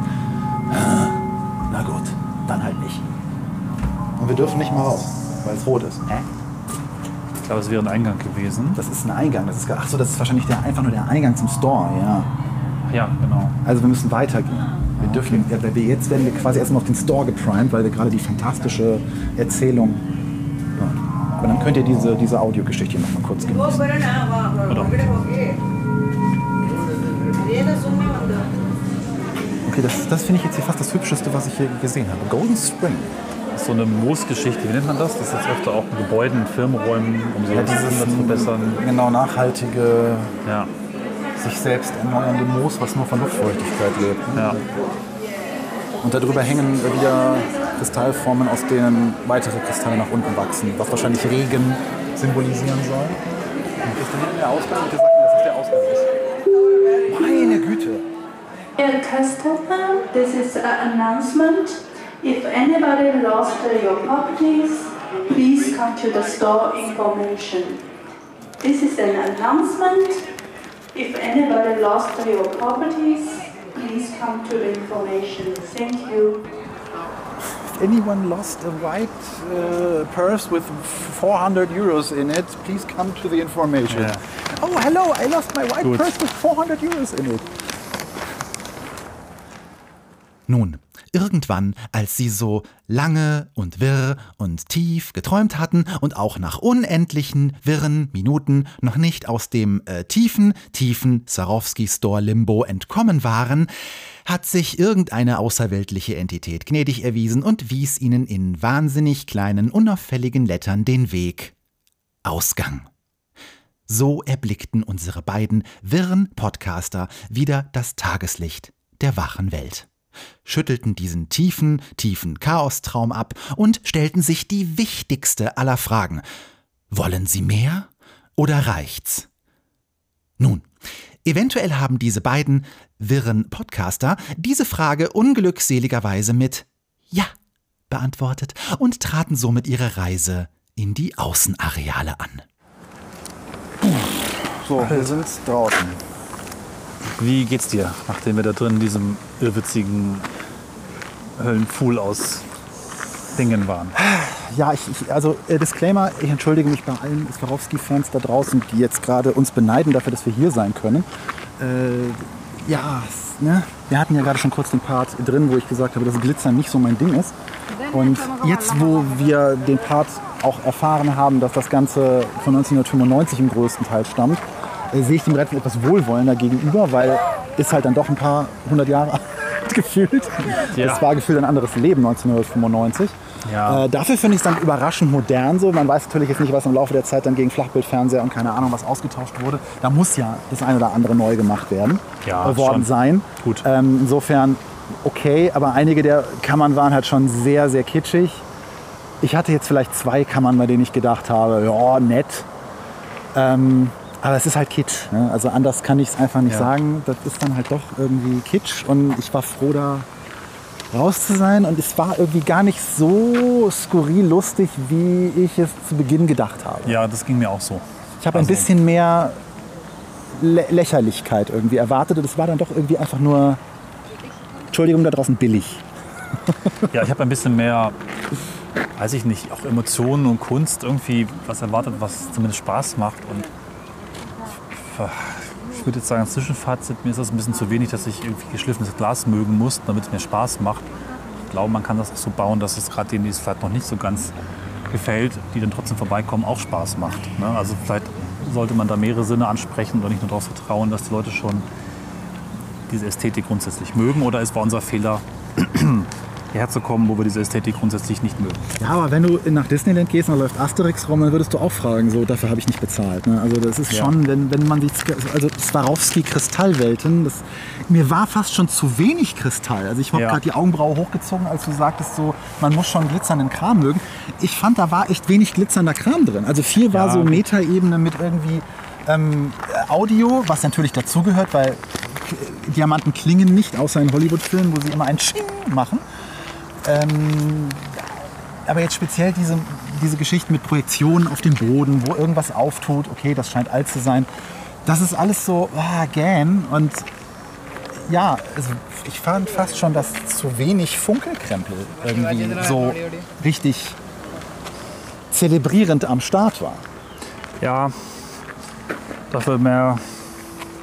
Na 1.72 1.82
gut, 1.82 2.02
dann 2.48 2.62
halt 2.62 2.78
nicht. 2.82 3.00
Und 4.20 4.28
wir 4.28 4.36
dürfen 4.36 4.58
nicht 4.58 4.72
mal 4.72 4.82
raus, 4.82 5.04
weil 5.44 5.54
es 5.56 5.66
rot 5.66 5.82
ist. 5.84 6.00
Hä? 6.08 6.14
Ich 7.36 7.46
glaube, 7.46 7.60
es 7.62 7.70
wäre 7.70 7.82
ein 7.82 7.88
Eingang 7.88 8.14
gewesen. 8.18 8.70
Das 8.76 8.86
ist 8.88 9.04
ein 9.06 9.10
Eingang. 9.10 9.46
Das 9.46 9.56
ist, 9.56 9.68
ach 9.70 9.88
so, 9.88 9.96
das 9.96 10.10
ist 10.10 10.18
wahrscheinlich 10.18 10.46
der, 10.46 10.62
einfach 10.62 10.82
nur 10.82 10.92
der 10.92 11.08
Eingang 11.08 11.34
zum 11.36 11.48
Store, 11.48 11.88
ja. 12.00 12.22
Ja, 12.92 13.08
genau. 13.20 13.48
Also 13.64 13.82
wir 13.82 13.88
müssen 13.88 14.10
weitergehen. 14.10 14.56
Wir 15.00 15.08
dürfen, 15.10 15.44
ja, 15.50 15.62
weil 15.62 15.74
wir 15.74 15.82
jetzt 15.84 16.10
werden 16.10 16.24
wir 16.26 16.32
quasi 16.32 16.58
erstmal 16.58 16.80
auf 16.82 16.86
den 16.86 16.94
Store 16.94 17.24
geprimed, 17.26 17.72
weil 17.72 17.84
wir 17.84 17.90
gerade 17.90 18.10
die 18.10 18.18
fantastische 18.18 18.98
Erzählung. 19.36 19.94
Ja. 20.78 21.42
Und 21.42 21.48
dann 21.48 21.60
könnt 21.60 21.76
ihr 21.76 21.84
diese, 21.84 22.14
diese 22.16 22.38
Audiogeschichte 22.40 22.98
noch 22.98 23.12
mal 23.14 23.22
kurz 23.22 23.46
genießen. 23.46 23.60
Okay, 29.68 29.82
das, 29.82 30.08
das 30.08 30.22
finde 30.24 30.38
ich 30.40 30.44
jetzt 30.44 30.56
hier 30.56 30.64
fast 30.64 30.80
das 30.80 30.92
Hübscheste, 30.92 31.32
was 31.32 31.46
ich 31.46 31.54
hier 31.54 31.68
gesehen 31.80 32.06
habe. 32.08 32.18
Golden 32.28 32.56
Spring. 32.56 32.94
Das 33.52 33.62
ist 33.62 33.66
so 33.66 33.72
eine 33.72 33.86
Moosgeschichte. 33.86 34.68
Wie 34.68 34.72
nennt 34.72 34.86
man 34.86 34.98
das? 34.98 35.16
Das 35.18 35.28
ist 35.28 35.34
jetzt 35.34 35.48
öfter 35.48 35.72
auch 35.72 35.84
in 35.90 36.04
Gebäuden, 36.04 36.46
Firmenräumen, 36.54 37.20
um 37.36 37.46
so 37.46 37.52
Ja, 37.52 37.62
das 37.62 37.70
dieses 37.70 38.00
zu 38.00 38.10
verbessern. 38.10 38.60
genau 38.84 39.10
nachhaltige, 39.10 40.16
Ja, 40.48 40.66
sich 41.42 41.58
selbst 41.58 41.92
erneuernde 42.02 42.44
Moos, 42.44 42.80
was 42.80 42.94
nur 42.96 43.06
von 43.06 43.20
Luftfeuchtigkeit 43.20 43.92
lebt. 44.00 44.20
ja. 44.36 44.54
Und 46.02 46.14
darüber 46.14 46.40
hängen 46.40 46.80
wieder 46.82 47.36
Kristallformen, 47.78 48.48
aus 48.48 48.64
denen 48.66 49.14
weitere 49.26 49.58
Kristalle 49.60 49.98
nach 49.98 50.10
unten 50.10 50.34
wachsen, 50.34 50.72
was 50.78 50.90
wahrscheinlich 50.90 51.22
Regen 51.26 51.74
symbolisieren 52.14 52.78
soll. 52.86 53.04
Und 53.04 54.00
ist 54.00 54.10
hinten 54.10 54.38
der 54.38 54.48
Ausgang? 54.48 54.78
Bitte 54.84 54.96
sag 54.96 55.12
mir, 55.12 55.24
dass 55.24 55.32
das 55.34 55.42
der 55.42 55.56
Ausgang 55.56 55.80
ist. 55.92 57.20
Meine 57.20 57.60
Güte! 57.60 58.00
Dear 58.78 59.00
customer, 59.02 60.00
this 60.14 60.34
is 60.34 60.56
an 60.56 60.92
announcement. 60.92 61.68
If 62.22 62.46
anybody 62.46 63.22
lost 63.22 63.56
your 63.82 63.96
properties, 63.96 64.70
please 65.28 65.76
come 65.76 65.94
to 65.96 66.10
the 66.10 66.22
store 66.22 66.72
information. 66.78 67.78
This 68.60 68.82
is 68.82 68.98
an 68.98 69.16
announcement. 69.16 70.29
If 71.00 71.16
anybody 71.16 71.80
lost 71.80 72.26
your 72.26 72.44
properties, 72.44 73.26
please 73.72 74.10
come 74.18 74.46
to 74.50 74.58
the 74.58 74.74
information. 74.74 75.54
Thank 75.54 75.96
you. 76.10 76.44
If 77.64 77.80
anyone 77.80 78.28
lost 78.28 78.62
a 78.64 78.70
white 78.70 79.08
uh, 79.50 80.04
purse 80.12 80.50
with 80.50 80.64
400 81.20 81.70
euros 81.70 82.12
in 82.12 82.28
it, 82.30 82.44
please 82.64 82.84
come 82.84 83.14
to 83.22 83.28
the 83.30 83.40
information. 83.40 84.02
Ja. 84.02 84.14
Oh, 84.62 84.76
hello, 84.78 85.12
I 85.14 85.24
lost 85.24 85.54
my 85.54 85.64
white 85.64 85.84
Gut. 85.84 85.96
purse 85.96 86.20
with 86.20 86.30
400 86.32 86.80
euros 86.80 87.18
in 87.18 87.34
it. 87.34 87.40
Nun, 90.48 90.78
irgendwann, 91.12 91.74
als 91.92 92.16
sie 92.16 92.28
so 92.28 92.62
lange 92.86 93.50
und 93.54 93.80
wirr 93.80 94.16
und 94.36 94.68
tief 94.68 95.12
geträumt 95.12 95.58
hatten 95.58 95.84
und 96.00 96.16
auch 96.16 96.38
nach 96.38 96.58
unendlichen 96.58 97.56
wirren 97.62 98.08
Minuten 98.12 98.64
noch 98.80 98.96
nicht 98.96 99.28
aus 99.28 99.50
dem 99.50 99.82
äh, 99.86 100.04
tiefen, 100.04 100.54
tiefen 100.72 101.26
Swarovski-Store-Limbo 101.28 102.64
entkommen 102.64 103.24
waren, 103.24 103.66
hat 104.24 104.46
sich 104.46 104.78
irgendeine 104.78 105.38
außerweltliche 105.38 106.16
Entität 106.16 106.66
gnädig 106.66 107.04
erwiesen 107.04 107.42
und 107.42 107.70
wies 107.70 108.00
ihnen 108.00 108.26
in 108.26 108.62
wahnsinnig 108.62 109.26
kleinen, 109.26 109.70
unauffälligen 109.70 110.46
Lettern 110.46 110.84
den 110.84 111.12
Weg. 111.12 111.54
Ausgang. 112.22 112.88
So 113.86 114.22
erblickten 114.22 114.84
unsere 114.84 115.20
beiden 115.20 115.64
wirren 115.82 116.30
Podcaster 116.36 117.08
wieder 117.28 117.68
das 117.72 117.96
Tageslicht 117.96 118.72
der 119.00 119.16
wachen 119.16 119.50
Welt 119.50 119.89
schüttelten 120.44 120.94
diesen 120.94 121.28
tiefen, 121.28 121.82
tiefen 121.96 122.40
Chaostraum 122.40 123.12
ab 123.12 123.34
und 123.56 123.80
stellten 123.84 124.22
sich 124.22 124.48
die 124.48 124.78
wichtigste 124.78 125.56
aller 125.56 125.76
Fragen. 125.76 126.22
Wollen 126.90 127.26
Sie 127.26 127.42
mehr 127.42 127.88
oder 128.36 128.66
reicht's? 128.66 129.28
Nun, 130.38 130.62
eventuell 131.24 131.74
haben 131.74 131.98
diese 131.98 132.20
beiden 132.20 132.64
wirren 132.98 133.50
Podcaster 133.50 134.16
diese 134.36 134.64
Frage 134.64 135.12
unglückseligerweise 135.12 136.32
mit 136.32 136.66
Ja 137.08 137.26
beantwortet 137.90 138.54
und 138.78 139.00
traten 139.00 139.36
somit 139.36 139.66
ihre 139.66 139.96
Reise 139.96 140.48
in 140.74 140.94
die 140.94 141.18
Außenareale 141.18 142.18
an. 142.20 142.42
So, 144.66 144.88
wir 144.88 145.04
sind 145.04 145.26
draußen. 145.46 146.09
Wie 147.18 147.44
geht's 147.44 147.68
dir, 147.68 147.92
nachdem 148.08 148.36
wir 148.36 148.42
da 148.42 148.52
drin 148.52 148.74
in 148.74 148.80
diesem 148.80 149.16
irrwitzigen 149.40 150.20
Höllenpfuhl 151.42 151.98
aus 151.98 152.40
Dingen 153.38 153.66
waren? 153.66 153.90
Ja, 154.56 154.72
ich, 154.72 154.80
ich 154.90 155.12
also 155.12 155.36
äh, 155.48 155.58
Disclaimer, 155.58 156.10
ich 156.20 156.30
entschuldige 156.30 156.68
mich 156.68 156.82
bei 156.82 156.92
allen 157.02 157.28
Swarovski-Fans 157.32 158.10
da 158.10 158.18
draußen, 158.18 158.62
die 158.72 158.78
jetzt 158.78 159.02
gerade 159.02 159.32
uns 159.32 159.50
beneiden 159.50 159.92
dafür, 159.92 160.10
dass 160.10 160.26
wir 160.26 160.32
hier 160.32 160.50
sein 160.50 160.74
können. 160.74 161.04
Äh, 161.60 162.70
ja, 162.70 163.02
ne? 163.40 163.62
wir 163.88 163.98
hatten 163.98 164.14
ja 164.14 164.22
gerade 164.22 164.38
schon 164.38 164.50
kurz 164.50 164.70
den 164.70 164.80
Part 164.80 165.08
drin, 165.24 165.50
wo 165.50 165.56
ich 165.56 165.68
gesagt 165.68 165.94
habe, 165.94 166.04
dass 166.04 166.20
Glitzern 166.20 166.56
nicht 166.56 166.70
so 166.70 166.78
mein 166.78 166.98
Ding 166.98 167.14
ist. 167.14 167.32
Und 167.92 168.18
jetzt, 168.44 168.78
wo 168.78 169.04
wir 169.18 169.56
den 169.56 169.78
Part 169.78 170.06
auch 170.42 170.64
erfahren 170.64 171.16
haben, 171.16 171.40
dass 171.40 171.52
das 171.52 171.68
Ganze 171.68 172.20
von 172.44 172.54
1995 172.56 173.40
im 173.40 173.48
größten 173.48 173.86
Teil 173.86 174.04
stammt, 174.04 174.38
äh, 174.92 175.02
sehe 175.02 175.16
ich 175.16 175.24
dem 175.24 175.34
Rennen 175.34 175.56
etwas 175.56 175.82
wohlwollender 175.82 176.34
gegenüber, 176.36 176.90
weil 176.92 177.18
ist 177.56 177.72
halt 177.72 177.84
dann 177.84 177.94
doch 177.94 178.08
ein 178.08 178.16
paar 178.16 178.46
hundert 178.70 178.88
Jahre 178.88 179.12
alt 179.64 179.74
gefühlt. 179.74 180.28
Ja. 180.76 180.92
Es 180.94 181.02
war 181.02 181.14
gefühlt 181.14 181.38
ein 181.38 181.44
anderes 181.44 181.76
Leben 181.76 182.04
1995. 182.06 183.10
Ja. 183.52 183.84
Äh, 183.84 183.88
dafür 183.88 184.16
finde 184.16 184.34
ich 184.36 184.40
es 184.40 184.44
dann 184.44 184.58
überraschend 184.58 185.10
modern 185.10 185.58
so. 185.58 185.72
Man 185.72 185.88
weiß 185.88 186.06
natürlich 186.06 186.28
jetzt 186.28 186.40
nicht, 186.40 186.52
was 186.52 186.66
im 186.66 186.74
Laufe 186.74 186.92
der 186.92 187.04
Zeit 187.04 187.26
dann 187.26 187.34
gegen 187.34 187.50
Flachbildfernseher 187.50 188.22
und 188.22 188.32
keine 188.32 188.52
Ahnung 188.52 188.70
was 188.72 188.84
ausgetauscht 188.84 189.34
wurde. 189.42 189.58
Da 189.82 189.90
muss 189.90 190.16
ja 190.16 190.36
das 190.50 190.62
eine 190.62 190.76
oder 190.76 190.92
andere 190.94 191.14
neu 191.14 191.36
gemacht 191.36 191.70
werden 191.70 191.98
Ja, 192.26 192.50
äh, 192.50 192.56
worden 192.56 192.74
schon. 192.74 192.84
sein. 192.84 193.22
Gut. 193.44 193.62
Ähm, 193.66 193.98
insofern 194.02 194.56
okay, 195.04 195.50
aber 195.54 195.72
einige 195.72 196.02
der 196.02 196.24
Kammern 196.42 196.76
waren 196.76 196.92
halt 196.92 197.06
schon 197.06 197.28
sehr, 197.28 197.68
sehr 197.70 197.82
kitschig. 197.82 198.30
ich 199.22 199.36
hatte 199.36 199.52
jetzt 199.52 199.66
vielleicht 199.68 199.94
zwei 199.94 200.24
Kammern, 200.24 200.58
bei 200.58 200.66
denen 200.66 200.82
ich 200.82 200.92
gedacht 200.92 201.30
habe, 201.30 201.62
ja, 201.64 202.00
nett. 202.00 202.26
Ähm, 203.36 203.90
aber 204.22 204.36
es 204.36 204.46
ist 204.46 204.56
halt 204.56 204.70
Kitsch. 204.70 205.10
Ne? 205.12 205.30
Also 205.32 205.48
anders 205.48 205.82
kann 205.82 205.98
ich 205.98 206.08
es 206.08 206.16
einfach 206.16 206.40
nicht 206.40 206.52
Ja. 206.52 206.58
sagen. 206.58 207.02
Das 207.06 207.16
ist 207.24 207.42
dann 207.42 207.56
halt 207.56 207.70
doch 207.70 207.80
irgendwie 207.96 208.40
Kitsch. 208.40 208.84
Und 208.86 209.14
ich 209.18 209.32
war 209.32 209.42
froh, 209.42 209.72
da 209.72 210.00
raus 210.94 211.26
zu 211.26 211.34
sein. 211.36 211.64
Und 211.64 211.78
es 211.78 211.96
war 211.98 212.18
irgendwie 212.18 212.40
gar 212.40 212.62
nicht 212.62 212.80
so 212.82 213.70
skurril 213.70 214.26
lustig, 214.26 214.68
wie 214.88 215.28
ich 215.36 215.58
es 215.58 215.70
zu 215.88 215.94
Beginn 215.96 216.26
gedacht 216.26 216.64
habe. 216.64 216.80
Ja, 216.90 217.06
das 217.06 217.24
ging 217.24 217.38
mir 217.38 217.50
auch 217.50 217.60
so. 217.60 217.80
Ich 218.20 218.26
habe 218.26 218.38
ein 218.38 218.42
Also- 218.42 218.50
bisschen 218.50 218.84
mehr 218.84 219.32
Lä 220.42 220.64
Lächerlichkeit 220.70 221.50
irgendwie 221.50 221.76
erwartet. 221.76 222.18
Und 222.18 222.24
es 222.24 222.36
war 222.38 222.46
dann 222.46 222.58
doch 222.58 222.70
irgendwie 222.70 222.98
einfach 222.98 223.18
nur, 223.18 223.56
Entschuldigung, 224.66 225.04
da 225.04 225.10
draußen 225.10 225.36
billig. 225.36 225.78
Ja, 226.92 227.02
ich 227.02 227.10
habe 227.10 227.22
ein 227.24 227.28
bisschen 227.28 227.56
mehr, 227.56 227.90
weiß 228.98 229.12
ich 229.14 229.24
nicht, 229.24 229.50
auch 229.52 229.64
Emotionen 229.64 230.26
und 230.26 230.38
Kunst 230.40 230.84
irgendwie 230.84 231.26
was 231.46 231.60
erwartet, 231.60 231.94
was 231.98 232.32
zumindest 232.32 232.58
Spaß 232.60 232.96
macht. 232.98 233.18
Und 233.30 233.44
ich, 235.72 235.86
würde 235.86 235.98
jetzt 235.98 236.08
sagen, 236.08 236.26
Zwischenfazit, 236.26 237.04
mir 237.04 237.10
ist 237.10 237.18
das 237.18 237.30
ein 237.30 237.36
bisschen 237.36 237.54
zu 237.54 237.70
wenig, 237.70 237.90
dass 237.90 238.06
ich 238.06 238.22
irgendwie 238.22 238.46
geschliffenes 238.52 238.96
Glas 238.96 239.26
mögen 239.26 239.56
muss, 239.56 239.80
damit 239.86 240.04
es 240.04 240.12
mir 240.12 240.20
Spaß 240.20 240.60
macht. 240.60 240.82
Ich 241.44 241.52
glaube, 241.52 241.72
man 241.72 241.82
kann 241.82 241.98
das 241.98 242.10
auch 242.12 242.16
so 242.16 242.30
bauen, 242.30 242.60
dass 242.60 242.76
es 242.76 242.90
gerade 242.90 243.10
denen, 243.10 243.24
die 243.24 243.30
es 243.30 243.38
vielleicht 243.38 243.62
noch 243.62 243.70
nicht 243.70 243.84
so 243.86 243.96
ganz 243.96 244.32
gefällt, 244.92 245.32
die 245.54 245.60
dann 245.60 245.70
trotzdem 245.70 245.96
vorbeikommen, 245.96 246.44
auch 246.44 246.58
Spaß 246.58 246.98
macht. 246.98 247.20
Ne? 247.38 247.46
Also 247.46 247.74
vielleicht 247.84 248.06
sollte 248.52 248.74
man 248.74 248.88
da 248.88 248.96
mehrere 248.96 249.24
Sinne 249.24 249.48
ansprechen 249.48 250.02
und 250.02 250.08
nicht 250.10 250.22
nur 250.22 250.28
darauf 250.28 250.44
vertrauen, 250.44 250.90
dass 250.90 251.04
die 251.04 251.14
Leute 251.14 251.30
schon 251.30 251.62
diese 252.90 253.06
Ästhetik 253.06 253.46
grundsätzlich 253.46 253.94
mögen. 253.94 254.22
Oder 254.22 254.40
es 254.40 254.54
war 254.54 254.62
unser 254.62 254.80
Fehler, 254.80 255.20
hierher 256.52 256.68
zu 256.68 256.80
kommen, 256.80 257.08
wo 257.08 257.16
wir 257.16 257.24
diese 257.24 257.40
Ästhetik 257.40 257.76
grundsätzlich 257.78 258.22
nicht 258.22 258.40
mögen. 258.40 258.54
Ja, 258.80 258.88
aber 258.90 259.10
wenn 259.10 259.22
du 259.22 259.38
nach 259.50 259.66
Disneyland 259.66 260.08
gehst 260.10 260.28
und 260.28 260.36
da 260.36 260.42
läuft 260.42 260.58
Asterix 260.58 261.08
rum, 261.08 261.20
dann 261.20 261.32
würdest 261.32 261.52
du 261.54 261.58
auch 261.58 261.70
fragen, 261.72 262.10
so, 262.10 262.24
dafür 262.24 262.50
habe 262.50 262.58
ich 262.60 262.66
nicht 262.66 262.80
bezahlt. 262.80 263.26
Ne? 263.26 263.40
Also 263.40 263.56
das 263.60 263.78
ist 263.78 263.92
Ja. 263.92 264.04
schon, 264.04 264.26
wenn, 264.26 264.50
wenn 264.50 264.66
man 264.66 264.80
die, 264.80 264.88
also 265.32 265.48
Swarovski 265.58 266.22
Kristallwelten, 266.22 267.24
das, 267.24 267.34
mir 267.88 268.10
war 268.10 268.26
fast 268.26 268.54
schon 268.54 268.68
zu 268.68 268.98
wenig 268.98 269.36
Kristall. 269.36 269.86
Also 269.86 270.00
ich 270.00 270.12
habe 270.12 270.22
Ja. 270.22 270.30
gerade 270.30 270.42
die 270.42 270.52
Augenbraue 270.52 270.96
hochgezogen, 270.96 271.46
als 271.46 271.64
du 271.64 271.72
sagtest, 271.72 272.16
so, 272.16 272.34
man 272.60 272.74
muss 272.74 272.88
schon 272.88 273.08
glitzernden 273.08 273.48
Kram 273.48 273.78
mögen. 273.80 274.00
Ich 274.40 274.56
fand, 274.56 274.78
da 274.78 274.90
war 274.90 275.08
echt 275.10 275.28
wenig 275.28 275.54
glitzernder 275.54 275.94
Kram 275.94 276.24
drin. 276.26 276.44
Also 276.44 276.62
viel 276.62 276.92
war 276.92 277.06
Ja. 277.06 277.12
so 277.12 277.22
Metaebene 277.24 277.98
mit 277.98 278.14
irgendwie 278.20 278.60
ähm, 279.06 279.52
Audio, 279.88 280.44
was 280.46 280.62
natürlich 280.62 280.92
dazugehört, 280.92 281.54
weil 281.54 281.74
Diamanten 282.76 283.12
klingen 283.12 283.54
nicht, 283.54 283.78
außer 283.78 284.00
in 284.00 284.12
Hollywood-Filmen, 284.12 284.72
wo 284.76 284.80
sie 284.80 284.92
immer 284.92 285.06
ein 285.06 285.18
Sching 285.18 285.42
machen. 285.74 285.98
Ähm, 286.86 287.68
aber 288.66 288.80
jetzt 288.80 288.94
speziell 288.94 289.32
diese, 289.32 289.58
diese 290.02 290.16
Geschichten 290.16 290.52
mit 290.52 290.62
Projektionen 290.62 291.26
auf 291.28 291.40
dem 291.40 291.54
Boden, 291.54 292.06
wo 292.06 292.14
irgendwas 292.14 292.52
auftut, 292.52 293.06
okay, 293.10 293.34
das 293.34 293.50
scheint 293.50 293.68
alt 293.68 293.88
zu 293.88 293.98
sein. 293.98 294.26
Das 294.86 295.00
ist 295.00 295.14
alles 295.14 295.44
so, 295.44 295.68
ah, 295.76 296.06
gähn. 296.06 296.64
Und 296.70 296.92
ja, 298.10 298.36
also 298.56 298.70
ich 299.06 299.18
fand 299.18 299.48
fast 299.50 299.78
schon, 299.78 299.92
dass 299.92 300.12
zu 300.26 300.56
wenig 300.58 300.98
Funkelkrempel 300.98 301.76
irgendwie 302.04 302.64
so 302.64 302.94
richtig 303.44 303.94
zelebrierend 305.30 306.04
am 306.04 306.20
Start 306.20 306.60
war. 306.62 306.74
Ja, 307.60 307.90
dafür 309.32 309.58
mehr. 309.58 309.98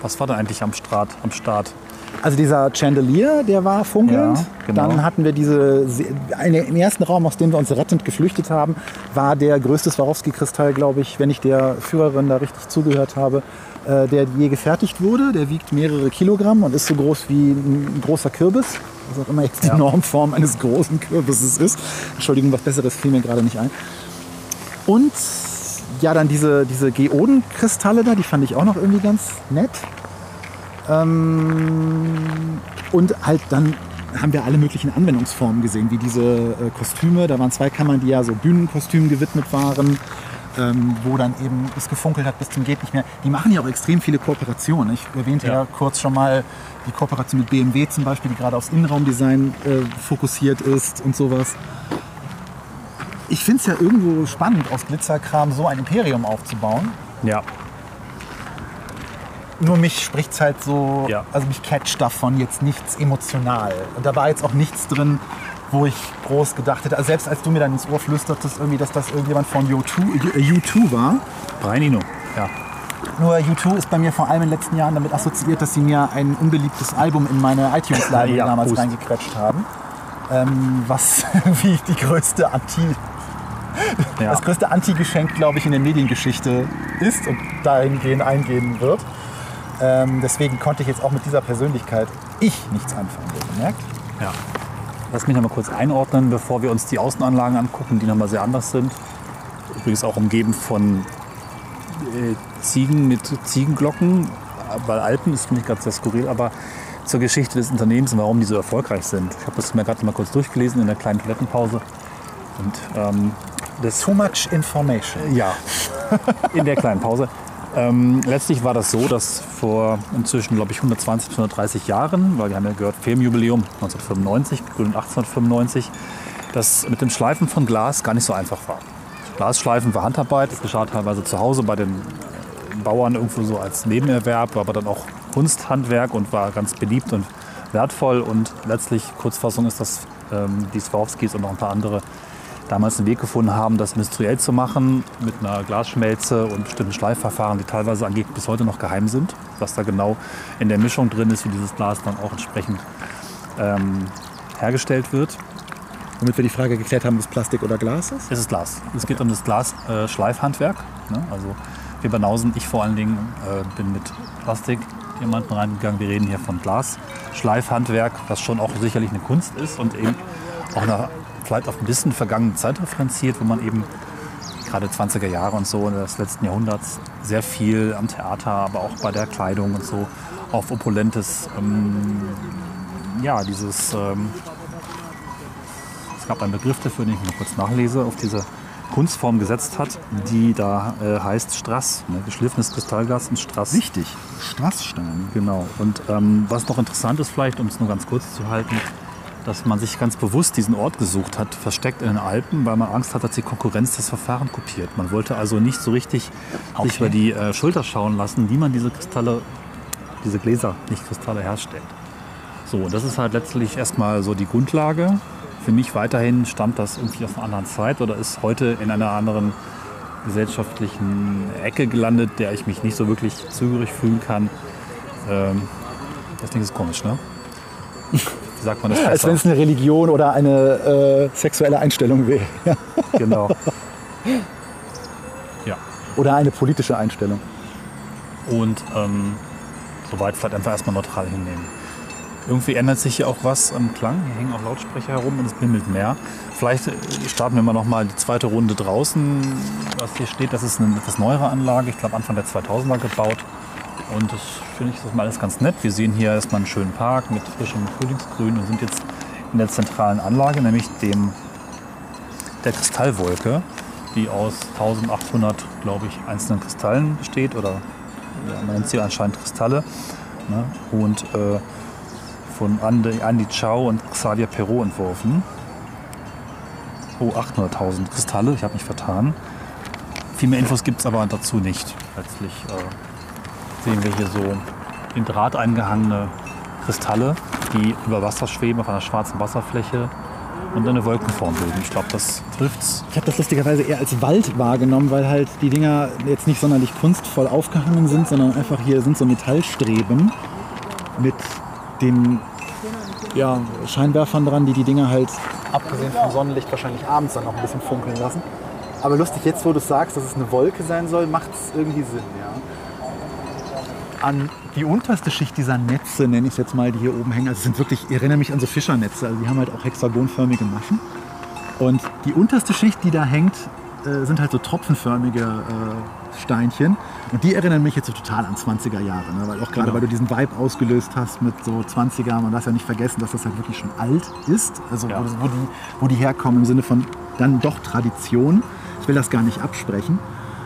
Was 0.02 0.20
war 0.20 0.28
da 0.28 0.36
eigentlich 0.36 0.62
am 0.62 0.74
Start? 0.74 1.10
Am 1.24 1.32
Start? 1.32 1.74
Also 2.22 2.36
dieser 2.38 2.70
Chandelier, 2.74 3.44
der 3.48 3.64
war 3.64 3.86
funkelnd. 3.86 4.38
Ja, 4.38 4.46
genau. 4.66 4.88
Dann 4.88 5.04
hatten 5.04 5.24
wir 5.24 5.32
diese, 5.32 5.88
se- 5.88 6.06
eine, 6.38 6.60
im 6.60 6.76
ersten 6.76 7.04
Raum, 7.04 7.26
aus 7.26 7.38
dem 7.38 7.52
wir 7.52 7.58
uns 7.60 7.72
rettend 7.72 8.04
geflüchtet 8.06 8.50
haben, 8.50 8.76
war 9.14 9.36
der 9.36 9.60
größte 9.60 9.92
Swarovski-Kristall, 9.92 10.74
glaube 10.74 11.02
ich, 11.02 11.20
wenn 11.20 11.30
ich 11.30 11.40
der 11.40 11.76
Führerin 11.80 12.28
da 12.28 12.38
richtig 12.38 12.68
zugehört 12.70 13.16
habe, 13.16 13.44
äh, 13.86 14.08
der 14.08 14.26
je 14.38 14.50
gefertigt 14.50 15.00
wurde. 15.02 15.32
Der 15.32 15.50
wiegt 15.50 15.72
mehrere 15.72 16.10
Kilogramm 16.10 16.64
und 16.64 16.74
ist 16.74 16.88
so 16.88 16.96
groß 16.96 17.26
wie 17.30 17.52
ein 17.52 18.02
großer 18.04 18.30
Kürbis. 18.30 18.66
Was 19.14 19.24
auch 19.26 19.30
immer 19.30 19.44
jetzt 19.44 19.64
die 19.64 19.68
Ja. 19.68 19.78
Normform 19.78 20.34
eines 20.34 20.60
großen 20.60 21.00
Kürbisses 21.00 21.58
ist. 21.60 21.80
Entschuldigung, 22.16 22.52
was 22.52 22.62
Besseres 22.62 22.96
fiel 22.96 23.12
mir 23.12 23.22
gerade 23.22 23.42
nicht 23.44 23.58
ein. 23.58 23.70
Und 24.86 25.12
ja, 26.02 26.14
dann 26.14 26.28
diese, 26.28 26.66
diese 26.66 26.92
Geodenkristalle 26.92 28.04
da, 28.04 28.16
die 28.16 28.24
fand 28.24 28.44
ich 28.44 28.56
auch 28.56 28.66
noch 28.66 28.76
irgendwie 28.76 29.00
ganz 29.00 29.30
nett. 29.50 29.70
Ähm, 30.90 32.60
und 32.92 33.14
halt 33.26 33.42
dann 33.50 33.74
haben 34.20 34.34
wir 34.34 34.44
alle 34.46 34.58
möglichen 34.58 34.92
Anwendungsformen 34.96 35.62
gesehen, 35.62 35.92
wie 35.92 35.98
diese 35.98 36.22
äh, 36.24 36.70
Kostüme. 36.78 37.28
Da 37.28 37.38
waren 37.40 37.52
zwei 37.52 37.70
Kammern, 37.70 38.00
die 38.00 38.08
ja 38.08 38.24
so 38.24 38.34
Bühnenkostümen 38.34 39.10
gewidmet 39.10 39.46
waren, 39.52 40.00
ähm, 40.58 40.96
wo 41.04 41.18
dann 41.18 41.34
eben 41.44 41.66
es 41.78 41.88
gefunkelt 41.90 42.26
hat 42.26 42.40
bis 42.40 42.50
zum 42.50 42.64
geht 42.64 42.82
nicht 42.82 42.94
mehr. 42.94 43.04
Die 43.24 43.30
machen 43.30 43.52
ja 43.52 43.62
auch 43.62 43.68
extrem 43.68 44.02
viele 44.02 44.18
Kooperationen. 44.18 44.94
Ich 44.94 45.02
erwähnte 45.16 45.48
ja, 45.48 45.54
Ja. 45.54 45.68
kurz 45.78 46.00
schon 46.00 46.14
mal 46.14 46.44
die 46.88 46.92
Kooperation 46.92 47.42
mit 47.42 47.50
BMW 47.50 47.88
zum 47.90 48.06
Beispiel, 48.06 48.32
die 48.32 48.38
gerade 48.38 48.56
aufs 48.56 48.70
Innenraumdesign 48.70 49.54
äh, 49.66 50.00
fokussiert 50.02 50.62
ist 50.62 51.02
und 51.04 51.16
sowas. 51.16 51.56
Ich 53.30 53.44
finde 53.44 53.60
es 53.60 53.66
ja 53.68 53.74
irgendwo 53.80 54.26
spannend, 54.26 54.72
aus 54.72 54.86
Glitzerkram 54.86 55.52
so 55.52 55.68
ein 55.68 55.80
Imperium 55.80 56.24
aufzubauen. 56.26 56.90
Ja. 57.24 57.44
Nur 59.60 59.78
mich 59.78 60.04
spricht 60.04 60.34
es 60.34 60.42
halt 60.42 60.64
so, 60.64 61.06
Ja. 61.10 61.24
also 61.34 61.48
mich 61.48 61.62
catcht 61.64 62.00
davon 62.00 62.40
jetzt 62.40 62.62
nichts 62.62 62.96
emotional. 62.98 63.74
Und 63.96 64.06
da 64.06 64.16
war 64.16 64.30
jetzt 64.30 64.44
auch 64.44 64.54
nichts 64.54 64.88
drin, 64.88 65.20
wo 65.72 65.86
ich 65.86 65.96
groß 66.28 66.56
gedacht 66.56 66.86
hätte. 66.86 66.96
Also 66.98 67.08
selbst 67.08 67.28
als 67.28 67.42
du 67.42 67.50
mir 67.52 67.60
dann 67.60 67.74
ins 67.74 67.88
Ohr 67.90 68.00
flüstertest, 68.00 68.58
irgendwie, 68.60 68.78
dass 68.78 68.92
das 68.92 69.10
irgendjemand 69.10 69.48
von 69.48 69.68
U2, 69.68 70.38
äh, 70.38 70.52
U2 70.52 70.92
war. 70.92 71.16
Brian 71.62 71.82
Eno. 71.82 72.00
Ja. 72.36 72.48
Nur 73.20 73.36
U2 73.36 73.78
ist 73.78 73.90
bei 73.90 73.98
mir 73.98 74.12
vor 74.12 74.28
allem 74.30 74.44
in 74.44 74.50
den 74.50 74.58
letzten 74.58 74.78
Jahren 74.78 74.94
damit 74.94 75.14
assoziiert, 75.14 75.62
dass 75.62 75.74
sie 75.74 75.82
mir 75.82 76.10
ein 76.14 76.36
unbeliebtes 76.40 76.94
Album 76.94 77.28
in 77.30 77.42
meine 77.42 77.72
iTunes-Library 77.76 78.36
Ja, 78.36 78.46
damals 78.46 78.70
Prost. 78.70 78.82
reingequetscht 78.82 79.36
haben. 79.36 79.66
Ähm, 80.32 80.84
was 80.88 81.26
irgendwie 81.34 81.80
die 81.88 81.96
größte 81.96 82.52
Anti, 82.54 82.82
ja. 84.20 84.32
das 84.32 84.42
größte 84.42 84.70
Anti-Geschenk, 84.72 85.36
glaube 85.36 85.58
ich, 85.60 85.66
in 85.66 85.72
der 85.72 85.80
Mediengeschichte 85.80 86.68
ist 87.00 87.26
und 87.28 87.38
dahingehend 87.64 88.22
eingehen 88.22 88.80
wird. 88.82 89.00
Ähm, 89.82 90.22
deswegen 90.22 90.60
konnte 90.60 90.82
ich 90.82 90.88
jetzt 90.88 91.04
auch 91.04 91.12
mit 91.12 91.26
dieser 91.26 91.42
Persönlichkeit 91.42 92.08
ich 92.40 92.54
nichts 92.72 92.94
anfangen, 92.94 93.28
gemerkt. 93.56 93.80
Ja. 94.20 94.32
Lass 95.12 95.28
mich 95.28 95.36
noch 95.36 95.44
mal 95.44 95.50
kurz 95.50 95.70
einordnen, 95.70 96.30
bevor 96.30 96.62
wir 96.62 96.72
uns 96.72 96.86
die 96.86 97.00
Außenanlagen 97.00 97.58
angucken, 97.58 98.00
die 98.00 98.06
nochmal 98.06 98.28
sehr 98.28 98.42
anders 98.42 98.72
sind. 98.72 98.92
Übrigens 99.76 100.04
auch 100.04 100.18
umgeben 100.18 100.54
von 100.54 101.06
äh, 102.16 102.36
Ziegen 102.62 103.08
mit 103.08 103.22
Ziegenglocken, 103.46 104.30
weil 104.86 105.00
Alpen 105.00 105.34
ist, 105.34 105.46
finde 105.46 105.62
ich 105.62 105.68
gerade 105.68 105.82
sehr 105.82 105.92
skurril, 105.92 106.28
aber 106.28 106.52
zur 107.06 107.20
Geschichte 107.20 107.58
des 107.58 107.72
Unternehmens 107.72 108.12
und 108.12 108.20
warum 108.20 108.40
die 108.40 108.46
so 108.46 108.56
erfolgreich 108.56 109.06
sind. 109.06 109.34
Ich 109.40 109.46
habe 109.46 109.56
das 109.56 109.74
mir 109.74 109.86
gerade 109.86 110.06
mal 110.06 110.12
kurz 110.12 110.32
durchgelesen 110.32 110.82
in 110.82 110.88
der 110.88 110.98
kleinen 110.98 111.20
Toilettenpause. 111.20 111.82
Und 112.60 112.74
ähm, 112.96 113.32
das 113.82 114.02
Too 114.02 114.14
much 114.14 114.50
information. 114.52 115.34
ja, 115.34 115.56
in 116.54 116.66
der 116.66 116.76
kleinen 116.76 117.00
Pause. 117.00 117.30
Ähm, 117.78 118.22
letztlich 118.26 118.64
war 118.64 118.74
das 118.74 118.90
so, 118.90 119.08
dass 119.08 119.40
vor 119.40 120.00
inzwischen, 120.16 120.56
glaube 120.56 120.72
ich, 120.72 120.80
120 120.80 121.30
bis 121.30 121.38
130 121.38 121.86
Jahren, 121.86 122.40
weil 122.40 122.50
wir 122.50 122.56
haben 122.56 122.66
ja 122.66 122.72
gehört, 122.72 122.96
Firmenjubiläum 123.00 123.64
1995, 123.82 124.66
gegründet 124.66 124.96
1895, 124.96 125.92
dass 126.54 126.90
mit 126.90 127.02
dem 127.02 127.12
Schleifen 127.12 127.48
von 127.48 127.68
Glas 127.68 128.04
gar 128.04 128.16
nicht 128.16 128.24
so 128.24 128.34
einfach 128.34 128.68
war. 128.68 128.80
Glasschleifen 129.36 129.94
war 129.94 130.02
Handarbeit, 130.02 130.52
das 130.52 130.60
geschah 130.60 130.88
teilweise 130.88 131.24
zu 131.24 131.38
Hause 131.38 131.62
bei 131.62 131.76
den 131.76 132.02
Bauern 132.84 133.14
irgendwo 133.14 133.44
so 133.44 133.60
als 133.60 133.86
Nebenerwerb, 133.86 134.58
aber 134.58 134.74
dann 134.74 134.88
auch 134.88 135.06
Kunsthandwerk 135.36 136.16
und 136.16 136.34
war 136.34 136.50
ganz 136.50 136.74
beliebt 136.74 137.14
und 137.14 137.26
wertvoll. 137.74 138.22
Und 138.22 138.52
letztlich, 138.66 139.04
Kurzfassung 139.20 139.68
ist, 139.68 139.80
dass 139.80 140.08
ähm, 140.32 140.66
die 140.74 140.80
Swarovskis 140.80 141.36
und 141.36 141.42
noch 141.42 141.52
ein 141.52 141.58
paar 141.58 141.70
andere 141.70 142.02
damals 142.68 142.98
einen 142.98 143.08
Weg 143.08 143.20
gefunden 143.20 143.54
haben, 143.54 143.78
das 143.78 143.94
industriell 143.94 144.40
zu 144.40 144.52
machen 144.52 145.04
mit 145.20 145.34
einer 145.40 145.64
Glasschmelze 145.64 146.46
und 146.46 146.66
bestimmten 146.66 146.94
Schleifverfahren, 146.94 147.58
die 147.58 147.64
teilweise 147.64 148.06
angeblich 148.06 148.34
bis 148.34 148.48
heute 148.48 148.66
noch 148.66 148.80
geheim 148.80 149.08
sind. 149.08 149.36
Was 149.60 149.76
da 149.76 149.84
genau 149.84 150.18
in 150.60 150.70
der 150.70 150.78
Mischung 150.78 151.10
drin 151.10 151.30
ist, 151.30 151.46
wie 151.46 151.50
dieses 151.50 151.76
Glas 151.76 152.02
dann 152.04 152.18
auch 152.20 152.32
entsprechend 152.32 152.80
ähm, 153.60 154.06
hergestellt 154.60 155.12
wird. 155.14 155.38
Womit 156.20 156.38
wir 156.38 156.44
die 156.44 156.50
Frage 156.50 156.78
geklärt 156.78 157.06
haben, 157.06 157.16
ob 157.16 157.22
es 157.22 157.28
Plastik 157.28 157.62
oder 157.62 157.78
Glas 157.78 158.12
ist. 158.12 158.32
Es 158.32 158.40
ist 158.40 158.50
Glas. 158.50 158.82
Es 158.96 159.06
geht 159.06 159.22
um 159.22 159.30
das 159.30 159.44
Glas-Schleifhandwerk. 159.44 160.78
ne? 161.10 161.22
Also 161.32 161.56
wir 162.02 162.10
Banausen, 162.10 162.54
ich 162.56 162.68
vor 162.68 162.84
allen 162.84 162.96
Dingen, 162.96 163.18
äh, 163.46 163.64
bin 163.76 163.92
mit 163.92 164.02
Plastikdiamanten 164.44 165.56
reingegangen. 165.56 166.00
Wir 166.00 166.10
reden 166.10 166.28
hier 166.28 166.40
von 166.40 166.62
Glas-Schleifhandwerk, 166.62 168.14
was 168.28 168.40
schon 168.40 168.60
auch 168.60 168.72
sicherlich 168.82 169.10
eine 169.12 169.20
Kunst 169.20 169.56
ist 169.56 169.80
und 169.80 169.96
eben 169.96 170.16
auch 170.76 170.86
nach, 170.86 171.10
vielleicht 171.48 171.68
auf 171.70 171.80
ein 171.80 171.86
bisschen 171.86 172.12
vergangene 172.12 172.56
Zeit 172.56 172.82
referenziert, 172.82 173.40
wo 173.40 173.46
man 173.46 173.66
eben 173.66 173.84
gerade 174.70 174.88
20er 174.88 175.28
Jahre 175.28 175.56
und 175.56 175.66
so 175.66 175.90
des 175.90 176.18
letzten 176.18 176.46
Jahrhunderts 176.46 177.00
sehr 177.24 177.42
viel 177.42 177.96
am 177.98 178.08
Theater, 178.08 178.52
aber 178.52 178.82
auch 178.82 178.96
bei 179.02 179.12
der 179.12 179.26
Kleidung 179.26 179.74
und 179.74 179.84
so 179.86 180.06
auf 180.52 180.72
opulentes, 180.72 181.50
ähm, 181.58 182.22
ja, 183.22 183.44
dieses 183.44 183.94
ähm, 183.94 184.30
Es 186.20 186.28
gab 186.28 186.42
einen 186.42 186.52
Begriff 186.52 186.80
dafür, 186.84 187.06
den 187.06 187.14
ich 187.14 187.24
mal 187.24 187.38
kurz 187.38 187.56
nachlese, 187.58 188.04
auf 188.04 188.18
diese 188.18 188.46
Kunstform 188.94 189.40
gesetzt 189.40 189.80
hat, 189.80 190.00
die 190.30 190.54
da 190.54 190.96
äh, 191.02 191.20
heißt 191.20 191.56
Strass, 191.56 192.04
ne? 192.08 192.22
geschliffenes 192.26 192.72
Kristallglas 192.72 193.30
und 193.30 193.40
Strass. 193.40 193.74
Wichtig. 193.74 194.08
Strassstein. 194.40 195.30
Genau. 195.34 195.66
Und 195.78 196.02
ähm, 196.10 196.46
was 196.50 196.68
noch 196.68 196.78
interessant 196.78 197.20
ist, 197.20 197.30
vielleicht, 197.30 197.60
um 197.60 197.68
es 197.68 197.80
nur 197.80 197.90
ganz 197.90 198.06
kurz 198.06 198.34
zu 198.36 198.48
halten, 198.48 198.76
dass 199.48 199.66
man 199.66 199.80
sich 199.80 199.98
ganz 199.98 200.18
bewusst 200.18 200.58
diesen 200.58 200.76
Ort 200.76 200.98
gesucht 200.98 201.40
hat, 201.40 201.56
versteckt 201.56 202.02
in 202.02 202.10
den 202.10 202.18
Alpen, 202.18 202.66
weil 202.66 202.76
man 202.76 202.90
Angst 202.90 203.16
hat, 203.16 203.24
dass 203.24 203.32
die 203.32 203.42
Konkurrenz 203.42 203.96
das 203.96 204.10
Verfahren 204.10 204.52
kopiert. 204.52 204.90
Man 204.98 205.10
wollte 205.10 205.38
also 205.38 205.62
nicht 205.62 205.80
so 205.80 205.92
richtig 205.92 206.30
Okay. 206.74 206.90
sich 206.90 207.00
über 207.00 207.10
die 207.10 207.32
äh, 207.32 207.54
Schulter 207.54 207.82
schauen 207.82 208.18
lassen, 208.18 208.50
wie 208.50 208.58
man 208.58 208.74
diese 208.74 208.90
Kristalle, 208.90 209.42
diese 210.26 210.38
Gläser, 210.38 210.76
nicht 210.90 211.08
Kristalle 211.08 211.42
herstellt. 211.42 211.82
So, 212.70 212.80
und 212.80 212.94
das 212.94 213.06
ist 213.06 213.18
halt 213.18 213.32
letztlich 213.32 213.78
erstmal 213.78 214.22
so 214.22 214.34
die 214.34 214.46
Grundlage. 214.46 215.18
Für 215.64 215.72
mich 215.72 215.96
weiterhin 215.96 216.46
stammt 216.46 216.78
das 216.78 216.98
irgendwie 216.98 217.24
aus 217.24 217.36
einer 217.36 217.46
anderen 217.46 217.66
Zeit 217.66 218.02
oder 218.02 218.18
ist 218.18 218.42
heute 218.44 218.78
in 218.82 218.92
einer 218.92 219.12
anderen 219.12 219.54
gesellschaftlichen 220.26 221.50
Ecke 221.64 221.88
gelandet, 221.88 222.32
der 222.38 222.52
ich 222.52 222.68
mich 222.68 222.84
nicht 222.84 222.98
so 222.98 223.08
wirklich 223.08 223.48
zugehörig 223.50 223.94
fühlen 223.94 224.20
kann. 224.20 224.50
Ähm, 225.30 225.62
das 226.42 226.50
Ding 226.50 226.62
ist 226.62 226.74
komisch, 226.74 227.06
ne? 227.06 227.18
Wie 228.60 228.64
sagt 228.66 228.82
man 228.84 228.92
das 228.92 229.00
Als 229.02 229.10
besser? 229.10 229.28
wenn 229.28 229.36
es 229.36 229.46
eine 229.46 229.58
Religion 229.58 230.10
oder 230.10 230.34
eine 230.34 231.30
äh, 231.32 231.38
sexuelle 231.38 231.80
Einstellung 231.80 232.28
wäre. 232.28 232.42
Genau. 233.18 233.50
Ja. 235.66 235.78
Oder 236.16 236.36
eine 236.36 236.52
politische 236.52 236.98
Einstellung. 236.98 237.40
Und 238.50 238.84
ähm, 238.96 239.36
soweit 240.12 240.36
vielleicht 240.36 240.56
einfach 240.56 240.72
erstmal 240.72 240.94
neutral 240.94 241.26
hinnehmen. 241.26 241.66
Irgendwie 242.48 242.76
ändert 242.76 242.98
sich 243.00 243.18
hier 243.18 243.28
auch 243.28 243.38
was 243.44 243.74
am 243.74 243.94
Klang. 243.94 244.22
Hier 244.26 244.36
hängen 244.36 244.54
auch 244.54 244.64
Lautsprecher 244.64 245.14
herum 245.14 245.38
und 245.40 245.46
es 245.48 245.54
bimmelt 245.54 245.88
mehr. 245.90 246.16
Vielleicht 246.58 246.88
äh, 246.88 246.92
starten 247.28 247.56
wir 247.56 247.62
mal 247.64 247.74
noch 247.74 247.86
mal 247.86 248.06
die 248.06 248.16
zweite 248.16 248.48
Runde 248.48 248.74
draußen. 248.76 249.42
Was 250.00 250.16
hier 250.18 250.28
steht, 250.28 250.54
das 250.54 250.64
ist 250.64 250.80
eine 250.80 250.96
etwas 250.96 251.18
neuere 251.20 251.50
Anlage. 251.50 251.90
Ich 251.90 251.98
glaube 251.98 252.16
Anfang 252.16 252.36
der 252.36 252.46
2000er 252.46 253.00
gebaut. 253.00 253.38
Und 254.16 254.32
das 254.32 254.40
finde 254.78 254.94
ich 254.94 255.02
das 255.02 255.14
mal 255.14 255.24
alles 255.24 255.40
ganz 255.40 255.60
nett. 255.60 255.76
Wir 255.82 255.92
sehen 255.92 256.14
hier 256.14 256.32
erstmal 256.32 256.60
einen 256.60 256.68
schönen 256.68 256.92
Park 256.92 257.32
mit 257.32 257.42
frischem 257.58 257.88
Frühlingsgrün 258.00 258.58
und 258.58 258.68
sind 258.68 258.82
jetzt 258.82 259.02
in 259.52 259.58
der 259.58 259.68
zentralen 259.68 260.20
Anlage, 260.20 260.62
nämlich 260.62 260.86
dem 261.02 261.32
der 262.64 262.72
Kristallwolke, 262.74 263.64
die 264.16 264.30
aus 264.30 264.54
1800, 264.74 265.66
glaube 265.82 266.06
ich, 266.08 266.20
einzelnen 266.28 266.60
Kristallen 266.60 267.18
besteht 267.18 267.56
oder 267.56 267.82
ja, 268.48 268.62
man 268.66 268.76
nennt 268.76 268.88
sie 268.88 269.00
anscheinend 269.00 269.40
Kristalle. 269.40 269.84
Ne? 270.48 270.64
Und 270.92 271.24
äh, 271.34 271.60
von 272.58 272.80
Andy, 272.82 273.20
Andy 273.20 273.46
Chow 273.46 273.88
und 273.90 274.02
Xavier 274.12 274.48
Perrault 274.48 274.86
entworfen. 274.86 275.44
Oh, 277.20 277.30
800.000 277.30 278.10
Kristalle, 278.10 278.54
ich 278.54 278.64
habe 278.64 278.74
mich 278.74 278.84
vertan. 278.84 279.34
Viel 280.38 280.50
mehr 280.50 280.60
Infos 280.60 280.84
gibt 280.84 281.00
es 281.00 281.06
aber 281.08 281.26
dazu 281.26 281.58
nicht. 281.58 281.96
Letztlich 282.16 282.52
äh, 282.70 283.07
sehen 283.88 284.04
wir 284.04 284.14
hier 284.18 284.28
so 284.28 284.44
in 285.16 285.24
Draht 285.24 285.56
eingehangene 285.56 286.28
Kristalle, 286.84 287.36
die 287.74 287.96
über 288.06 288.22
Wasser 288.22 288.46
schweben 288.46 288.82
auf 288.82 288.90
einer 288.90 289.00
schwarzen 289.00 289.40
Wasserfläche 289.40 290.10
und 290.76 290.86
eine 290.86 291.06
Wolkenform 291.06 291.54
bilden. 291.54 291.80
Ich 291.82 291.90
glaube, 291.90 292.08
das 292.12 292.44
trifft's. 292.58 293.06
Ich 293.10 293.16
habe 293.16 293.26
das 293.26 293.38
lustigerweise 293.38 293.84
eher 293.84 294.00
als 294.00 294.22
Wald 294.22 294.58
wahrgenommen, 294.60 295.10
weil 295.10 295.30
halt 295.30 295.48
die 295.62 295.70
Dinger 295.70 296.10
jetzt 296.26 296.48
nicht 296.48 296.60
sonderlich 296.60 296.92
kunstvoll 297.00 297.48
aufgehangen 297.48 298.10
sind, 298.10 298.28
sondern 298.28 298.58
einfach 298.58 298.80
hier 298.82 299.02
sind 299.02 299.18
so 299.18 299.26
Metallstreben 299.26 300.34
mit 301.20 301.36
den 302.02 302.40
ja, 303.36 303.62
Scheinwerfern 303.86 304.46
dran, 304.46 304.66
die 304.66 304.74
die 304.74 304.84
Dinger 304.84 305.10
halt, 305.10 305.30
abgesehen 305.72 306.12
vom 306.12 306.30
Sonnenlicht, 306.30 306.70
wahrscheinlich 306.70 307.08
abends 307.08 307.36
dann 307.36 307.46
noch 307.46 307.56
ein 307.56 307.62
bisschen 307.62 307.82
funkeln 307.82 308.18
lassen. 308.18 308.42
Aber 309.02 309.16
lustig, 309.16 309.46
jetzt 309.46 309.64
wo 309.64 309.72
du 309.72 309.80
sagst, 309.80 310.18
dass 310.18 310.26
es 310.26 310.36
eine 310.36 310.52
Wolke 310.52 310.84
sein 310.84 311.08
soll, 311.08 311.26
macht 311.26 311.50
es 311.54 311.72
irgendwie 311.74 312.04
Sinn, 312.04 312.24
ja. 312.38 312.47
An 314.22 314.50
die 314.76 314.84
unterste 314.84 315.30
Schicht 315.32 315.58
dieser 315.58 315.78
Netze, 315.78 316.28
nenne 316.28 316.48
ich 316.48 316.54
es 316.54 316.58
jetzt 316.58 316.74
mal, 316.76 316.92
die 316.92 317.00
hier 317.00 317.14
oben 317.18 317.32
hängen, 317.32 317.48
also 317.50 317.58
es 317.58 317.64
sind 317.64 317.78
wirklich, 317.78 318.06
ich 318.10 318.16
erinnere 318.16 318.38
mich 318.38 318.52
an 318.52 318.60
so 318.60 318.66
Fischernetze, 318.66 319.28
also 319.28 319.40
die 319.40 319.48
haben 319.48 319.58
halt 319.60 319.72
auch 319.74 319.84
hexagonförmige 319.86 320.66
Maschen. 320.66 321.00
Und 321.80 322.02
die 322.26 322.34
unterste 322.34 322.74
Schicht, 322.74 323.04
die 323.04 323.12
da 323.12 323.24
hängt, 323.24 323.54
äh, 324.06 324.26
sind 324.26 324.40
halt 324.40 324.52
so 324.52 324.58
tropfenförmige 324.58 325.42
äh, 325.42 326.42
Steinchen. 326.42 326.98
Und 327.32 327.44
die 327.44 327.54
erinnern 327.54 327.84
mich 327.84 327.96
jetzt 327.96 328.08
so 328.08 328.14
total 328.14 328.46
an 328.46 328.56
20er 328.56 329.00
Jahre. 329.00 329.32
Ne? 329.34 329.48
Weil 329.48 329.60
auch 329.62 329.68
gerade, 329.72 329.82
Genau. 329.88 329.94
weil 329.94 330.02
du 330.02 330.08
diesen 330.08 330.30
Vibe 330.30 330.56
ausgelöst 330.58 331.12
hast 331.16 331.42
mit 331.42 331.54
so 331.64 331.82
20er, 331.82 332.42
man 332.42 332.52
darf 332.52 332.66
ja 332.66 332.72
nicht 332.72 332.86
vergessen, 332.86 333.20
dass 333.20 333.32
das 333.32 333.46
halt 333.46 333.58
wirklich 333.58 333.78
schon 333.78 333.90
alt 333.98 334.24
ist. 334.48 334.82
Also 334.92 335.08
Ja. 335.10 335.20
wo, 335.24 335.44
wo, 335.44 335.48
die, 335.48 335.68
wo 336.00 336.08
die 336.08 336.16
herkommen 336.16 336.60
im 336.62 336.66
Sinne 336.66 336.82
von 336.84 337.06
dann 337.38 337.60
doch 337.60 337.78
Tradition. 337.80 338.64
Ich 339.02 339.08
will 339.08 339.16
das 339.16 339.30
gar 339.30 339.44
nicht 339.44 339.62
absprechen. 339.62 340.18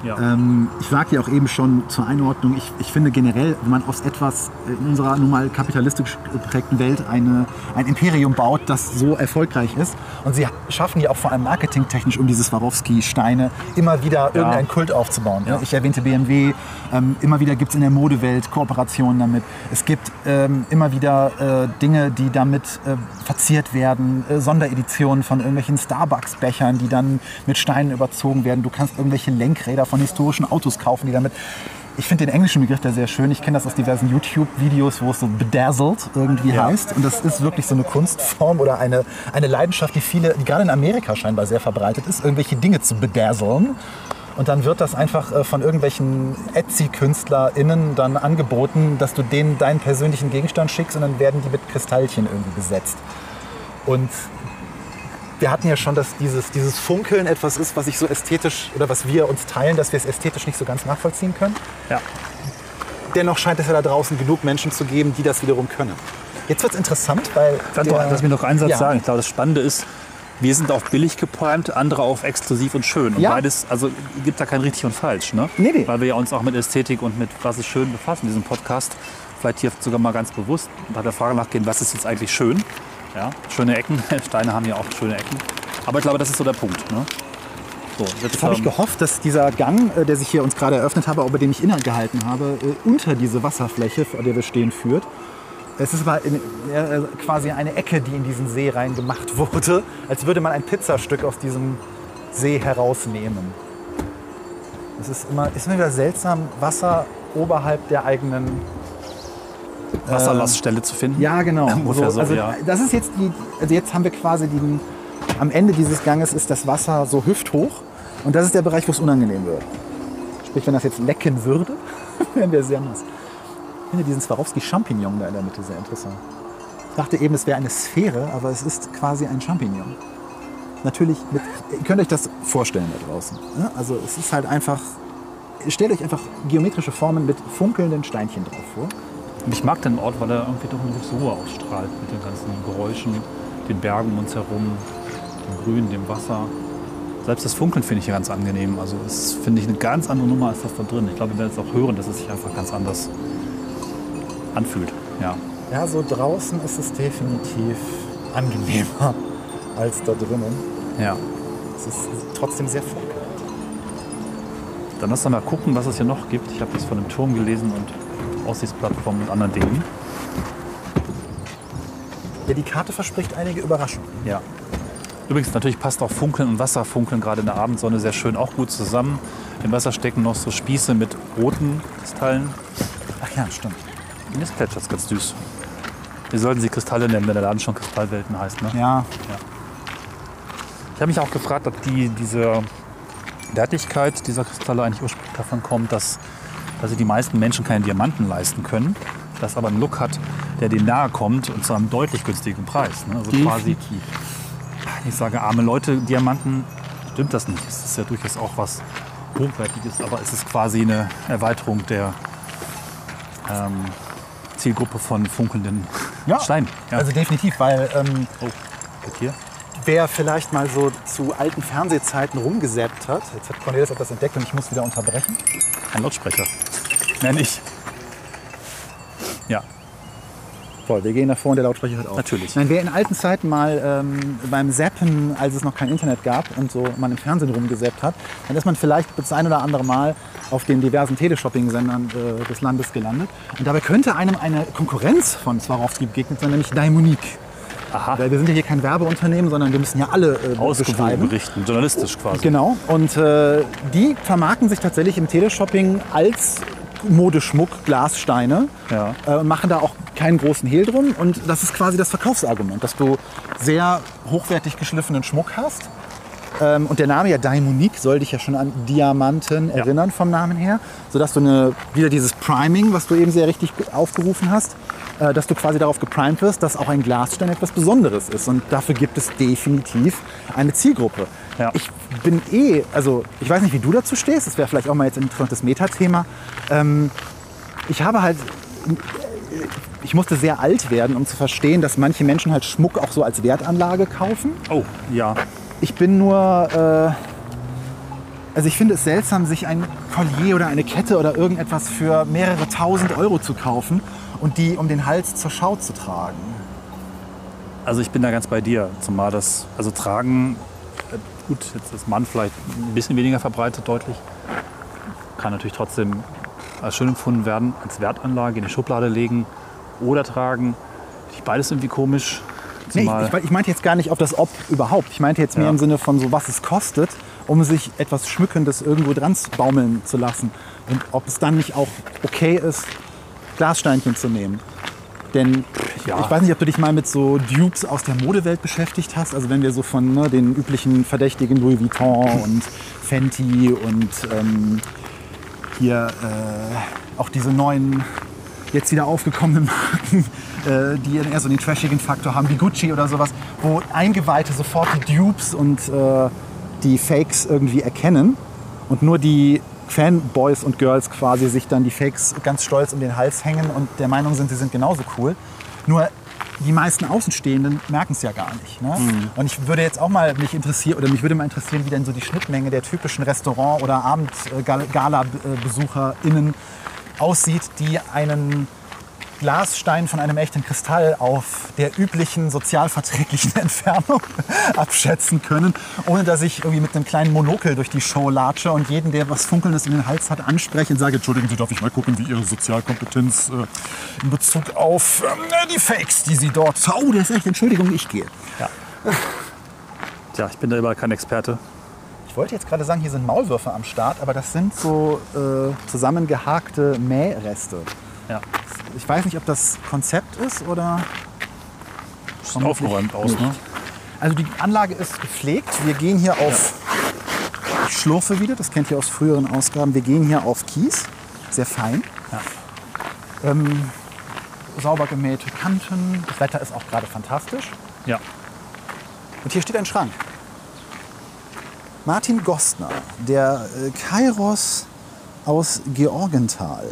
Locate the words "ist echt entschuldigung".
397.21-397.91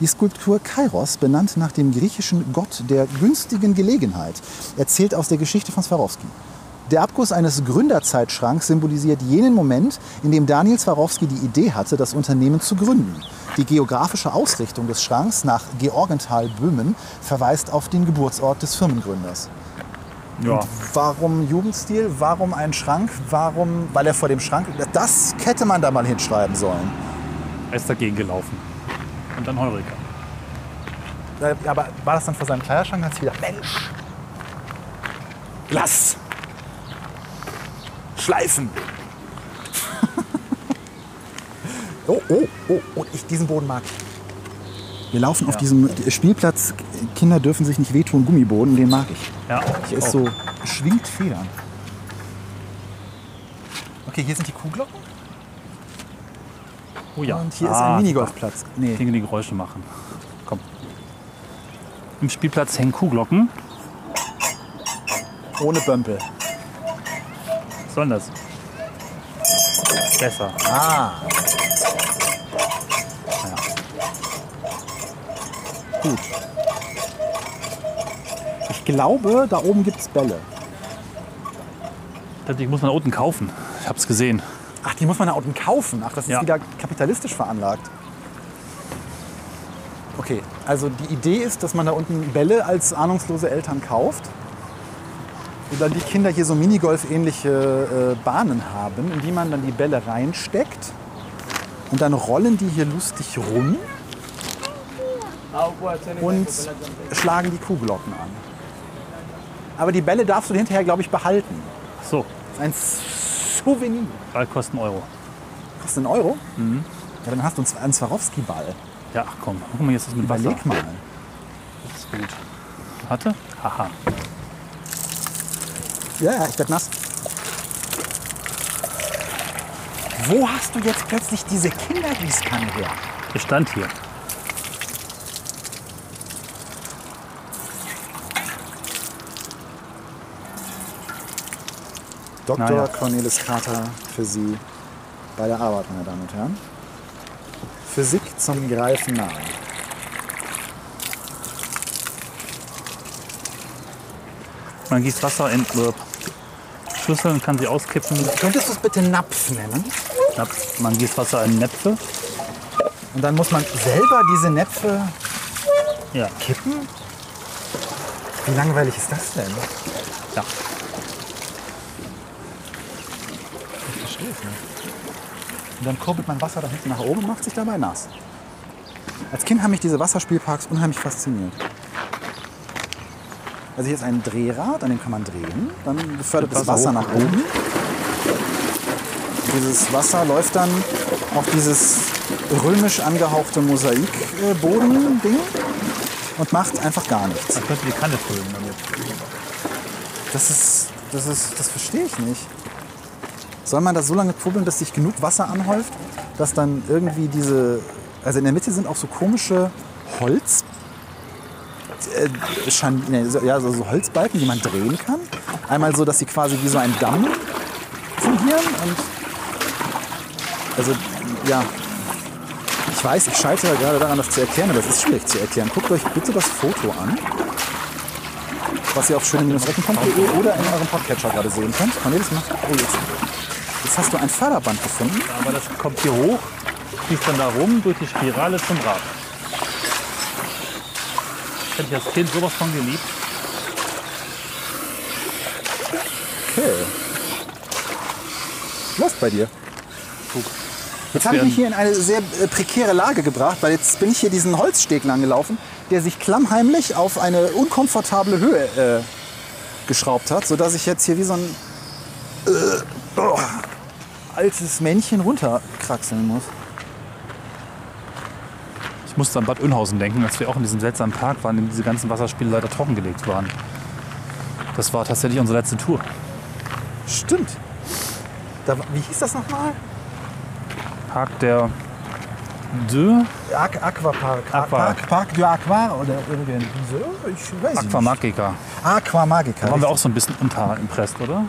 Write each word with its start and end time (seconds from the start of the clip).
Die 0.00 0.06
Skulptur 0.06 0.60
Kairos, 0.60 1.16
benannt 1.16 1.56
nach 1.56 1.72
dem 1.72 1.90
griechischen 1.92 2.52
Gott 2.52 2.84
der 2.88 3.06
günstigen 3.20 3.74
Gelegenheit, 3.74 4.34
erzählt 4.76 5.12
aus 5.12 5.26
der 5.26 5.38
Geschichte 5.38 5.72
von 5.72 5.82
Swarovski. 5.82 6.26
Der 6.92 7.02
Abguss 7.02 7.32
eines 7.32 7.64
Gründerzeitschranks 7.64 8.68
symbolisiert 8.68 9.20
jenen 9.22 9.54
Moment, 9.54 9.98
in 10.22 10.30
dem 10.30 10.46
Daniel 10.46 10.78
Swarovski 10.78 11.26
die 11.26 11.44
Idee 11.44 11.72
hatte, 11.72 11.96
das 11.96 12.14
Unternehmen 12.14 12.60
zu 12.60 12.76
gründen. 12.76 13.12
Die 13.56 13.64
geografische 13.64 14.32
Ausrichtung 14.32 14.86
des 14.86 15.02
Schranks 15.02 15.42
nach 15.42 15.64
Georgenthal, 15.80 16.48
Böhmen, 16.60 16.94
verweist 17.20 17.72
auf 17.72 17.88
den 17.88 18.06
Geburtsort 18.06 18.62
des 18.62 18.76
Firmengründers. 18.76 19.50
Ja. 20.44 20.60
Warum 20.94 21.48
Jugendstil? 21.48 22.08
Warum 22.20 22.54
ein 22.54 22.72
Schrank? 22.72 23.10
Warum? 23.28 23.88
Weil 23.92 24.06
er 24.06 24.14
vor 24.14 24.28
dem 24.28 24.38
Schrank. 24.38 24.68
Das 24.92 25.34
hätte 25.44 25.64
man 25.64 25.82
da 25.82 25.90
mal 25.90 26.06
hinschreiben 26.06 26.54
sollen. 26.54 26.88
Er 27.72 27.78
ist 27.78 27.90
dagegen 27.90 28.14
gelaufen. 28.14 28.67
Und 29.38 29.46
dann 29.46 29.58
Heureka. 29.58 29.92
Äh, 31.40 31.54
Aber 31.68 31.88
war 32.04 32.14
das 32.14 32.26
dann 32.26 32.34
vor 32.34 32.46
seinem 32.46 32.62
Kleiderschrank? 32.62 33.04
Hat 33.04 33.12
sich 33.14 33.22
wieder 33.22 33.32
Mensch. 33.40 33.88
Lass. 35.70 36.16
Schleifen. 38.16 38.68
oh, 42.08 42.20
oh, 42.28 42.48
oh, 42.68 42.80
oh, 42.96 43.04
ich, 43.12 43.24
diesen 43.26 43.46
Boden 43.46 43.68
mag 43.68 43.82
ich. 43.84 45.12
Wir 45.12 45.20
laufen 45.20 45.48
auf 45.48 45.56
diesem 45.56 45.88
Spielplatz. 46.10 46.74
Kinder 47.14 47.38
dürfen 47.38 47.64
sich 47.64 47.78
nicht 47.78 47.94
wehtun. 47.94 48.26
Gummiboden, 48.26 48.76
den 48.76 48.90
mag 48.90 49.06
ich. 49.10 49.30
Ja, 49.48 49.62
Hier 49.88 49.98
ist 49.98 50.08
auch. 50.08 50.12
so 50.12 50.28
schwingt 50.64 51.06
Federn. 51.06 51.46
Okay, 54.08 54.24
hier 54.24 54.34
sind 54.34 54.48
die 54.48 54.52
Kuhglocken. 54.52 55.00
Oh 57.18 57.22
ja. 57.24 57.36
Und 57.36 57.52
hier 57.54 57.68
ist 57.68 57.74
Ah, 57.76 57.96
ein 57.96 58.02
Minigolfplatz. 58.02 58.64
Nee, 58.76 58.94
Dinge, 58.96 59.12
die 59.12 59.20
Geräusche 59.20 59.54
machen. 59.54 59.82
Komm. 60.46 60.60
Im 62.20 62.30
Spielplatz 62.30 62.78
hängen 62.78 62.92
Kuhglocken. 62.92 63.48
ohne 65.60 65.80
Bömpel. 65.80 66.18
Was 67.86 67.94
soll 67.94 68.04
denn 68.04 68.10
das? 68.10 68.30
Besser. 70.20 70.52
Ah. 70.70 71.12
Gut. 76.02 76.18
Ich 78.70 78.84
glaube, 78.84 79.46
da 79.50 79.58
oben 79.58 79.82
gibt 79.84 79.98
es 80.00 80.08
Bälle. 80.08 80.38
Die 82.56 82.66
muss 82.66 82.80
man 82.80 82.90
da 82.90 82.94
unten 82.96 83.10
kaufen. 83.10 83.50
Ich 83.82 83.88
hab's 83.88 84.06
gesehen. 84.06 84.40
Ach, 84.88 84.94
die 84.94 85.04
muss 85.04 85.18
man 85.18 85.28
da 85.28 85.34
unten 85.34 85.54
kaufen. 85.54 86.02
Ach, 86.04 86.12
das 86.14 86.24
ist 86.24 86.30
Ja. 86.30 86.40
wieder 86.40 86.58
kapitalistisch 86.80 87.34
veranlagt. 87.34 87.82
Okay, 90.16 90.42
also 90.66 90.88
die 90.88 91.12
Idee 91.12 91.36
ist, 91.36 91.62
dass 91.62 91.74
man 91.74 91.86
da 91.86 91.92
unten 91.92 92.32
Bälle 92.32 92.64
als 92.64 92.92
ahnungslose 92.94 93.50
Eltern 93.50 93.82
kauft. 93.86 94.24
Und 95.70 95.80
dann 95.80 95.92
die 95.92 96.00
Kinder 96.00 96.30
hier 96.30 96.46
so 96.46 96.54
Minigolf-ähnliche 96.54 98.16
äh, 98.18 98.24
Bahnen 98.24 98.62
haben, 98.74 99.12
in 99.12 99.20
die 99.20 99.30
man 99.30 99.50
dann 99.50 99.64
die 99.64 99.72
Bälle 99.72 100.02
reinsteckt. 100.06 100.92
Und 101.90 102.00
dann 102.00 102.14
rollen 102.14 102.56
die 102.56 102.68
hier 102.68 102.86
lustig 102.86 103.36
rum 103.38 103.76
und 106.22 106.48
schlagen 107.12 107.50
die 107.50 107.58
Kuhglocken 107.58 108.12
an. 108.14 108.28
Aber 109.76 109.92
die 109.92 110.00
Bälle 110.00 110.24
darfst 110.24 110.50
du 110.50 110.54
hinterher, 110.54 110.84
glaube 110.84 111.02
ich, 111.02 111.10
behalten. 111.10 111.62
So, 112.10 112.24
Das 112.58 112.66
ist 112.66 113.00
ein 113.00 113.37
Souvenir. 113.68 114.06
Ball 114.32 114.46
kosten 114.46 114.78
Euro. 114.78 115.02
Kostet 115.82 115.98
einen 115.98 116.06
Euro? 116.06 116.38
Ja, 116.56 117.30
dann 117.30 117.42
hast 117.42 117.58
du 117.58 117.64
einen 117.82 117.92
Swarovski-Ball. 117.92 118.74
Ja, 119.12 119.26
ach 119.28 119.34
komm, 119.42 119.60
guck 119.70 119.80
mal, 119.82 119.92
jetzt 119.92 120.02
ist 120.02 120.12
das 120.12 120.16
mit 120.16 120.28
Wasser. 120.28 120.40
Überleg 120.40 120.66
mal. 120.66 120.84
Das 121.86 121.98
ist 121.98 122.10
gut. 122.10 122.28
Warte. 123.08 123.34
Haha. 123.62 123.90
Ja, 126.20 126.46
ich 126.46 126.58
werd 126.58 126.70
nass. 126.70 126.88
Wo 130.28 130.48
hast 130.48 130.74
du 130.74 130.78
jetzt 130.80 131.06
plötzlich 131.06 131.44
diese 131.44 131.68
Kindergießkanne 131.68 132.72
her? 132.72 132.88
Der 133.34 133.38
stand 133.38 133.72
hier. 133.74 133.86
Dr. 142.48 142.64
Naja. 142.70 142.88
Cornelis 142.88 143.44
Carter 143.44 143.84
für 144.16 144.24
Sie 144.24 144.56
bei 145.36 145.46
der 145.46 145.60
Arbeit, 145.60 145.84
meine 145.92 146.04
Damen 146.04 146.22
und 146.22 146.32
Herren. 146.34 146.56
Physik 147.94 148.22
zum 148.38 148.68
Greifen 148.70 149.14
nahe. 149.14 149.28
Man 154.90 155.02
gießt 155.02 155.22
Wasser 155.22 155.50
in 155.50 155.60
äh, 155.60 155.92
Schüsseln, 157.04 157.40
kann 157.42 157.58
sie 157.58 157.66
auskippen. 157.66 158.16
Könntest 158.40 158.68
du 158.68 158.72
es 158.72 158.78
bitte 158.78 159.02
Napf 159.02 159.50
nennen? 159.50 159.84
Napf. 160.36 160.80
Man 160.80 160.96
gießt 160.96 161.18
Wasser 161.18 161.44
in 161.44 161.58
Näpfe. 161.58 161.96
Und 163.14 163.22
dann 163.22 163.34
muss 163.34 163.50
man 163.50 163.64
selber 163.84 164.22
diese 164.32 164.50
Näpfe 164.50 165.06
Ja. 166.12 166.28
kippen? 166.40 166.88
Wie 168.46 168.54
langweilig 168.54 168.96
ist 168.96 169.12
das 169.12 169.32
denn? 169.34 169.50
ja. 170.36 170.44
Ich 173.94 174.00
verstehe 174.00 174.28
es 174.30 174.38
nicht. 174.44 174.92
Und 175.77 175.77
dann 175.88 175.98
kurbelt 175.98 176.28
man 176.28 176.40
Wasser 176.40 176.60
da 176.60 176.68
hinten 176.68 176.90
nach 176.90 177.00
oben 177.00 177.20
und 177.20 177.28
macht 177.28 177.42
sich 177.42 177.54
dabei 177.54 177.78
nass. 177.78 178.08
Als 179.32 179.44
Kind 179.44 179.62
haben 179.62 179.70
mich 179.70 179.80
diese 179.80 179.98
Wasserspielparks 179.98 180.66
unheimlich 180.70 180.98
fasziniert. 180.98 181.52
Also 183.74 183.86
hier 183.86 183.96
ist 183.96 184.02
ein 184.04 184.22
Drehrad, 184.22 184.84
an 184.84 184.90
dem 184.90 185.00
kann 185.00 185.12
man 185.12 185.24
drehen. 185.24 185.70
Dann 185.84 185.96
befördert 186.18 186.52
das 186.52 186.66
Wasser 186.66 186.92
nach 186.92 187.10
oben. 187.14 187.42
Dieses 189.54 189.90
Wasser 189.92 190.24
läuft 190.26 190.56
dann 190.56 190.68
auf 191.34 191.46
dieses 191.54 191.98
römisch 192.64 193.00
angehauchte 193.00 193.62
Mosaikboden-Ding 193.62 195.38
und 196.36 196.52
macht 196.52 196.78
einfach 196.84 197.06
gar 197.06 197.28
nichts. 197.28 197.54
Man 197.54 197.66
könnte 197.66 197.86
die 197.86 197.92
Kanne 197.92 198.18
füllen 198.18 198.46
damit. 198.52 198.74
Das 200.34 200.50
ist, 200.50 200.88
das 201.12 201.26
ist, 201.26 201.58
das 201.58 201.68
verstehe 201.70 202.04
ich 202.04 202.18
nicht. 202.18 202.46
Soll 203.68 203.82
man 203.82 203.94
das 203.94 204.06
so 204.06 204.14
lange 204.14 204.32
kurbeln, 204.32 204.64
dass 204.64 204.78
sich 204.78 204.94
genug 204.94 205.20
Wasser 205.20 205.46
anhäuft, 205.48 205.92
dass 206.38 206.54
dann 206.54 206.82
irgendwie 206.88 207.28
diese, 207.28 207.80
also 208.24 208.38
in 208.38 208.44
der 208.44 208.54
Mitte 208.54 208.70
sind 208.72 208.86
auch 208.86 208.96
so 208.96 209.06
komische 209.06 209.70
Holz, 210.20 210.64
äh, 212.16 212.70
Schan, 212.70 213.02
so- 213.28 213.40
ja, 213.40 213.60
so, 213.60 213.70
so 213.70 213.86
Holzbalken, 213.86 214.40
die 214.40 214.46
man 214.46 214.58
drehen 214.60 214.96
kann. 214.96 215.20
Einmal 215.68 215.94
so, 215.94 216.06
dass 216.06 216.18
sie 216.18 216.24
quasi 216.24 216.58
wie 216.62 216.68
so 216.68 216.78
ein 216.78 216.94
Damm 216.98 217.26
fungieren 218.16 218.64
und, 218.84 218.96
also, 220.78 220.92
ja. 221.46 221.62
Ich 222.90 223.04
weiß, 223.04 223.26
ich 223.28 223.36
scheitere 223.36 223.76
gerade 223.76 223.98
daran, 223.98 224.16
das 224.16 224.30
zu 224.30 224.40
erklären, 224.40 224.70
aber 224.70 224.80
das 224.80 224.88
ist 224.88 225.02
schwierig 225.02 225.24
zu 225.26 225.38
erklären. 225.38 225.70
Guckt 225.74 225.90
euch 225.90 226.02
bitte 226.14 226.32
das 226.32 226.44
Foto 226.46 226.90
an 227.00 227.18
was 228.94 229.10
ihr 229.10 229.16
auf 229.16 229.24
schöne-recken.de 229.24 230.38
oder 230.40 230.54
in 230.56 230.60
eurem 230.72 230.86
Podcatcher 230.90 231.30
gerade 231.30 231.48
sehen 231.50 231.72
könnt. 231.76 231.92
Cornelis 232.02 232.32
macht. 232.32 232.50
Oh, 232.50 232.72
jetzt, 232.72 232.96
jetzt 233.88 233.96
hast 233.96 234.12
du 234.12 234.18
ein 234.18 234.28
Förderband 234.28 234.82
gefunden. 234.82 235.22
Aber 235.40 235.50
das 235.50 235.62
kommt 235.78 235.98
hier 236.00 236.12
hoch, 236.12 236.38
fließt 237.06 237.22
dann 237.26 237.38
da 237.38 237.48
rum 237.48 237.82
durch 237.82 237.96
die 237.98 238.06
Spirale 238.06 238.58
zum 238.58 238.76
Rad. 238.80 239.00
Hätte 241.76 241.88
ich 241.88 241.94
als 241.94 242.12
Kind 242.12 242.30
sowas 242.30 242.52
von 242.52 242.70
geliebt. 242.72 243.02
Okay. 246.52 246.72
Läuft 248.98 249.20
bei 249.20 249.30
dir. 249.30 249.48
Guck. 250.32 250.44
Jetzt 251.14 251.24
habe 251.24 251.36
ich 251.38 251.42
mich 251.44 251.54
hier 251.54 251.68
in 251.68 251.72
eine 251.72 251.94
sehr 251.94 252.18
äh, 252.18 252.46
prekäre 252.48 252.92
Lage 252.92 253.22
gebracht, 253.22 253.58
weil 253.62 253.72
jetzt 253.72 253.98
bin 254.00 254.10
ich 254.10 254.18
hier 254.18 254.28
diesen 254.28 254.58
Holzsteg 254.58 255.04
lang 255.04 255.22
gelaufen, 255.22 255.56
der 255.90 256.02
sich 256.02 256.18
klammheimlich 256.18 256.94
auf 256.94 257.18
eine 257.18 257.46
unkomfortable 257.52 258.38
Höhe 258.38 258.98
äh, 258.98 259.02
geschraubt 259.86 260.30
hat, 260.30 260.46
sodass 260.46 260.74
ich 260.74 260.84
jetzt 260.84 261.06
hier 261.06 261.16
wie 261.16 261.22
so 261.22 261.32
ein 261.32 261.56
äh, 262.46 263.20
oh, 263.20 263.38
altes 264.38 264.80
Männchen 264.80 265.20
runterkraxeln 265.20 266.26
muss. 266.28 266.44
Ich 269.08 269.16
musste 269.16 269.40
an 269.40 269.46
Bad 269.46 269.60
Oeynhausen 269.60 269.98
denken, 269.98 270.22
als 270.24 270.38
wir 270.38 270.48
auch 270.48 270.54
in 270.54 270.62
diesem 270.62 270.78
seltsamen 270.78 271.12
Park 271.12 271.42
waren, 271.42 271.58
in 271.58 271.64
dem 271.64 271.70
diese 271.70 271.82
ganzen 271.82 272.08
Wasserspiele 272.08 272.50
leider 272.50 272.70
trockengelegt 272.70 273.26
waren. 273.26 273.48
Das 274.76 274.92
war 274.94 275.04
tatsächlich 275.04 275.40
unsere 275.40 275.58
letzte 275.58 275.76
Tour. 275.76 275.98
Stimmt. 277.08 277.50
Da, 278.64 278.76
wie 278.92 279.00
hieß 279.00 279.18
das 279.18 279.34
nochmal? 279.34 279.72
Park 281.12 281.36
der 281.40 281.68
De 282.92 283.14
Aqu 283.56 283.78
Aquapark. 283.80 284.44
Aqua- 284.52 284.66
Park, 284.68 285.08
Park 285.08 285.34
du 285.34 285.44
Aqua 285.44 285.94
oder 286.00 286.18
irgendwie. 286.30 286.64
Ich 287.34 287.62
weiß 287.62 287.74
nicht. 287.82 287.86
Aquamagica. 287.88 288.54
Aqua 288.84 289.26
Magica. 289.26 289.66
Da 289.66 289.72
waren 289.72 289.80
wir 289.80 289.88
auch 289.88 289.98
so 289.98 290.08
ein 290.08 290.14
bisschen 290.14 290.36
unterimpresst, 290.38 291.18
oder? 291.20 291.44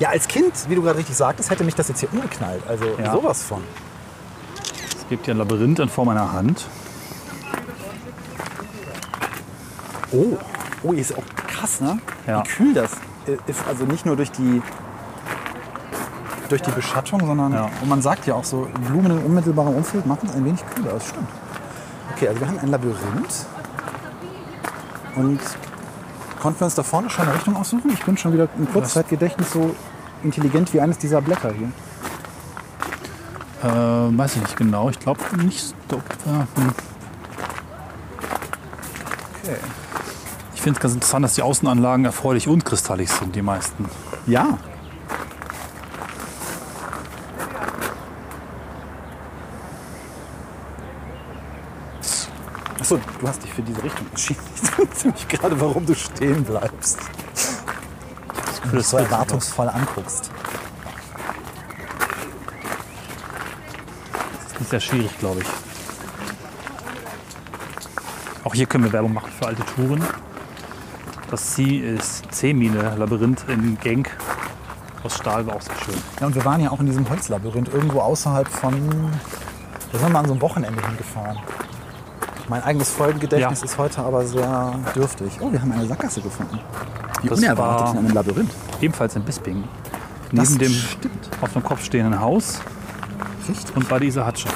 Ja, 0.00 0.08
als 0.10 0.26
Kind, 0.28 0.52
wie 0.68 0.74
du 0.74 0.82
gerade 0.82 0.98
richtig 0.98 1.16
sagtest, 1.16 1.50
hätte 1.50 1.64
mich 1.64 1.74
das 1.74 1.88
jetzt 1.88 2.00
hier 2.00 2.12
umgeknallt. 2.12 2.62
Also 2.68 2.84
Ja. 3.02 3.12
sowas 3.12 3.42
von. 3.42 3.62
Es 4.96 5.08
gibt 5.08 5.24
hier 5.26 5.34
ein 5.34 5.38
Labyrinth 5.38 5.78
in 5.78 5.88
Form 5.88 6.08
einer 6.08 6.32
Hand. 6.32 6.66
Oh, 10.12 10.36
oh, 10.82 10.90
hier 10.92 11.00
ist 11.00 11.16
auch 11.16 11.24
krass, 11.46 11.80
ne? 11.80 11.98
Ja. 12.26 12.42
Wie 12.44 12.48
kühl 12.48 12.74
das 12.74 12.92
äh, 13.26 13.36
ist 13.46 13.60
also 13.68 13.84
nicht 13.84 14.06
nur 14.06 14.16
durch 14.16 14.30
die 14.30 14.62
durch 16.48 16.60
die 16.62 16.70
Beschattung, 16.72 17.24
sondern 17.26 17.52
Ja. 17.52 17.70
und 17.80 17.88
man 17.88 18.02
sagt 18.02 18.26
ja 18.26 18.34
auch 18.34 18.44
so, 18.44 18.68
Blumen 18.86 19.10
in 19.18 19.24
unmittelbarem 19.24 19.74
Umfeld 19.76 20.06
machen 20.06 20.28
es 20.28 20.34
ein 20.36 20.44
wenig 20.44 20.60
kühler. 20.74 20.92
Das 20.92 21.08
stimmt. 21.08 21.28
Okay, 22.14 22.28
also 22.28 22.40
wir 22.40 22.48
haben 22.48 22.58
ein 22.58 22.68
Labyrinth 22.68 23.46
und 25.16 25.40
konnten 26.44 26.60
wir 26.60 26.66
uns 26.66 26.74
da 26.74 26.82
vorne 26.82 27.08
schon 27.08 27.24
eine 27.24 27.34
Richtung 27.36 27.56
aussuchen? 27.56 27.90
Ich 27.90 28.04
bin 28.04 28.18
schon 28.18 28.34
wieder 28.34 28.48
im 28.58 28.70
Kurzzeitgedächtnis 28.70 29.50
so 29.50 29.74
intelligent 30.22 30.74
wie 30.74 30.80
eines 30.82 30.98
dieser 30.98 31.22
Blätter 31.22 31.50
hier. 31.54 31.72
Äh, 33.62 34.18
weiß 34.18 34.36
ich 34.36 34.42
nicht 34.42 34.54
genau. 34.54 34.90
Ich 34.90 34.98
glaube 34.98 35.20
nicht. 35.42 35.74
Stop. 35.86 36.02
Hm. 36.26 36.74
Okay. 39.42 39.56
Ich 40.54 40.60
finde 40.60 40.76
es 40.76 40.82
ganz 40.82 40.92
interessant, 40.92 41.24
dass 41.24 41.34
die 41.34 41.40
Außenanlagen 41.40 42.04
erfreulich 42.04 42.46
und 42.46 42.62
kristallig 42.62 43.10
sind, 43.10 43.34
die 43.34 43.40
meisten. 43.40 43.86
Ja. 44.26 44.58
Achso, 52.84 53.00
du 53.18 53.26
hast 53.26 53.42
dich 53.42 53.50
für 53.50 53.62
diese 53.62 53.82
Richtung 53.82 54.06
entschieden. 54.08 54.42
Ich 54.62 54.68
frage 54.68 55.08
mich 55.08 55.26
gerade, 55.28 55.58
warum 55.58 55.86
du 55.86 55.94
stehen 55.94 56.44
bleibst. 56.44 56.98
Und 58.62 58.74
dich 58.74 58.86
so 58.86 58.98
erwartungsvoll 58.98 59.70
anguckst. 59.70 60.30
Das 64.12 64.52
ist 64.52 64.60
nicht 64.60 64.68
sehr 64.68 64.80
schwierig, 64.80 65.18
glaube 65.18 65.40
ich. 65.40 65.46
Auch 68.44 68.52
hier 68.54 68.66
können 68.66 68.84
wir 68.84 68.92
Werbung 68.92 69.14
machen 69.14 69.32
für 69.32 69.46
alte 69.46 69.64
Touren. 69.64 70.04
Das 71.30 71.54
C 71.54 71.78
ist 71.78 72.30
C-Mine 72.34 72.96
Labyrinth 72.98 73.46
in 73.48 73.78
Genk 73.80 74.14
aus 75.02 75.16
Stahl 75.16 75.46
war 75.46 75.56
auch 75.56 75.62
sehr 75.62 75.76
schön. 75.86 75.94
Ja, 76.20 76.26
und 76.26 76.34
wir 76.34 76.44
waren 76.44 76.60
ja 76.60 76.70
auch 76.70 76.80
in 76.80 76.86
diesem 76.86 77.08
Holzlabyrinth 77.08 77.72
irgendwo 77.72 78.00
außerhalb 78.00 78.46
von. 78.46 79.10
Da 79.90 79.98
sind 79.98 80.12
wir 80.12 80.18
an 80.18 80.26
so 80.26 80.32
einem 80.32 80.42
Wochenende 80.42 80.86
hingefahren. 80.86 81.38
Mein 82.48 82.62
eigenes 82.62 82.90
Folgengedächtnis 82.90 83.60
Ja. 83.60 83.64
ist 83.64 83.78
heute 83.78 84.02
aber 84.02 84.26
sehr 84.26 84.74
dürftig. 84.94 85.38
Oh, 85.40 85.50
wir 85.50 85.60
haben 85.60 85.72
eine 85.72 85.86
Sackgasse 85.86 86.20
gefunden. 86.20 86.58
Wie 87.22 87.28
Das 87.28 87.38
unerwartet 87.38 87.86
war- 87.86 87.92
in 87.92 87.98
einem 88.00 88.10
Labyrinth. 88.14 88.50
Ebenfalls 88.80 89.16
in 89.16 89.22
Bisping. 89.22 89.64
Das 90.32 90.50
Neben 90.50 90.58
dem 90.60 90.72
stimmt. 90.72 91.28
auf 91.40 91.52
dem 91.52 91.62
Kopf 91.62 91.84
stehenden 91.84 92.20
Haus 92.20 92.60
Richtig. 93.48 93.74
und 93.76 93.88
bei 93.88 93.98
dieser 93.98 94.26
Hatsche. 94.26 94.48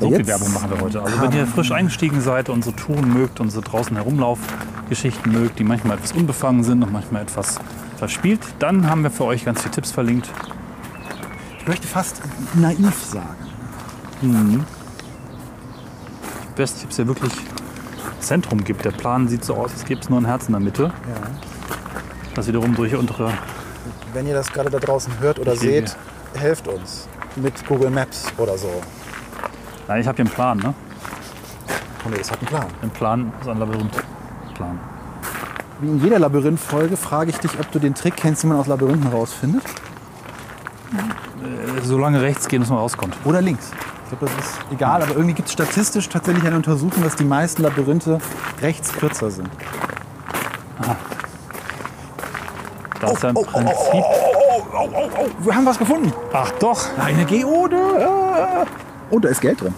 So 0.00 0.08
viel 0.10 0.26
Werbung 0.26 0.52
machen 0.52 0.70
wir 0.70 0.80
heute. 0.80 1.02
Also 1.02 1.20
wenn 1.20 1.32
ihr 1.32 1.46
frisch 1.46 1.72
eingestiegen 1.72 2.20
seid 2.20 2.48
und 2.48 2.64
so 2.64 2.72
Touren 2.72 3.12
mögt 3.12 3.40
und 3.40 3.50
so 3.50 3.60
draußen 3.60 3.96
Herumlaufgeschichten 3.96 5.32
mögt, 5.32 5.58
die 5.58 5.64
manchmal 5.64 5.96
etwas 5.98 6.12
unbefangen 6.12 6.62
sind 6.64 6.82
und 6.82 6.92
manchmal 6.92 7.22
etwas 7.22 7.58
verspielt, 7.96 8.40
dann 8.58 8.88
haben 8.88 9.02
wir 9.02 9.10
für 9.10 9.24
euch 9.24 9.44
ganz 9.44 9.60
viele 9.62 9.72
Tipps 9.72 9.90
verlinkt. 9.92 10.28
Ich 11.58 11.66
möchte 11.68 11.86
fast 11.86 12.20
naiv 12.54 12.94
sagen. 13.04 14.64
Best 16.56 16.80
Tipps 16.80 16.96
ja 16.98 17.06
wirklich 17.06 17.32
Zentrum 18.20 18.64
gibt. 18.64 18.84
Der 18.84 18.90
Plan 18.92 19.28
sieht 19.28 19.44
so 19.44 19.54
aus, 19.54 19.72
als 19.72 19.84
gäbe 19.84 20.00
es 20.00 20.08
nur 20.08 20.20
ein 20.20 20.24
Herz 20.24 20.46
in 20.46 20.52
der 20.52 20.60
Mitte. 20.60 20.92
Das 22.34 22.46
wiederum 22.48 22.74
durch 22.74 22.94
untere. 22.94 23.32
Wenn 24.12 24.26
ihr 24.26 24.34
das 24.34 24.52
gerade 24.52 24.70
da 24.70 24.78
draußen 24.78 25.18
hört 25.20 25.38
oder 25.38 25.52
Ich 25.54 25.60
seht, 25.60 25.96
helft 26.34 26.68
uns 26.68 27.08
mit 27.36 27.66
Google 27.66 27.90
Maps 27.90 28.26
oder 28.38 28.56
so. 28.56 28.70
Nein, 29.88 30.00
ich 30.00 30.06
habe 30.06 30.16
hier 30.16 30.24
einen 30.24 30.34
Plan, 30.34 30.58
ne? 30.58 30.74
Oh 32.06 32.08
nee, 32.10 32.18
das 32.18 32.30
hat 32.30 32.38
einen 32.38 32.48
Plan. 32.48 32.66
Ein 32.82 32.90
Plan 32.90 33.32
ist 33.40 33.48
ein 33.48 33.58
Labyrinth-Plan. 33.58 34.78
Wie 35.80 35.88
in 35.88 36.00
jeder 36.02 36.18
Labyrinth-Folge 36.18 36.96
frage 36.96 37.30
ich 37.30 37.38
dich, 37.38 37.58
ob 37.58 37.70
du 37.72 37.78
den 37.78 37.94
Trick 37.94 38.16
kennst, 38.16 38.44
wie 38.44 38.46
man 38.48 38.58
aus 38.58 38.66
Labyrinthen 38.66 39.10
rausfindet. 39.10 39.64
Äh, 40.92 41.82
So 41.82 41.98
lange 41.98 42.20
rechts 42.22 42.48
gehen, 42.48 42.60
bis 42.60 42.70
man 42.70 42.78
rauskommt. 42.78 43.16
Oder 43.24 43.42
links. 43.42 43.70
Glaube, 44.18 44.32
das 44.36 44.46
ist 44.46 44.58
egal, 44.70 45.02
aber 45.02 45.12
irgendwie 45.12 45.34
gibt 45.34 45.48
es 45.48 45.52
statistisch 45.52 46.08
tatsächlich 46.08 46.44
eine 46.44 46.56
Untersuchung, 46.56 47.02
dass 47.02 47.16
die 47.16 47.24
meisten 47.24 47.62
Labyrinthe 47.62 48.18
rechts 48.60 48.92
kürzer 48.92 49.30
sind. 49.30 49.48
Da 53.00 53.10
ist 53.10 53.22
ja 53.22 53.30
im 53.30 53.34
Prinzip. 53.34 54.04
Wir 55.40 55.54
haben 55.54 55.66
was 55.66 55.78
gefunden. 55.78 56.12
Ach 56.32 56.50
doch! 56.60 56.86
Eine 56.98 57.24
Geode. 57.24 57.76
Und 59.10 59.24
da 59.24 59.28
ist 59.28 59.40
Geld 59.40 59.60
drin. 59.60 59.74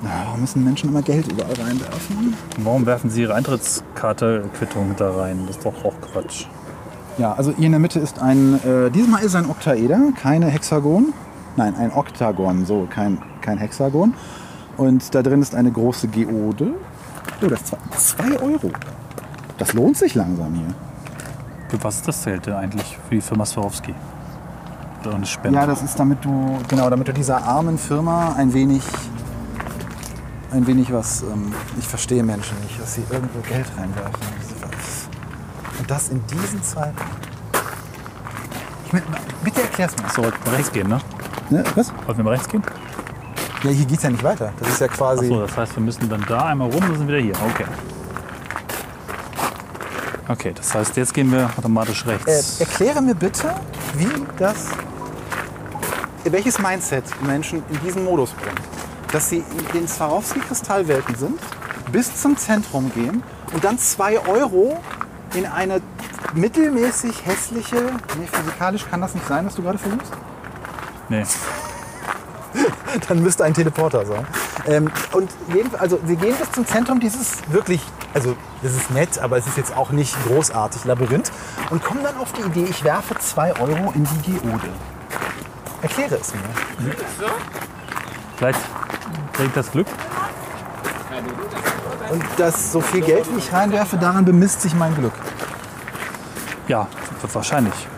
Warum 0.00 0.40
müssen 0.40 0.64
Menschen 0.64 0.88
immer 0.88 1.02
Geld 1.02 1.30
überall 1.30 1.52
reinwerfen? 1.52 2.34
Warum 2.58 2.86
werfen 2.86 3.10
Sie 3.10 3.22
Ihre 3.22 3.34
Eintrittskarte-Quittung 3.34 4.94
da 4.96 5.10
rein? 5.10 5.44
Das 5.46 5.56
ist 5.56 5.66
doch 5.66 5.84
auch 5.84 5.94
Quatsch. 6.00 6.46
Ja, 7.18 7.34
also 7.34 7.52
hier 7.54 7.66
in 7.66 7.72
der 7.72 7.80
Mitte 7.80 8.00
ist 8.00 8.18
ein, 8.18 8.54
äh, 8.64 8.90
diesmal 8.90 9.22
ist 9.22 9.34
ein 9.34 9.50
Oktaeder, 9.50 10.00
keine 10.16 10.46
Hexagon. 10.46 11.12
Nein, 11.56 11.74
ein 11.76 11.92
Oktagon, 11.92 12.64
so, 12.64 12.86
kein, 12.88 13.18
kein 13.40 13.58
Hexagon. 13.58 14.14
Und 14.76 15.14
da 15.14 15.22
drin 15.22 15.42
ist 15.42 15.54
eine 15.54 15.70
große 15.70 16.08
Geode. 16.08 16.74
Oh, 17.42 17.46
das 17.46 17.60
ist 17.60 18.08
2 18.18 18.40
Euro. 18.40 18.70
Das 19.58 19.72
lohnt 19.74 19.96
sich 19.96 20.14
langsam 20.14 20.54
hier. 20.54 20.74
Für 21.68 21.84
was 21.84 21.96
ist 21.96 22.08
das 22.08 22.22
Zelt 22.22 22.46
denn 22.46 22.54
eigentlich 22.54 22.98
für 23.08 23.14
die 23.14 23.20
Firma 23.20 23.44
Swarovski? 23.44 23.94
Oder 25.04 25.14
eine 25.14 25.26
Spende? 25.26 25.58
Ja, 25.58 25.66
das 25.66 25.82
ist 25.82 25.98
damit 25.98 26.24
du, 26.24 26.58
genau, 26.68 26.90
damit 26.90 27.08
du 27.08 27.12
dieser 27.12 27.44
armen 27.44 27.78
Firma 27.78 28.34
ein 28.36 28.52
wenig, 28.52 28.82
ein 30.50 30.66
wenig 30.66 30.92
was, 30.92 31.22
ähm, 31.22 31.52
ich 31.78 31.86
verstehe 31.86 32.22
Menschen 32.22 32.58
nicht, 32.62 32.80
dass 32.80 32.94
sie 32.94 33.04
irgendwo 33.10 33.40
Geld 33.40 33.66
reinwerfen. 33.76 34.40
Und 35.78 35.90
das 35.90 36.08
in 36.08 36.22
diesen 36.26 36.62
Zeiten. 36.62 36.96
Ich 38.86 38.92
mein, 38.92 39.02
bitte 39.44 39.62
erklär's 39.62 39.94
mir. 39.96 40.08
so, 40.10 40.22
rechts 40.52 40.72
gehen, 40.72 40.88
ne? 40.88 41.00
Ne, 41.50 41.64
was? 41.74 41.92
Wollten 42.06 42.18
wir 42.18 42.24
mal 42.24 42.30
rechts 42.30 42.48
gehen? 42.48 42.62
Ja, 43.62 43.70
hier 43.70 43.84
geht's 43.84 44.02
ja 44.02 44.10
nicht 44.10 44.22
weiter. 44.24 44.52
Das 44.58 44.68
ist 44.68 44.80
ja 44.80 44.88
quasi. 44.88 45.26
Achso, 45.26 45.40
das 45.46 45.56
heißt, 45.56 45.76
wir 45.76 45.82
müssen 45.82 46.08
dann 46.08 46.24
da 46.28 46.46
einmal 46.46 46.70
rum 46.70 46.82
und 46.88 46.96
sind 46.96 47.08
wieder 47.08 47.18
hier. 47.18 47.34
Okay. 47.50 47.66
Okay, 50.28 50.52
das 50.54 50.72
heißt, 50.74 50.96
jetzt 50.96 51.12
gehen 51.12 51.30
wir 51.32 51.50
automatisch 51.56 52.04
Äh, 52.06 52.10
rechts. 52.10 52.60
erkläre 52.60 53.02
mir 53.02 53.14
bitte, 53.16 53.52
wie 53.94 54.08
das, 54.38 54.68
welches 56.24 56.58
Mindset 56.60 57.04
Menschen 57.22 57.62
in 57.68 57.80
diesen 57.80 58.04
Modus 58.04 58.30
bringt. 58.32 58.60
Dass 59.12 59.28
sie 59.28 59.38
in 59.38 59.72
den 59.74 59.88
Swarovski-Kristallwelten 59.88 61.16
sind, 61.16 61.40
bis 61.90 62.14
zum 62.22 62.36
Zentrum 62.36 62.92
gehen 62.94 63.24
und 63.52 63.64
dann 63.64 63.76
2 63.76 64.20
Euro 64.28 64.78
in 65.34 65.46
eine 65.46 65.80
mittelmäßig 66.34 67.26
hässliche, 67.26 67.76
nee, 68.18 68.26
physikalisch 68.30 68.86
kann 68.88 69.00
das 69.00 69.14
nicht 69.14 69.26
sein, 69.26 69.44
was 69.46 69.56
du 69.56 69.62
gerade 69.62 69.78
versuchst? 69.78 70.12
Nee. 71.10 71.24
Dann 73.08 73.22
müsste 73.22 73.44
ein 73.44 73.54
Teleporter 73.54 74.04
sein. 74.06 74.26
Ähm, 74.66 74.90
und 75.12 75.30
jeden, 75.54 75.74
also 75.76 75.98
wir 76.02 76.16
gehen 76.16 76.36
bis 76.36 76.50
zum 76.52 76.66
Zentrum 76.66 77.00
dieses 77.00 77.38
wirklich, 77.48 77.80
also 78.14 78.36
das 78.62 78.72
ist 78.72 78.90
nett, 78.90 79.18
aber 79.18 79.36
es 79.36 79.46
ist 79.46 79.56
jetzt 79.56 79.76
auch 79.76 79.90
nicht 79.90 80.14
großartig 80.26 80.84
Labyrinth 80.84 81.30
und 81.70 81.84
kommen 81.84 82.02
dann 82.02 82.16
auf 82.16 82.32
die 82.32 82.42
Idee, 82.42 82.66
ich 82.68 82.84
werfe 82.84 83.16
2 83.18 83.60
Euro 83.60 83.92
in 83.94 84.04
die 84.04 84.32
Geode. 84.32 84.68
Erkläre 85.82 86.16
es 86.16 86.34
mir. 86.34 86.94
Vielleicht 88.36 88.60
bringt 89.32 89.56
das 89.56 89.70
Glück. 89.70 89.86
Und 92.10 92.24
das 92.36 92.72
so 92.72 92.80
viel 92.80 93.02
Geld, 93.02 93.32
wie 93.32 93.38
ich 93.38 93.52
reinwerfe, 93.52 93.96
daran 93.96 94.24
bemisst 94.24 94.62
sich 94.62 94.74
mein 94.74 94.94
Glück. 94.94 95.12
Ja, 96.68 96.88
wird 97.20 97.34
wahrscheinlich. 97.34 97.89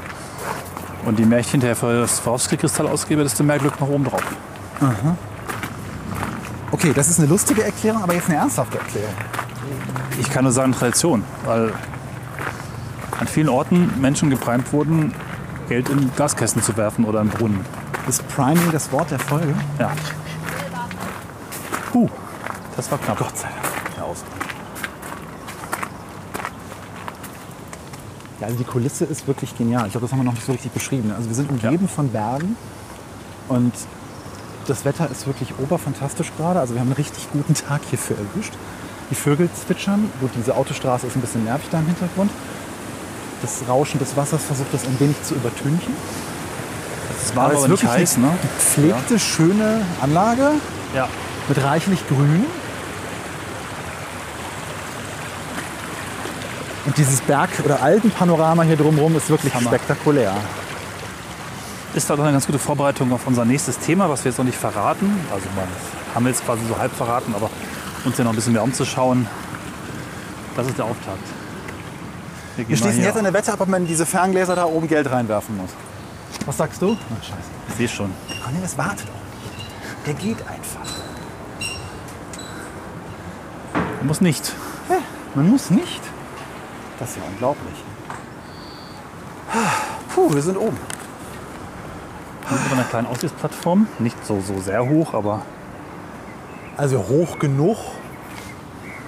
Und 1.04 1.18
je 1.18 1.26
mehr 1.26 1.40
ich 1.40 1.50
hinterher 1.50 1.76
für 1.76 2.02
das 2.02 2.18
Swarovski-Kristall 2.18 2.86
ausgebe, 2.86 3.22
desto 3.22 3.42
mehr 3.42 3.58
Glück 3.58 3.80
noch 3.80 3.88
oben 3.88 4.04
drauf. 4.04 4.22
Okay, 6.70 6.92
das 6.94 7.08
ist 7.08 7.18
eine 7.18 7.28
lustige 7.28 7.64
Erklärung, 7.64 8.02
aber 8.02 8.14
jetzt 8.14 8.28
eine 8.28 8.38
ernsthafte 8.38 8.78
Erklärung. 8.78 9.14
Ich 10.20 10.30
kann 10.30 10.44
nur 10.44 10.52
sagen 10.52 10.72
Tradition, 10.72 11.24
weil 11.44 11.72
an 13.18 13.26
vielen 13.26 13.48
Orten 13.48 14.00
Menschen 14.00 14.30
geprimt 14.30 14.72
wurden, 14.72 15.14
Geld 15.68 15.88
in 15.88 16.10
Gaskästen 16.16 16.62
zu 16.62 16.76
werfen 16.76 17.04
oder 17.04 17.20
in 17.20 17.28
Brunnen. 17.28 17.64
Ist 18.08 18.26
Priming 18.28 18.72
das 18.72 18.90
Wort 18.92 19.10
der 19.10 19.18
Folge? 19.18 19.54
Ja. 19.78 19.92
Huh, 21.94 22.08
das 22.76 22.90
war 22.90 22.98
knapp. 22.98 23.18
Gott 23.18 23.36
sei 23.36 23.48
Dank. 23.48 23.94
Der 23.96 24.04
Ausgang. 24.04 24.32
Ja, 28.42 28.48
also 28.48 28.58
die 28.58 28.64
Kulisse 28.64 29.04
ist 29.04 29.28
wirklich 29.28 29.56
genial. 29.56 29.86
Ich 29.86 29.92
glaube, 29.92 30.04
das 30.06 30.10
haben 30.12 30.18
wir 30.18 30.24
noch 30.24 30.32
nicht 30.34 30.44
so 30.44 30.50
richtig 30.50 30.72
beschrieben. 30.72 31.12
Also 31.16 31.28
wir 31.28 31.36
sind 31.36 31.48
umgeben 31.48 31.86
von 31.88 32.08
Bergen 32.08 32.56
und 33.46 33.72
das 34.66 34.84
Wetter 34.84 35.08
ist 35.08 35.28
wirklich 35.28 35.50
oberfantastisch 35.62 36.32
gerade. 36.36 36.58
Also 36.58 36.74
wir 36.74 36.80
haben 36.80 36.88
einen 36.88 36.96
richtig 36.96 37.28
guten 37.32 37.54
Tag 37.54 37.82
hierfür 37.88 38.16
erwischt. 38.18 38.52
Die 39.10 39.14
Vögel 39.14 39.48
zwitschern. 39.64 40.10
Gut, 40.20 40.30
diese 40.36 40.56
Autostraße 40.56 41.06
ist 41.06 41.14
ein 41.14 41.20
bisschen 41.20 41.44
nervig 41.44 41.68
da 41.70 41.78
im 41.78 41.86
Hintergrund. 41.86 42.32
Das 43.42 43.62
Rauschen 43.68 44.00
des 44.00 44.16
Wassers 44.16 44.42
versucht 44.42 44.74
das 44.74 44.86
ein 44.86 44.98
wenig 44.98 45.22
zu 45.22 45.34
übertünchen. 45.36 45.94
Es 47.24 47.36
war 47.36 47.44
Aber 47.44 47.52
es 47.54 47.58
aber 47.60 47.68
wirklich 47.68 47.90
heiß, 47.90 48.16
ne? 48.18 48.28
Gepflegte, 48.42 49.20
schöne 49.20 49.82
Anlage 50.00 50.50
Ja. 50.96 51.08
mit 51.48 51.62
reichlich 51.62 52.04
Grün. 52.08 52.44
Und 56.84 56.98
dieses 56.98 57.20
Berg- 57.20 57.60
oder 57.64 57.80
Alpenpanorama 57.82 58.64
hier 58.64 58.76
drumherum 58.76 59.16
ist 59.16 59.30
wirklich 59.30 59.54
Hammer. 59.54 59.68
spektakulär. 59.70 60.34
Ist 61.94 62.08
doch 62.10 62.18
eine 62.18 62.32
ganz 62.32 62.46
gute 62.46 62.58
Vorbereitung 62.58 63.12
auf 63.12 63.26
unser 63.26 63.44
nächstes 63.44 63.78
Thema, 63.78 64.08
was 64.08 64.24
wir 64.24 64.30
jetzt 64.30 64.38
noch 64.38 64.44
nicht 64.44 64.58
verraten. 64.58 65.14
Also 65.32 65.46
man 65.54 65.66
haben 66.14 66.24
wir 66.24 66.30
jetzt 66.30 66.44
quasi 66.44 66.62
so 66.66 66.76
halb 66.78 66.92
verraten, 66.92 67.34
aber 67.34 67.50
uns 68.04 68.18
ja 68.18 68.24
noch 68.24 68.32
ein 68.32 68.36
bisschen 68.36 68.54
mehr 68.54 68.62
umzuschauen. 68.62 69.26
Das 70.56 70.66
ist 70.66 70.78
der 70.78 70.86
Auftakt. 70.86 71.22
Wir 72.56 72.68
Wir, 72.68 72.76
schließen 72.76 73.02
jetzt 73.02 73.16
eine 73.16 73.32
Wette 73.32 73.52
ab, 73.52 73.60
ob 73.60 73.68
man 73.68 73.82
in 73.82 73.88
diese 73.88 74.04
Ferngläser 74.04 74.56
da 74.56 74.64
oben 74.64 74.88
Geld 74.88 75.10
reinwerfen 75.10 75.56
muss. 75.56 75.70
Was 76.46 76.56
sagst 76.56 76.82
du? 76.82 76.96
Ach, 76.96 77.22
scheiße. 77.22 77.36
Ich 77.68 77.74
sehe 77.76 77.88
schon. 77.88 78.10
Cornelis, 78.42 78.76
warte 78.76 79.04
doch. 79.04 79.12
Der 80.06 80.14
geht 80.14 80.38
einfach. 80.40 80.90
Muss 84.02 84.20
nicht. 84.20 84.52
Man 85.34 85.48
muss 85.48 85.70
nicht. 85.70 86.00
Das 87.02 87.10
ist 87.10 87.16
ja 87.16 87.22
unglaublich. 87.26 87.74
Puh, 90.14 90.32
wir 90.32 90.40
sind 90.40 90.56
oben. 90.56 90.78
Wir 92.48 92.56
sind 92.56 92.66
auf 92.66 92.72
einer 92.74 92.84
kleinen 92.84 93.08
Aussichtsplattform. 93.08 93.88
Nicht 93.98 94.24
so, 94.24 94.40
so 94.40 94.60
sehr 94.60 94.88
hoch, 94.88 95.12
aber 95.12 95.42
Also 96.76 97.00
hoch 97.08 97.40
genug, 97.40 97.76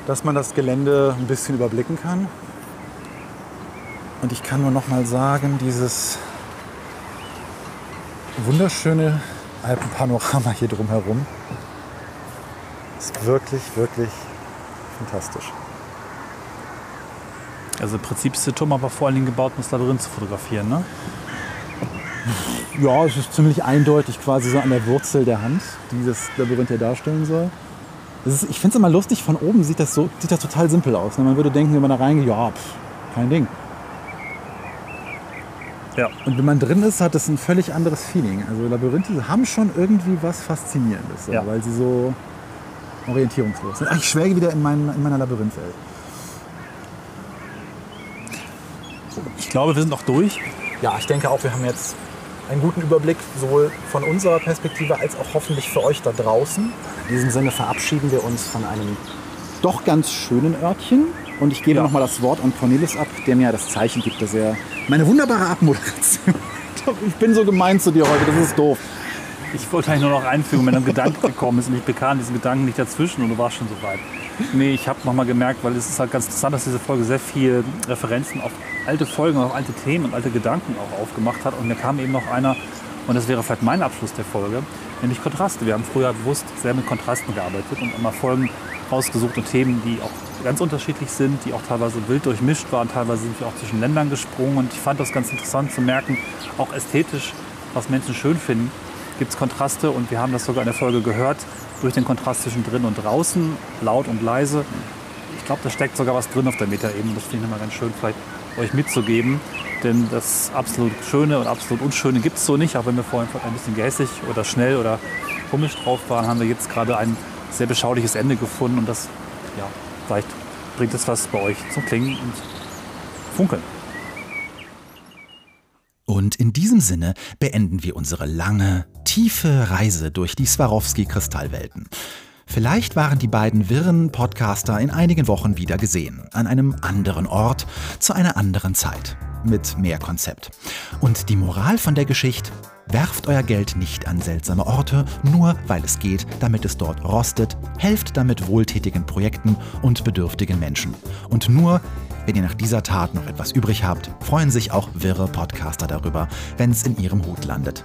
dass 0.09 0.25
man 0.25 0.35
das 0.35 0.55
Gelände 0.55 1.15
ein 1.17 1.29
bisschen 1.29 1.55
überblicken 1.55 1.97
kann. 2.03 2.27
Und 4.23 4.33
ich 4.33 4.43
kann 4.43 4.63
nur 4.63 4.73
noch 4.73 4.89
mal 4.89 5.07
sagen, 5.07 5.59
dieses 5.61 6.19
wunderschöne 8.45 9.21
Alpenpanorama 9.63 10.51
hier 10.51 10.67
drumherum 10.67 11.25
ist 12.99 13.25
wirklich, 13.25 13.63
wirklich 13.77 14.11
fantastisch. 14.99 15.53
Also 17.81 17.97
im 17.97 18.03
Prinzip 18.03 18.35
ist 18.35 18.47
der 18.47 18.55
Turm 18.55 18.73
aber 18.73 18.89
vor 18.91 19.07
allen 19.09 19.15
Dingen 19.17 19.27
gebaut, 19.27 19.53
um 19.57 19.63
das 19.63 19.71
Labyrinth 19.71 20.03
zu 20.03 20.11
fotografieren. 20.11 20.69
Ne? 20.69 20.85
Ja, 22.81 23.05
es 23.05 23.17
ist 23.17 23.33
ziemlich 23.33 23.63
eindeutig 23.65 24.21
quasi 24.21 24.51
so 24.51 24.59
an 24.59 24.71
der 24.71 24.87
Wurzel 24.87 25.25
der 25.25 25.43
Hand, 25.43 25.61
die 25.91 26.07
das 26.07 26.29
Labyrinth 26.37 26.71
ja 26.71 26.77
darstellen 26.77 27.25
soll. 27.27 27.51
Ist, 28.25 28.45
ich 28.45 28.59
finde 28.59 28.75
es 28.75 28.79
immer 28.79 28.89
lustig, 28.89 29.23
von 29.23 29.37
oben 29.37 29.63
sieht 29.65 29.79
das, 29.81 29.95
so, 29.95 30.09
sieht 30.19 30.31
das 30.31 30.41
total 30.41 30.71
simpel 30.71 30.97
aus. 30.97 31.19
ne? 31.19 31.25
Man 31.25 31.37
würde 31.37 31.51
denken, 31.51 31.75
wenn 31.75 31.83
man 31.83 31.91
da 31.91 31.97
reingeht, 31.97 32.27
ja, 32.27 32.51
pff, 32.51 32.75
kein 33.15 33.29
Ding. 33.29 33.47
Ja. 35.97 36.09
Und 36.25 36.37
wenn 36.39 36.45
man 36.45 36.59
drin 36.59 36.83
ist, 36.83 37.01
hat 37.01 37.15
das 37.15 37.29
ein 37.29 37.39
völlig 37.39 37.73
anderes 37.73 38.05
Feeling. 38.05 38.43
Also 38.49 38.67
Labyrinthe 38.67 39.29
haben 39.29 39.47
schon 39.47 39.71
irgendwie 39.77 40.19
was 40.23 40.41
Faszinierendes, 40.41 41.27
so, 41.27 41.33
Ja. 41.33 41.47
weil 41.47 41.63
sie 41.63 41.73
so 41.73 42.13
orientierungslos 43.07 43.79
sind. 43.79 43.89
Ach, 43.91 43.97
ich 43.97 44.09
schwelge 44.09 44.35
wieder 44.37 44.51
in, 44.51 44.61
mein, 44.63 44.89
in 44.97 45.03
meiner 45.03 45.19
Labyrinthwelt. 45.19 45.75
Glaube, 49.55 49.77
wir 49.77 49.83
sind 49.83 49.93
auch 49.93 50.03
durch. 50.03 50.41
Ja, 50.83 50.97
ich 50.99 51.07
denke 51.07 51.31
auch, 51.31 51.41
wir 51.45 51.53
haben 51.53 51.65
jetzt 51.65 51.95
einen 52.51 52.61
guten 52.61 52.83
Überblick, 52.83 53.17
sowohl 53.41 53.71
von 53.93 54.03
unserer 54.03 54.41
Perspektive 54.41 54.99
als 54.99 55.15
auch 55.17 55.33
hoffentlich 55.33 55.69
für 55.71 55.85
euch 55.85 56.03
da 56.03 56.11
draußen. 56.11 56.73
In 57.09 57.15
diesem 57.15 57.31
Sinne 57.31 57.53
verabschieden 57.53 58.11
wir 58.11 58.25
uns 58.25 58.49
von 58.49 58.65
einem 58.65 58.97
doch 59.63 59.85
ganz 59.85 60.11
schönen 60.13 60.57
Örtchen. 60.61 61.05
Und 61.39 61.53
ich 61.53 61.63
gebe 61.63 61.77
Ja. 61.77 61.85
noch 61.85 61.93
mal 61.93 62.01
das 62.01 62.21
Wort 62.21 62.41
an 62.43 62.53
Cornelis 62.59 62.97
ab, 62.97 63.07
der 63.29 63.37
mir 63.37 63.53
das 63.53 63.69
Zeichen 63.69 64.03
gibt, 64.03 64.21
dass 64.21 64.35
er 64.35 64.57
meine 64.89 65.07
wunderbare 65.07 65.47
Abmoderation. 65.47 66.35
Ich 67.07 67.15
bin 67.15 67.33
so 67.33 67.45
gemein 67.45 67.79
zu 67.79 67.93
dir 67.93 68.03
heute, 68.03 68.25
das 68.27 68.49
ist 68.49 68.59
doof. 68.59 68.79
Ich 69.55 69.73
wollte 69.73 69.93
eigentlich 69.93 70.03
nur 70.03 70.11
noch 70.11 70.25
einfügen, 70.25 70.67
wenn 70.67 70.75
ein 70.75 70.85
Gedanke 70.85 71.21
gekommen 71.29 71.61
ist 71.61 71.69
und 71.69 71.77
ich 71.77 71.83
bekam 71.83 72.19
diesen 72.19 72.35
Gedanken 72.35 72.65
nicht 72.65 72.79
dazwischen 72.79 73.23
und 73.23 73.31
du 73.31 73.39
warst 73.39 73.57
schon 73.57 73.69
so 73.69 73.87
weit. 73.87 74.01
Nee, 74.53 74.75
ich 74.75 74.89
habe 74.89 74.99
nochmal 75.05 75.27
gemerkt, 75.27 75.63
weil 75.63 75.77
es 75.77 75.89
ist 75.89 76.01
halt 76.01 76.11
ganz 76.11 76.27
interessant, 76.27 76.55
dass 76.55 76.65
diese 76.65 76.79
Folge 76.79 77.05
sehr 77.05 77.21
viel 77.21 77.65
Referenzen 77.87 78.41
auf 78.41 78.51
alte 78.87 79.07
Folgen, 79.07 79.39
auf 79.39 79.55
alte 79.55 79.73
Themen 79.73 80.07
und 80.07 80.15
alte 80.15 80.31
Gedanken 80.31 80.75
auch 80.79 81.03
aufgemacht 81.03 81.45
hat. 81.45 81.55
Und 81.59 81.69
mir 81.69 81.77
kam 81.77 81.99
eben 81.99 82.13
noch 82.13 82.27
einer, 82.29 82.57
und 83.07 83.15
das 83.15 83.29
wäre 83.29 83.43
vielleicht 83.43 83.63
mein 83.63 83.83
Abschluss 83.83 84.13
der 84.15 84.25
Folge, 84.25 84.63
nämlich 85.03 85.23
Kontraste. 85.23 85.67
Wir 85.67 85.75
haben 85.75 85.85
früher 85.85 86.13
bewusst 86.13 86.45
sehr 86.63 86.75
mit 86.75 86.87
Kontrasten 86.87 87.35
gearbeitet 87.35 87.81
und 87.81 87.95
immer 87.97 88.13
Folgen 88.13 88.51
rausgesucht 88.91 89.37
und 89.37 89.47
Themen, 89.51 89.81
die 89.85 89.99
auch 90.03 90.11
ganz 90.45 90.61
unterschiedlich 90.61 91.11
sind, 91.11 91.39
die 91.45 91.53
auch 91.53 91.63
teilweise 91.67 91.97
wild 92.09 92.27
durchmischt 92.27 92.67
waren, 92.71 92.89
teilweise 92.89 93.23
sind 93.23 93.39
wir 93.41 93.47
auch 93.47 93.57
zwischen 93.57 93.81
Ländern 93.81 94.11
gesprungen. 94.11 94.59
Und 94.59 94.73
ich 94.73 94.79
fand 94.79 95.01
das 95.01 95.13
ganz 95.13 95.31
interessant 95.31 95.73
zu 95.73 95.81
merken, 95.81 96.19
auch 96.59 96.73
ästhetisch, 96.73 97.33
was 97.73 97.89
Menschen 97.89 98.15
schön 98.15 98.37
finden, 98.37 98.71
gibt 99.19 99.31
es 99.33 99.39
Kontraste 99.39 99.91
und 99.91 100.11
wir 100.11 100.21
haben 100.21 100.33
das 100.33 100.45
sogar 100.45 100.63
in 100.63 100.67
der 100.67 100.75
Folge 100.75 101.01
gehört, 101.01 101.39
durch 101.81 101.95
den 101.95 102.05
Kontrast 102.05 102.43
zwischen 102.43 102.65
drin 102.65 102.85
und 102.85 102.95
draußen, 102.95 103.57
laut 103.83 104.09
und 104.09 104.23
leise. 104.23 104.65
Ich 105.39 105.45
glaube, 105.45 105.61
da 105.65 105.71
steckt 105.71 105.97
sogar 105.97 106.15
was 106.15 106.29
drin 106.31 106.49
auf 106.49 106.57
der 106.57 106.67
Metaebene. 106.67 107.15
Das 107.15 107.25
finde 107.25 107.45
ich 107.45 107.51
immer 107.51 107.59
ganz 107.59 107.75
schön, 107.75 107.93
vielleicht 107.99 108.19
euch 108.59 108.73
mitzugeben. 108.75 109.41
Denn 109.83 110.09
das 110.11 110.51
absolut 110.55 110.93
Schöne 111.09 111.39
und 111.39 111.47
absolut 111.47 111.83
Unschöne 111.83 112.21
gibt 112.21 112.39
es 112.39 112.47
so 112.47 112.57
nicht. 112.57 112.77
Auch 112.77 112.87
wenn 112.87 112.97
wir 112.97 113.05
vorhin 113.05 113.29
ein 113.45 113.53
bisschen 113.53 113.75
gehässig 113.75 114.09
oder 114.31 114.45
schnell 114.45 114.77
oder 114.77 114.99
komisch 115.51 115.77
drauf 115.77 116.01
waren, 116.09 116.27
haben 116.27 116.41
wir 116.41 116.47
jetzt 116.47 116.71
gerade 116.71 116.97
ein 116.97 117.17
sehr 117.51 117.67
beschauliches 117.67 118.15
Ende 118.15 118.37
gefunden. 118.37 118.79
Und 118.79 118.89
das, 118.89 119.09
ja, 119.59 119.67
vielleicht 120.07 120.29
bringt 120.77 120.95
es 120.95 121.07
was 121.07 121.27
bei 121.27 121.41
euch 121.41 121.57
zum 121.73 121.85
Klingen 121.85 122.17
und 122.19 122.33
Funkeln. 123.37 123.63
Und 126.07 126.37
in 126.37 126.53
diesem 126.53 126.81
Sinne 126.81 127.15
beenden 127.39 127.83
wir 127.83 127.97
unsere 127.97 128.27
lange, 128.27 128.87
tiefe 129.15 129.71
Reise 129.71 130.11
durch 130.11 130.35
die 130.35 130.45
Swarovski-Kristallwelten. 130.45 131.87
Vielleicht 132.47 132.97
waren 132.97 133.21
die 133.21 133.29
beiden 133.29 133.71
wirren 133.71 134.11
Podcaster 134.11 134.81
in 134.81 134.91
einigen 134.91 135.29
Wochen 135.29 135.57
wieder 135.57 135.77
gesehen, 135.77 136.27
an 136.33 136.49
einem 136.49 136.75
anderen 136.81 137.29
Ort, 137.29 137.65
zu 138.01 138.13
einer 138.13 138.37
anderen 138.37 138.75
Zeit, 138.75 139.17
mit 139.45 139.79
mehr 139.79 140.01
Konzept. 140.01 140.51
Und 141.01 141.29
die 141.29 141.37
Moral 141.37 141.79
von 141.79 141.95
der 141.95 142.07
Geschichte? 142.07 142.51
Werft 142.89 143.29
euer 143.29 143.45
Geld 143.45 143.77
nicht 143.77 144.09
an 144.09 144.21
seltsame 144.21 144.67
Orte, 144.67 145.05
nur 145.23 145.55
weil 145.69 145.85
es 145.85 146.01
geht, 146.01 146.27
damit 146.41 146.65
es 146.65 146.77
dort 146.77 147.05
rostet, 147.05 147.57
helft 147.79 148.17
damit 148.17 148.49
wohltätigen 148.49 149.07
Projekten 149.07 149.57
und 149.81 150.03
bedürftigen 150.03 150.59
Menschen. 150.59 150.93
Und 151.31 151.49
nur, 151.49 151.81
wenn 152.27 152.35
ihr 152.35 152.43
nach 152.43 152.55
dieser 152.55 152.83
Tat 152.83 153.15
noch 153.15 153.29
etwas 153.29 153.53
übrig 153.53 153.85
habt, 153.85 154.11
freuen 154.19 154.51
sich 154.51 154.73
auch 154.73 154.89
wirre 154.93 155.29
Podcaster 155.29 155.87
darüber, 155.87 156.27
wenn 156.57 156.73
es 156.73 156.83
in 156.83 156.99
ihrem 156.99 157.25
Hut 157.25 157.45
landet. 157.45 157.85